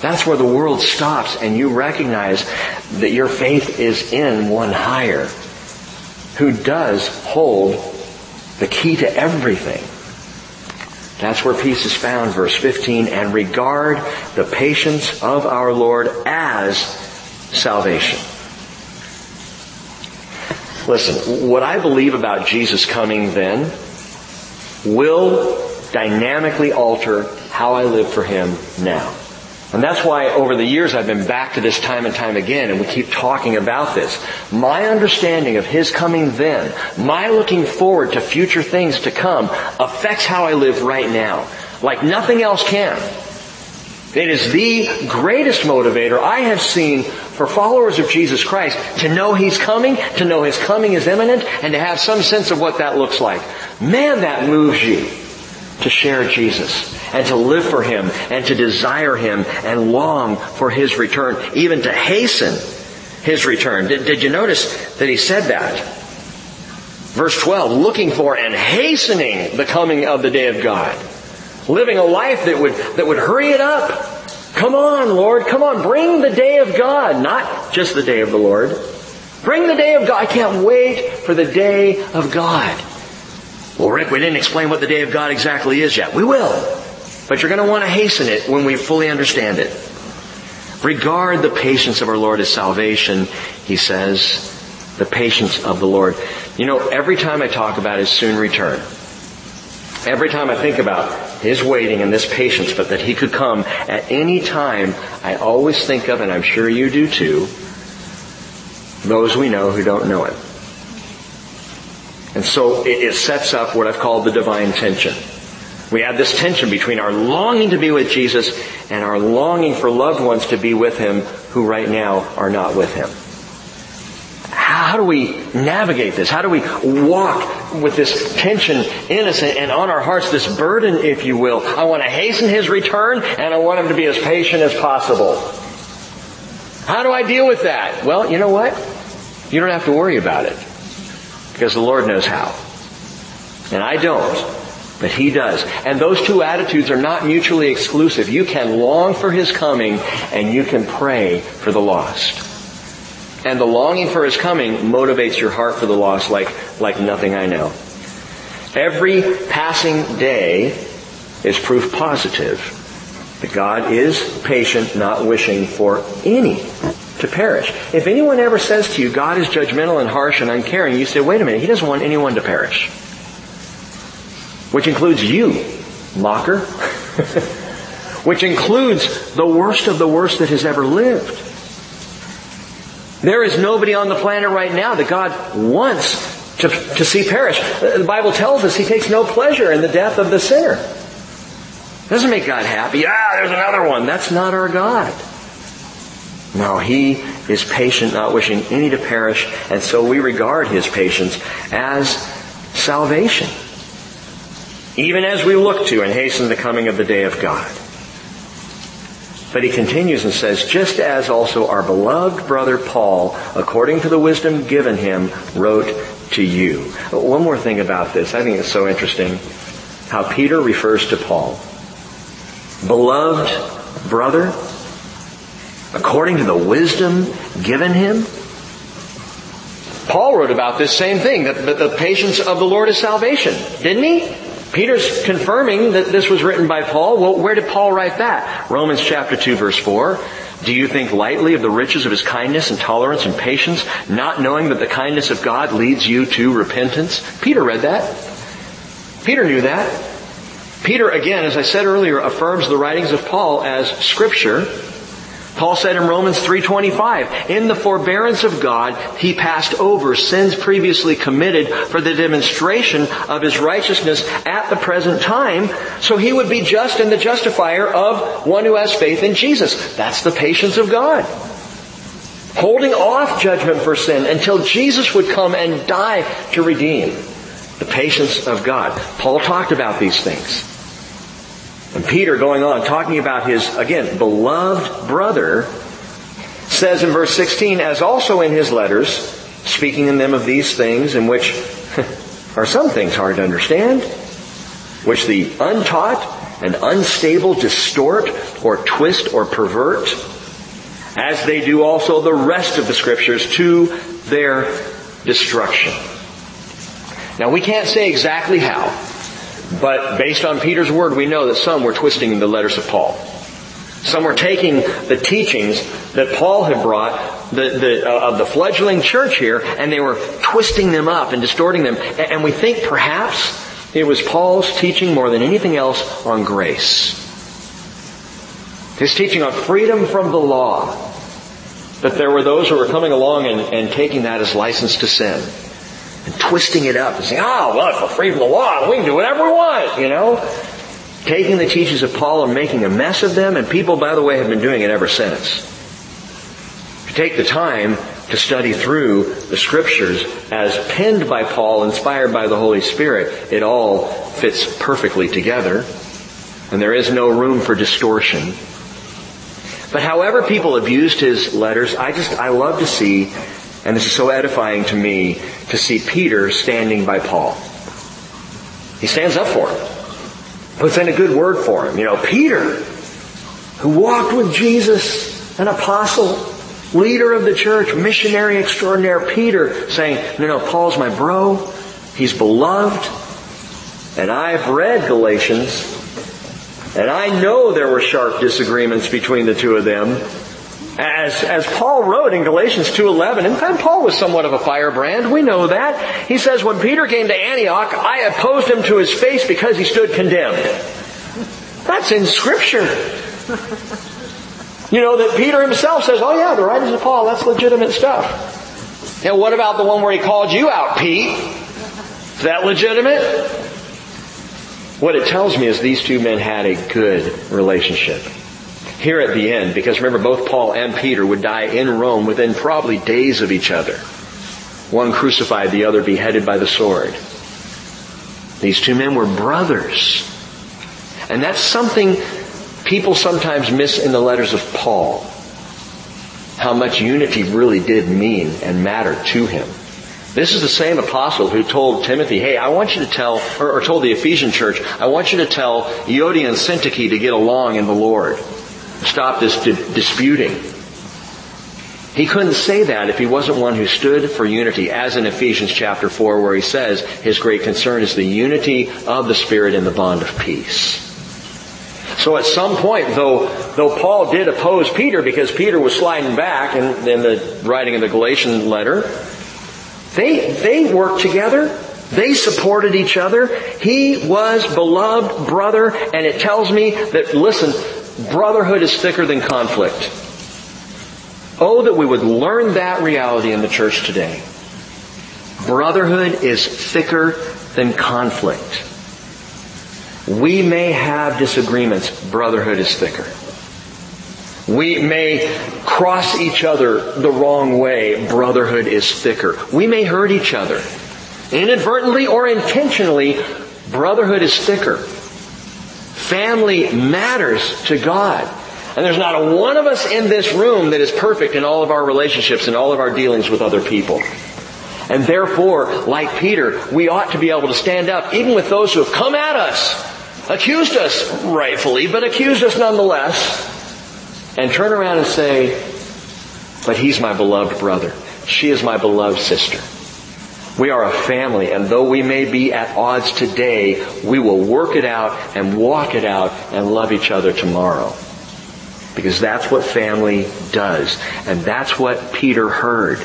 [0.00, 2.44] That's where the world stops and you recognize
[3.00, 5.26] that your faith is in one higher
[6.36, 7.74] who does hold
[8.58, 9.82] the key to everything.
[11.18, 13.98] That's where peace is found, verse 15, and regard
[14.34, 18.18] the patience of our Lord as salvation.
[20.88, 23.70] Listen, what I believe about Jesus coming then
[24.84, 25.60] will
[25.92, 29.14] dynamically alter how I live for Him now.
[29.74, 32.70] And that's why over the years I've been back to this time and time again
[32.70, 34.24] and we keep talking about this.
[34.52, 39.46] My understanding of His coming then, my looking forward to future things to come
[39.80, 41.48] affects how I live right now.
[41.82, 42.96] Like nothing else can.
[44.14, 49.34] It is the greatest motivator I have seen for followers of Jesus Christ to know
[49.34, 52.78] He's coming, to know His coming is imminent, and to have some sense of what
[52.78, 53.42] that looks like.
[53.80, 55.23] Man, that moves you
[55.82, 60.70] to share Jesus and to live for Him and to desire Him and long for
[60.70, 62.54] His return, even to hasten
[63.22, 63.88] His return.
[63.88, 65.78] Did, did you notice that He said that?
[67.14, 70.96] Verse 12, looking for and hastening the coming of the day of God.
[71.68, 74.18] Living a life that would, that would hurry it up.
[74.54, 78.30] Come on, Lord, come on, bring the day of God, not just the day of
[78.30, 78.76] the Lord.
[79.44, 80.22] Bring the day of God.
[80.22, 82.76] I can't wait for the day of God.
[83.78, 86.14] Well, Rick, we didn't explain what the day of God exactly is yet.
[86.14, 86.52] We will.
[87.28, 89.72] But you're going to want to hasten it when we fully understand it.
[90.84, 93.26] Regard the patience of our Lord as salvation,
[93.64, 94.50] he says.
[94.98, 96.16] The patience of the Lord.
[96.56, 98.78] You know, every time I talk about his soon return,
[100.06, 103.60] every time I think about his waiting and this patience, but that he could come
[103.60, 104.94] at any time,
[105.24, 107.48] I always think of, and I'm sure you do too,
[109.02, 110.34] those we know who don't know him.
[112.34, 115.14] And so it, sets up what I've called the divine tension.
[115.92, 118.60] We have this tension between our longing to be with Jesus
[118.90, 121.20] and our longing for loved ones to be with Him
[121.52, 123.08] who right now are not with Him.
[124.50, 126.28] How do we navigate this?
[126.28, 128.78] How do we walk with this tension
[129.08, 131.60] in us and on our hearts, this burden, if you will?
[131.60, 134.74] I want to hasten His return and I want Him to be as patient as
[134.74, 135.36] possible.
[136.86, 138.04] How do I deal with that?
[138.04, 138.72] Well, you know what?
[139.52, 140.58] You don't have to worry about it
[141.54, 142.52] because the Lord knows how.
[143.72, 144.34] And I don't.
[145.00, 145.64] But He does.
[145.86, 148.28] And those two attitudes are not mutually exclusive.
[148.28, 149.94] You can long for His coming
[150.32, 152.50] and you can pray for the lost.
[153.46, 157.34] And the longing for His coming motivates your heart for the lost like, like nothing
[157.34, 157.72] I know.
[158.74, 160.72] Every passing day
[161.44, 166.60] is proof positive that God is patient, not wishing for any
[167.24, 167.70] to perish.
[167.92, 171.20] If anyone ever says to you, God is judgmental and harsh and uncaring, you say,
[171.20, 172.90] wait a minute, He doesn't want anyone to perish
[174.74, 175.64] which includes you,
[176.16, 176.58] mocker,
[178.24, 181.30] which includes the worst of the worst that has ever lived.
[183.22, 187.60] There is nobody on the planet right now that God wants to, to see perish.
[187.78, 190.74] The Bible tells us He takes no pleasure in the death of the sinner.
[192.08, 193.06] Doesn't make God happy.
[193.06, 194.06] Ah, there's another one.
[194.06, 195.14] That's not our God.
[196.54, 197.12] No, He
[197.48, 201.40] is patient, not wishing any to perish, and so we regard His patience
[201.72, 202.16] as
[202.74, 203.48] salvation
[204.96, 207.66] even as we look to and hasten the coming of the day of God.
[209.52, 214.18] But he continues and says, just as also our beloved brother Paul, according to the
[214.18, 215.94] wisdom given him, wrote
[216.32, 216.82] to you.
[217.12, 218.34] One more thing about this.
[218.34, 219.38] I think it's so interesting
[220.08, 221.58] how Peter refers to Paul.
[222.86, 224.52] Beloved brother,
[225.94, 227.26] according to the wisdom
[227.62, 228.24] given him.
[230.06, 234.04] Paul wrote about this same thing, that, the patience of the Lord is salvation, didn't
[234.04, 234.34] he?
[234.72, 237.18] Peter's confirming that this was written by Paul.
[237.18, 238.68] Well, where did Paul write that?
[238.70, 240.18] Romans chapter 2 verse 4.
[240.64, 244.40] Do you think lightly of the riches of his kindness and tolerance and patience, not
[244.40, 247.22] knowing that the kindness of God leads you to repentance?
[247.40, 248.16] Peter read that.
[249.24, 250.10] Peter knew that.
[250.82, 254.66] Peter, again, as I said earlier, affirms the writings of Paul as scripture
[255.56, 261.14] Paul said in Romans 3.25, in the forbearance of God, he passed over sins previously
[261.14, 265.68] committed for the demonstration of his righteousness at the present time,
[266.00, 269.96] so he would be just and the justifier of one who has faith in Jesus.
[269.96, 271.24] That's the patience of God.
[272.56, 277.10] Holding off judgment for sin until Jesus would come and die to redeem.
[277.78, 279.00] The patience of God.
[279.18, 280.73] Paul talked about these things.
[281.94, 285.62] And Peter going on, talking about his, again, beloved brother,
[286.66, 289.08] says in verse 16, as also in his letters,
[289.64, 291.52] speaking in them of these things in which
[292.56, 294.02] are some things hard to understand,
[295.04, 298.28] which the untaught and unstable distort
[298.64, 300.08] or twist or pervert,
[301.16, 303.86] as they do also the rest of the scriptures to
[304.24, 304.62] their
[305.24, 305.92] destruction.
[307.38, 308.88] Now we can't say exactly how,
[309.80, 313.14] but based on Peter's word, we know that some were twisting the letters of Paul.
[314.04, 315.80] Some were taking the teachings
[316.12, 320.16] that Paul had brought the, the, uh, of the fledgling church here, and they were
[320.42, 321.96] twisting them up and distorting them.
[321.96, 323.64] And we think perhaps
[323.94, 327.20] it was Paul's teaching more than anything else on grace.
[328.98, 331.12] His teaching on freedom from the law.
[332.02, 335.06] That there were those who were coming along and, and taking that as license to
[335.06, 335.40] sin.
[336.26, 338.96] And twisting it up and saying, oh, well, if we're free from the law, we
[338.96, 340.36] can do whatever we want, you know?
[341.24, 344.22] Taking the teachings of Paul and making a mess of them, and people, by the
[344.22, 345.58] way, have been doing it ever since.
[347.04, 347.96] If you take the time
[348.30, 353.62] to study through the scriptures as penned by Paul, inspired by the Holy Spirit, it
[353.62, 355.84] all fits perfectly together.
[356.72, 358.54] And there is no room for distortion.
[359.92, 363.32] But however people abused his letters, I just, I love to see,
[363.84, 365.40] and this is so edifying to me,
[365.70, 367.54] to see Peter standing by Paul.
[369.00, 370.78] He stands up for him.
[370.78, 371.98] Puts in a good word for him.
[371.98, 372.76] You know, Peter,
[373.78, 376.52] who walked with Jesus, an apostle,
[376.98, 381.72] leader of the church, missionary extraordinaire, Peter, saying, no, no, Paul's my bro.
[382.14, 383.04] He's beloved.
[384.18, 385.92] And I've read Galatians.
[386.96, 390.20] And I know there were sharp disagreements between the two of them.
[390.96, 395.42] As, as Paul wrote in Galatians 2.11, and Paul was somewhat of a firebrand, we
[395.42, 396.26] know that.
[396.28, 399.84] He says, when Peter came to Antioch, I opposed him to his face because he
[399.84, 400.62] stood condemned.
[401.84, 402.84] That's in scripture.
[404.92, 409.24] You know, that Peter himself says, oh yeah, the writings of Paul, that's legitimate stuff.
[409.24, 411.30] And what about the one where he called you out, Pete?
[411.30, 413.20] Is that legitimate?
[415.00, 418.22] What it tells me is these two men had a good relationship.
[419.04, 422.54] Here at the end, because remember both Paul and Peter would die in Rome within
[422.54, 423.98] probably days of each other.
[424.90, 427.14] One crucified, the other beheaded by the sword.
[428.62, 430.26] These two men were brothers.
[431.28, 432.16] And that's something
[432.86, 435.18] people sometimes miss in the letters of Paul
[436.56, 439.68] how much unity really did mean and matter to him.
[440.32, 443.70] This is the same apostle who told Timothy, hey, I want you to tell, or,
[443.70, 447.34] or told the Ephesian church, I want you to tell Euodia and Syntyche to get
[447.34, 448.38] along in the Lord.
[449.04, 450.52] Stop this di- disputing.
[452.14, 455.72] He couldn't say that if he wasn't one who stood for unity, as in Ephesians
[455.72, 459.84] chapter 4 where he says his great concern is the unity of the Spirit in
[459.84, 461.02] the bond of peace.
[462.18, 466.76] So at some point, though, though Paul did oppose Peter because Peter was sliding back
[466.76, 469.02] in, in the writing of the Galatian letter,
[470.14, 471.66] they, they worked together.
[472.10, 473.58] They supported each other.
[473.80, 477.72] He was beloved brother, and it tells me that, listen,
[478.30, 480.10] brotherhood is thicker than conflict.
[481.60, 484.42] Oh, that we would learn that reality in the church today.
[485.66, 487.32] Brotherhood is thicker
[487.74, 488.82] than conflict.
[490.26, 492.10] We may have disagreements.
[492.30, 493.26] Brotherhood is thicker.
[494.66, 495.54] We may
[495.84, 498.26] cross each other the wrong way.
[498.28, 499.58] Brotherhood is thicker.
[499.72, 500.82] We may hurt each other.
[501.52, 503.42] Inadvertently or intentionally,
[503.90, 505.04] brotherhood is thicker.
[506.28, 508.48] Family matters to God.
[508.96, 511.82] And there's not a one of us in this room that is perfect in all
[511.82, 514.22] of our relationships and all of our dealings with other people.
[515.10, 518.94] And therefore, like Peter, we ought to be able to stand up even with those
[518.94, 520.12] who have come at us
[520.48, 523.72] accused us rightfully, but accused us nonetheless,
[524.58, 525.72] and turn around and say,
[526.86, 528.12] but he's my beloved brother.
[528.46, 529.78] She is my beloved sister.
[530.78, 534.96] We are a family, and though we may be at odds today, we will work
[534.96, 538.12] it out and walk it out and love each other tomorrow.
[539.14, 541.16] Because that's what family does.
[541.46, 543.18] And that's what Peter heard.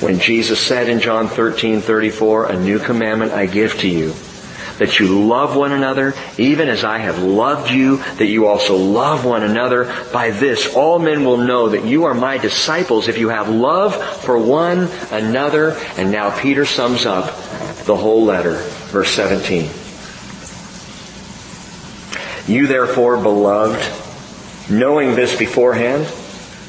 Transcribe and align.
When 0.00 0.20
Jesus 0.20 0.60
said 0.60 0.88
in 0.88 1.00
John 1.00 1.26
13, 1.26 1.80
34, 1.80 2.46
a 2.52 2.60
new 2.60 2.78
commandment 2.78 3.32
I 3.32 3.46
give 3.46 3.78
to 3.80 3.88
you, 3.88 4.14
that 4.78 4.98
you 4.98 5.26
love 5.26 5.56
one 5.56 5.72
another, 5.72 6.14
even 6.38 6.68
as 6.68 6.84
I 6.84 6.98
have 6.98 7.22
loved 7.22 7.70
you, 7.70 7.96
that 7.96 8.26
you 8.26 8.46
also 8.46 8.76
love 8.76 9.24
one 9.24 9.42
another. 9.42 9.84
By 10.12 10.30
this, 10.30 10.74
all 10.74 10.98
men 10.98 11.24
will 11.24 11.38
know 11.38 11.70
that 11.70 11.84
you 11.84 12.04
are 12.04 12.14
my 12.14 12.38
disciples 12.38 13.08
if 13.08 13.18
you 13.18 13.28
have 13.28 13.48
love 13.48 13.94
for 14.22 14.38
one 14.38 14.88
another. 15.10 15.76
And 15.96 16.10
now 16.10 16.36
Peter 16.38 16.64
sums 16.64 17.06
up 17.06 17.26
the 17.84 17.96
whole 17.96 18.24
letter, 18.24 18.56
verse 18.90 19.10
17. 19.10 19.70
You 22.48 22.66
therefore, 22.66 23.16
beloved, 23.16 23.82
knowing 24.70 25.14
this 25.14 25.36
beforehand, 25.36 26.06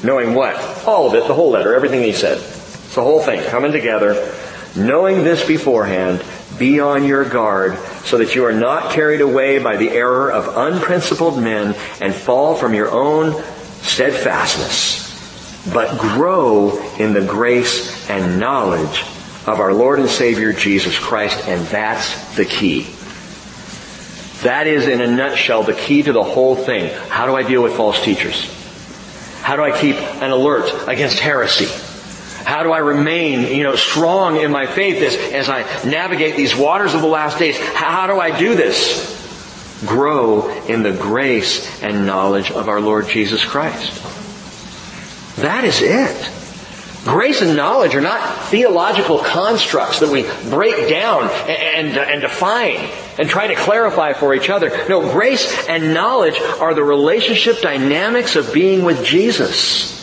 knowing 0.02 0.34
what? 0.34 0.56
All 0.86 1.08
of 1.08 1.14
it, 1.14 1.26
the 1.28 1.34
whole 1.34 1.50
letter, 1.50 1.74
everything 1.74 2.02
he 2.02 2.12
said. 2.12 2.38
It's 2.38 2.94
the 2.94 3.02
whole 3.02 3.20
thing 3.20 3.44
coming 3.48 3.72
together. 3.72 4.34
Knowing 4.74 5.24
this 5.24 5.46
beforehand, 5.46 6.22
be 6.58 6.80
on 6.80 7.04
your 7.04 7.24
guard 7.24 7.78
so 8.04 8.18
that 8.18 8.34
you 8.34 8.44
are 8.44 8.52
not 8.52 8.92
carried 8.92 9.20
away 9.20 9.58
by 9.58 9.76
the 9.76 9.90
error 9.90 10.30
of 10.30 10.56
unprincipled 10.56 11.42
men 11.42 11.74
and 12.00 12.14
fall 12.14 12.56
from 12.56 12.74
your 12.74 12.90
own 12.90 13.42
steadfastness, 13.82 15.06
but 15.72 15.98
grow 15.98 16.78
in 16.96 17.12
the 17.12 17.24
grace 17.24 18.08
and 18.10 18.40
knowledge 18.40 19.02
of 19.46 19.60
our 19.60 19.72
Lord 19.72 19.98
and 19.98 20.08
Savior 20.08 20.52
Jesus 20.52 20.98
Christ, 20.98 21.48
and 21.48 21.66
that's 21.68 22.36
the 22.36 22.44
key. 22.44 22.86
That 24.42 24.66
is, 24.66 24.86
in 24.86 25.00
a 25.00 25.06
nutshell, 25.06 25.62
the 25.64 25.74
key 25.74 26.02
to 26.02 26.12
the 26.12 26.22
whole 26.22 26.54
thing. 26.54 26.92
How 27.08 27.26
do 27.26 27.34
I 27.34 27.42
deal 27.42 27.62
with 27.62 27.74
false 27.74 28.02
teachers? 28.04 28.54
How 29.42 29.56
do 29.56 29.62
I 29.62 29.78
keep 29.78 29.96
an 29.96 30.30
alert 30.30 30.70
against 30.86 31.18
heresy? 31.18 31.66
How 32.48 32.62
do 32.62 32.72
I 32.72 32.78
remain, 32.78 33.54
you 33.54 33.62
know, 33.62 33.76
strong 33.76 34.38
in 34.38 34.50
my 34.50 34.64
faith 34.64 35.02
as, 35.02 35.14
as 35.34 35.50
I 35.50 35.64
navigate 35.86 36.34
these 36.34 36.56
waters 36.56 36.94
of 36.94 37.02
the 37.02 37.06
last 37.06 37.38
days? 37.38 37.58
How 37.58 38.06
do 38.06 38.18
I 38.18 38.38
do 38.38 38.54
this? 38.54 39.84
Grow 39.84 40.48
in 40.64 40.82
the 40.82 40.92
grace 40.92 41.82
and 41.82 42.06
knowledge 42.06 42.50
of 42.50 42.70
our 42.70 42.80
Lord 42.80 43.06
Jesus 43.06 43.44
Christ. 43.44 44.02
That 45.36 45.64
is 45.64 45.82
it. 45.82 46.30
Grace 47.04 47.42
and 47.42 47.54
knowledge 47.54 47.94
are 47.94 48.00
not 48.00 48.46
theological 48.46 49.18
constructs 49.18 50.00
that 50.00 50.08
we 50.08 50.22
break 50.48 50.88
down 50.88 51.24
and, 51.24 51.50
and, 51.50 51.98
uh, 51.98 52.00
and, 52.00 52.22
define 52.22 52.76
and 53.18 53.28
try 53.28 53.48
to 53.48 53.56
clarify 53.56 54.14
for 54.14 54.34
each 54.34 54.48
other. 54.48 54.70
No, 54.88 55.02
grace 55.12 55.68
and 55.68 55.92
knowledge 55.92 56.40
are 56.40 56.72
the 56.72 56.82
relationship 56.82 57.60
dynamics 57.60 58.36
of 58.36 58.54
being 58.54 58.84
with 58.84 59.04
Jesus. 59.04 59.97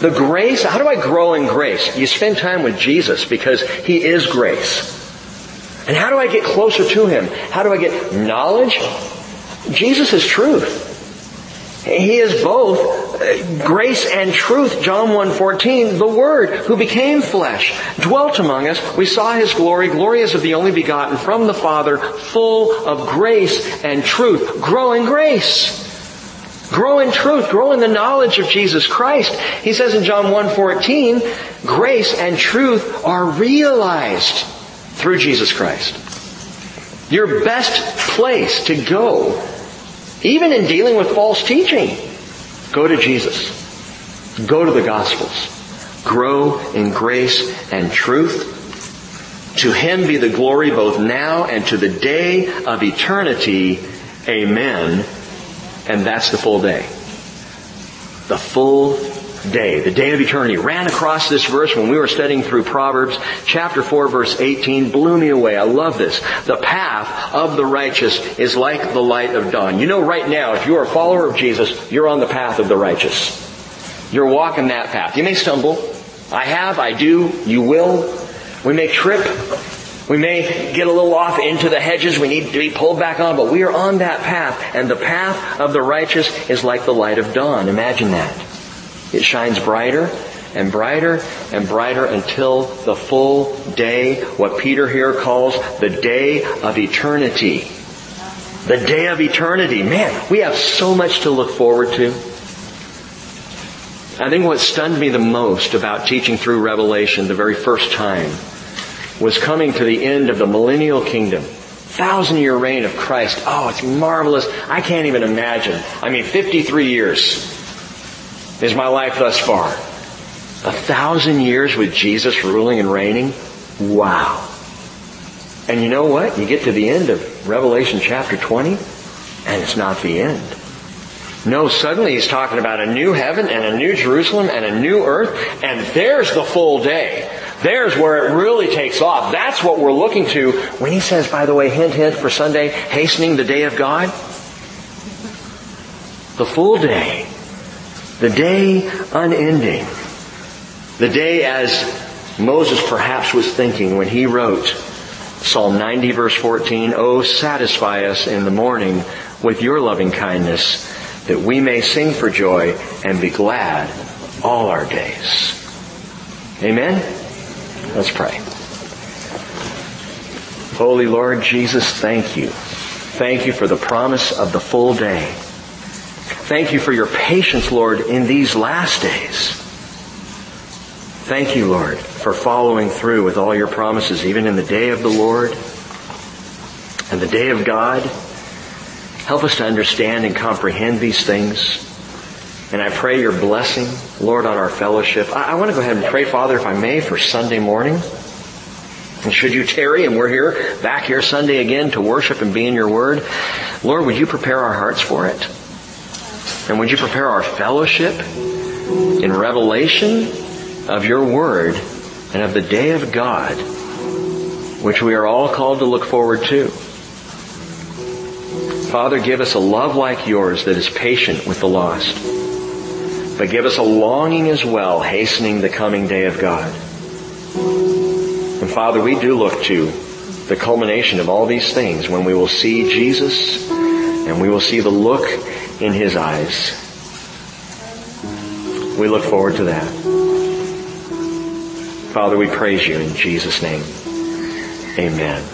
The 0.00 0.10
grace, 0.10 0.62
how 0.62 0.78
do 0.78 0.88
I 0.88 1.00
grow 1.00 1.34
in 1.34 1.46
grace? 1.46 1.96
You 1.96 2.06
spend 2.06 2.38
time 2.38 2.62
with 2.62 2.78
Jesus 2.78 3.24
because 3.24 3.62
He 3.62 4.02
is 4.02 4.26
grace. 4.26 4.92
And 5.86 5.96
how 5.96 6.10
do 6.10 6.18
I 6.18 6.26
get 6.26 6.44
closer 6.44 6.88
to 6.88 7.06
Him? 7.06 7.26
How 7.50 7.62
do 7.62 7.72
I 7.72 7.76
get 7.76 8.14
knowledge? 8.14 8.78
Jesus 9.70 10.12
is 10.12 10.26
truth. 10.26 10.92
He 11.84 12.16
is 12.16 12.42
both 12.42 13.20
uh, 13.20 13.66
grace 13.66 14.06
and 14.06 14.32
truth. 14.32 14.82
John 14.82 15.08
1.14, 15.08 15.98
the 15.98 16.06
Word 16.06 16.50
who 16.60 16.76
became 16.76 17.20
flesh, 17.20 17.78
dwelt 18.00 18.38
among 18.38 18.68
us. 18.68 18.96
We 18.96 19.04
saw 19.04 19.34
His 19.34 19.52
glory, 19.52 20.22
as 20.22 20.34
of 20.34 20.40
the 20.40 20.54
only 20.54 20.72
begotten 20.72 21.18
from 21.18 21.46
the 21.46 21.54
Father, 21.54 21.98
full 21.98 22.72
of 22.86 23.08
grace 23.08 23.84
and 23.84 24.02
truth. 24.02 24.62
Grow 24.62 24.92
in 24.92 25.04
grace. 25.04 25.83
Grow 26.70 27.00
in 27.00 27.12
truth. 27.12 27.50
Grow 27.50 27.72
in 27.72 27.80
the 27.80 27.88
knowledge 27.88 28.38
of 28.38 28.48
Jesus 28.48 28.86
Christ. 28.86 29.32
He 29.62 29.72
says 29.72 29.94
in 29.94 30.04
John 30.04 30.26
1.14, 30.26 31.66
grace 31.66 32.14
and 32.14 32.38
truth 32.38 33.04
are 33.04 33.26
realized 33.26 34.44
through 34.96 35.18
Jesus 35.18 35.52
Christ. 35.52 36.00
Your 37.12 37.44
best 37.44 37.98
place 37.98 38.64
to 38.64 38.82
go 38.84 39.40
even 40.24 40.52
in 40.52 40.66
dealing 40.66 40.96
with 40.96 41.10
false 41.10 41.44
teaching, 41.44 41.98
go 42.72 42.88
to 42.88 42.96
Jesus. 42.96 43.62
Go 44.46 44.64
to 44.64 44.72
the 44.72 44.82
Gospels. 44.82 45.50
Grow 46.02 46.58
in 46.72 46.90
grace 46.90 47.70
and 47.70 47.92
truth. 47.92 48.50
To 49.58 49.70
Him 49.70 50.06
be 50.08 50.16
the 50.16 50.30
glory 50.30 50.70
both 50.70 50.98
now 50.98 51.44
and 51.44 51.64
to 51.66 51.76
the 51.76 51.90
day 51.90 52.48
of 52.64 52.82
eternity. 52.82 53.84
Amen. 54.26 55.04
And 55.86 56.04
that's 56.04 56.30
the 56.30 56.38
full 56.38 56.60
day. 56.60 56.82
The 58.28 58.38
full 58.38 58.96
day, 59.50 59.80
the 59.80 59.90
day 59.90 60.12
of 60.12 60.20
eternity, 60.20 60.56
ran 60.56 60.86
across 60.86 61.28
this 61.28 61.44
verse 61.44 61.76
when 61.76 61.88
we 61.88 61.98
were 61.98 62.08
studying 62.08 62.42
through 62.42 62.64
Proverbs 62.64 63.18
chapter 63.44 63.82
4 63.82 64.08
verse 64.08 64.40
18, 64.40 64.90
blew 64.90 65.18
me 65.18 65.28
away. 65.28 65.56
I 65.56 65.64
love 65.64 65.98
this. 65.98 66.20
The 66.46 66.56
path 66.56 67.34
of 67.34 67.56
the 67.56 67.66
righteous 67.66 68.38
is 68.38 68.56
like 68.56 68.92
the 68.92 69.02
light 69.02 69.34
of 69.34 69.52
dawn. 69.52 69.78
You 69.78 69.86
know 69.86 70.00
right 70.00 70.28
now, 70.28 70.54
if 70.54 70.66
you 70.66 70.76
are 70.76 70.84
a 70.84 70.88
follower 70.88 71.28
of 71.28 71.36
Jesus, 71.36 71.92
you're 71.92 72.08
on 72.08 72.20
the 72.20 72.26
path 72.26 72.58
of 72.58 72.68
the 72.68 72.76
righteous. 72.76 73.42
You're 74.12 74.26
walking 74.26 74.68
that 74.68 74.86
path. 74.86 75.16
You 75.16 75.24
may 75.24 75.34
stumble. 75.34 75.76
I 76.32 76.44
have, 76.44 76.78
I 76.78 76.92
do, 76.92 77.30
you 77.44 77.62
will. 77.62 78.18
We 78.64 78.72
may 78.72 78.88
trip. 78.88 79.24
We 80.08 80.18
may 80.18 80.74
get 80.74 80.86
a 80.86 80.92
little 80.92 81.14
off 81.14 81.38
into 81.38 81.70
the 81.70 81.80
hedges. 81.80 82.18
We 82.18 82.28
need 82.28 82.52
to 82.52 82.58
be 82.58 82.70
pulled 82.70 82.98
back 82.98 83.20
on, 83.20 83.36
but 83.36 83.50
we 83.50 83.62
are 83.62 83.72
on 83.72 83.98
that 83.98 84.20
path. 84.20 84.74
And 84.74 84.88
the 84.88 84.96
path 84.96 85.60
of 85.60 85.72
the 85.72 85.80
righteous 85.80 86.50
is 86.50 86.62
like 86.62 86.84
the 86.84 86.92
light 86.92 87.18
of 87.18 87.32
dawn. 87.32 87.68
Imagine 87.68 88.10
that. 88.10 88.38
It 89.14 89.24
shines 89.24 89.58
brighter 89.58 90.10
and 90.54 90.70
brighter 90.70 91.22
and 91.52 91.66
brighter 91.66 92.04
until 92.04 92.64
the 92.84 92.94
full 92.94 93.56
day, 93.70 94.22
what 94.36 94.60
Peter 94.60 94.86
here 94.88 95.14
calls 95.14 95.54
the 95.80 95.88
day 95.88 96.44
of 96.44 96.76
eternity. 96.76 97.66
The 98.66 98.76
day 98.76 99.06
of 99.06 99.22
eternity. 99.22 99.82
Man, 99.82 100.30
we 100.30 100.40
have 100.40 100.54
so 100.54 100.94
much 100.94 101.20
to 101.20 101.30
look 101.30 101.50
forward 101.52 101.92
to. 101.94 102.08
I 104.22 104.28
think 104.28 104.44
what 104.44 104.60
stunned 104.60 105.00
me 105.00 105.08
the 105.08 105.18
most 105.18 105.72
about 105.72 106.06
teaching 106.06 106.36
through 106.36 106.60
Revelation 106.60 107.26
the 107.26 107.34
very 107.34 107.54
first 107.54 107.92
time 107.92 108.30
was 109.20 109.38
coming 109.38 109.72
to 109.72 109.84
the 109.84 110.04
end 110.04 110.30
of 110.30 110.38
the 110.38 110.46
millennial 110.46 111.04
kingdom. 111.04 111.42
Thousand 111.42 112.38
year 112.38 112.56
reign 112.56 112.84
of 112.84 112.96
Christ. 112.96 113.42
Oh, 113.46 113.68
it's 113.68 113.82
marvelous. 113.82 114.46
I 114.68 114.80
can't 114.80 115.06
even 115.06 115.22
imagine. 115.22 115.80
I 116.02 116.10
mean, 116.10 116.24
53 116.24 116.88
years 116.88 117.54
is 118.62 118.74
my 118.74 118.88
life 118.88 119.18
thus 119.18 119.38
far. 119.38 119.68
A 119.68 120.72
thousand 120.72 121.40
years 121.40 121.76
with 121.76 121.92
Jesus 121.94 122.42
ruling 122.44 122.80
and 122.80 122.90
reigning? 122.90 123.32
Wow. 123.78 124.48
And 125.68 125.82
you 125.82 125.88
know 125.88 126.06
what? 126.06 126.38
You 126.38 126.46
get 126.46 126.64
to 126.64 126.72
the 126.72 126.88
end 126.88 127.10
of 127.10 127.48
Revelation 127.48 128.00
chapter 128.00 128.36
20, 128.36 128.70
and 128.70 129.62
it's 129.62 129.76
not 129.76 130.00
the 130.02 130.20
end. 130.20 130.42
No, 131.46 131.68
suddenly 131.68 132.14
he's 132.14 132.26
talking 132.26 132.58
about 132.58 132.80
a 132.80 132.92
new 132.92 133.12
heaven 133.12 133.48
and 133.48 133.64
a 133.64 133.76
new 133.76 133.94
Jerusalem 133.94 134.48
and 134.48 134.64
a 134.64 134.80
new 134.80 135.04
earth, 135.04 135.62
and 135.62 135.86
there's 135.94 136.32
the 136.34 136.44
full 136.44 136.82
day. 136.82 137.33
There's 137.62 137.96
where 137.96 138.26
it 138.26 138.34
really 138.34 138.74
takes 138.74 139.00
off. 139.00 139.32
That's 139.32 139.62
what 139.62 139.78
we're 139.78 139.92
looking 139.92 140.26
to 140.26 140.52
when 140.78 140.92
he 140.92 141.00
says, 141.00 141.30
by 141.30 141.46
the 141.46 141.54
way, 141.54 141.70
hint, 141.70 141.94
hint 141.94 142.16
for 142.16 142.30
Sunday, 142.30 142.68
hastening 142.68 143.36
the 143.36 143.44
day 143.44 143.62
of 143.62 143.76
God. 143.76 144.06
The 146.36 146.44
full 146.44 146.78
day. 146.78 147.26
The 148.20 148.30
day 148.30 148.90
unending. 149.12 149.86
The 150.98 151.08
day 151.08 151.44
as 151.44 152.02
Moses 152.38 152.80
perhaps 152.88 153.32
was 153.32 153.52
thinking 153.54 153.96
when 153.96 154.08
he 154.08 154.26
wrote 154.26 154.66
Psalm 154.66 155.78
90 155.78 156.12
verse 156.12 156.34
14, 156.34 156.94
Oh, 156.96 157.22
satisfy 157.22 158.06
us 158.06 158.26
in 158.26 158.44
the 158.44 158.50
morning 158.50 159.04
with 159.42 159.62
your 159.62 159.80
loving 159.80 160.10
kindness 160.10 160.90
that 161.26 161.38
we 161.38 161.60
may 161.60 161.80
sing 161.80 162.12
for 162.12 162.30
joy 162.30 162.72
and 163.04 163.20
be 163.20 163.30
glad 163.30 163.90
all 164.42 164.68
our 164.68 164.86
days. 164.86 165.60
Amen? 166.62 167.23
Let's 167.94 168.10
pray. 168.10 168.40
Holy 170.76 171.06
Lord 171.06 171.42
Jesus, 171.42 171.88
thank 171.88 172.36
you. 172.36 172.48
Thank 172.48 173.46
you 173.46 173.52
for 173.52 173.68
the 173.68 173.76
promise 173.76 174.32
of 174.36 174.52
the 174.52 174.58
full 174.58 174.94
day. 174.94 175.32
Thank 175.32 176.72
you 176.72 176.80
for 176.80 176.92
your 176.92 177.06
patience, 177.06 177.70
Lord, 177.70 178.00
in 178.00 178.26
these 178.26 178.56
last 178.56 179.00
days. 179.02 179.52
Thank 181.26 181.54
you, 181.54 181.70
Lord, 181.70 181.98
for 181.98 182.32
following 182.34 182.88
through 182.88 183.22
with 183.22 183.36
all 183.36 183.54
your 183.54 183.68
promises, 183.68 184.26
even 184.26 184.48
in 184.48 184.56
the 184.56 184.64
day 184.64 184.88
of 184.88 185.00
the 185.00 185.08
Lord 185.08 185.52
and 187.12 187.20
the 187.20 187.28
day 187.28 187.50
of 187.50 187.64
God. 187.64 188.02
Help 188.02 189.44
us 189.44 189.58
to 189.58 189.64
understand 189.64 190.24
and 190.24 190.34
comprehend 190.34 190.98
these 190.98 191.24
things. 191.24 191.93
And 192.72 192.82
I 192.82 192.90
pray 192.90 193.20
your 193.20 193.32
blessing, 193.32 193.86
Lord, 194.24 194.46
on 194.46 194.56
our 194.56 194.68
fellowship. 194.68 195.28
I, 195.34 195.52
I 195.52 195.54
want 195.54 195.70
to 195.70 195.74
go 195.74 195.80
ahead 195.80 195.96
and 195.96 196.06
pray, 196.06 196.24
Father, 196.24 196.56
if 196.56 196.66
I 196.66 196.78
may, 196.78 197.00
for 197.00 197.18
Sunday 197.18 197.58
morning. 197.58 197.94
And 199.24 199.32
should 199.32 199.54
you 199.54 199.64
tarry 199.64 200.04
and 200.04 200.16
we're 200.16 200.28
here, 200.28 200.76
back 200.82 201.04
here 201.04 201.22
Sunday 201.22 201.58
again 201.58 201.92
to 201.92 202.00
worship 202.00 202.42
and 202.42 202.52
be 202.52 202.66
in 202.66 202.74
your 202.74 202.88
word, 202.88 203.24
Lord, 203.82 204.06
would 204.06 204.16
you 204.16 204.26
prepare 204.26 204.58
our 204.60 204.74
hearts 204.74 205.00
for 205.00 205.26
it? 205.26 205.48
And 206.68 206.78
would 206.78 206.90
you 206.90 206.96
prepare 206.96 207.28
our 207.28 207.42
fellowship 207.42 208.14
in 209.24 209.32
revelation 209.32 210.28
of 210.88 211.04
your 211.04 211.24
word 211.24 211.76
and 212.34 212.42
of 212.42 212.52
the 212.52 212.60
day 212.60 212.90
of 212.90 213.12
God, 213.12 213.56
which 214.82 215.00
we 215.00 215.14
are 215.14 215.24
all 215.24 215.48
called 215.48 215.78
to 215.78 215.84
look 215.84 216.04
forward 216.04 216.44
to. 216.44 216.68
Father, 218.90 219.20
give 219.20 219.40
us 219.40 219.54
a 219.54 219.58
love 219.58 219.96
like 219.96 220.26
yours 220.26 220.64
that 220.66 220.76
is 220.76 220.88
patient 220.88 221.46
with 221.46 221.60
the 221.60 221.68
lost. 221.68 222.43
But 223.36 223.50
give 223.50 223.64
us 223.64 223.78
a 223.78 223.82
longing 223.82 224.48
as 224.48 224.64
well, 224.64 225.00
hastening 225.02 225.60
the 225.60 225.68
coming 225.68 226.06
day 226.06 226.26
of 226.26 226.38
God. 226.40 226.72
And 228.62 228.70
Father, 228.70 229.00
we 229.00 229.18
do 229.18 229.36
look 229.36 229.62
to 229.64 229.90
the 230.48 230.56
culmination 230.56 231.20
of 231.20 231.28
all 231.28 231.46
these 231.46 231.72
things 231.72 232.08
when 232.08 232.24
we 232.24 232.34
will 232.34 232.48
see 232.48 232.90
Jesus 232.90 233.70
and 233.70 234.40
we 234.40 234.48
will 234.48 234.60
see 234.60 234.80
the 234.80 234.90
look 234.90 235.28
in 235.80 235.92
His 235.92 236.16
eyes. 236.16 236.80
We 238.98 239.08
look 239.08 239.24
forward 239.24 239.56
to 239.56 239.64
that. 239.64 239.88
Father, 242.12 242.36
we 242.36 242.46
praise 242.46 242.86
you 242.86 242.98
in 242.98 243.14
Jesus' 243.16 243.60
name. 243.60 243.82
Amen. 244.98 245.53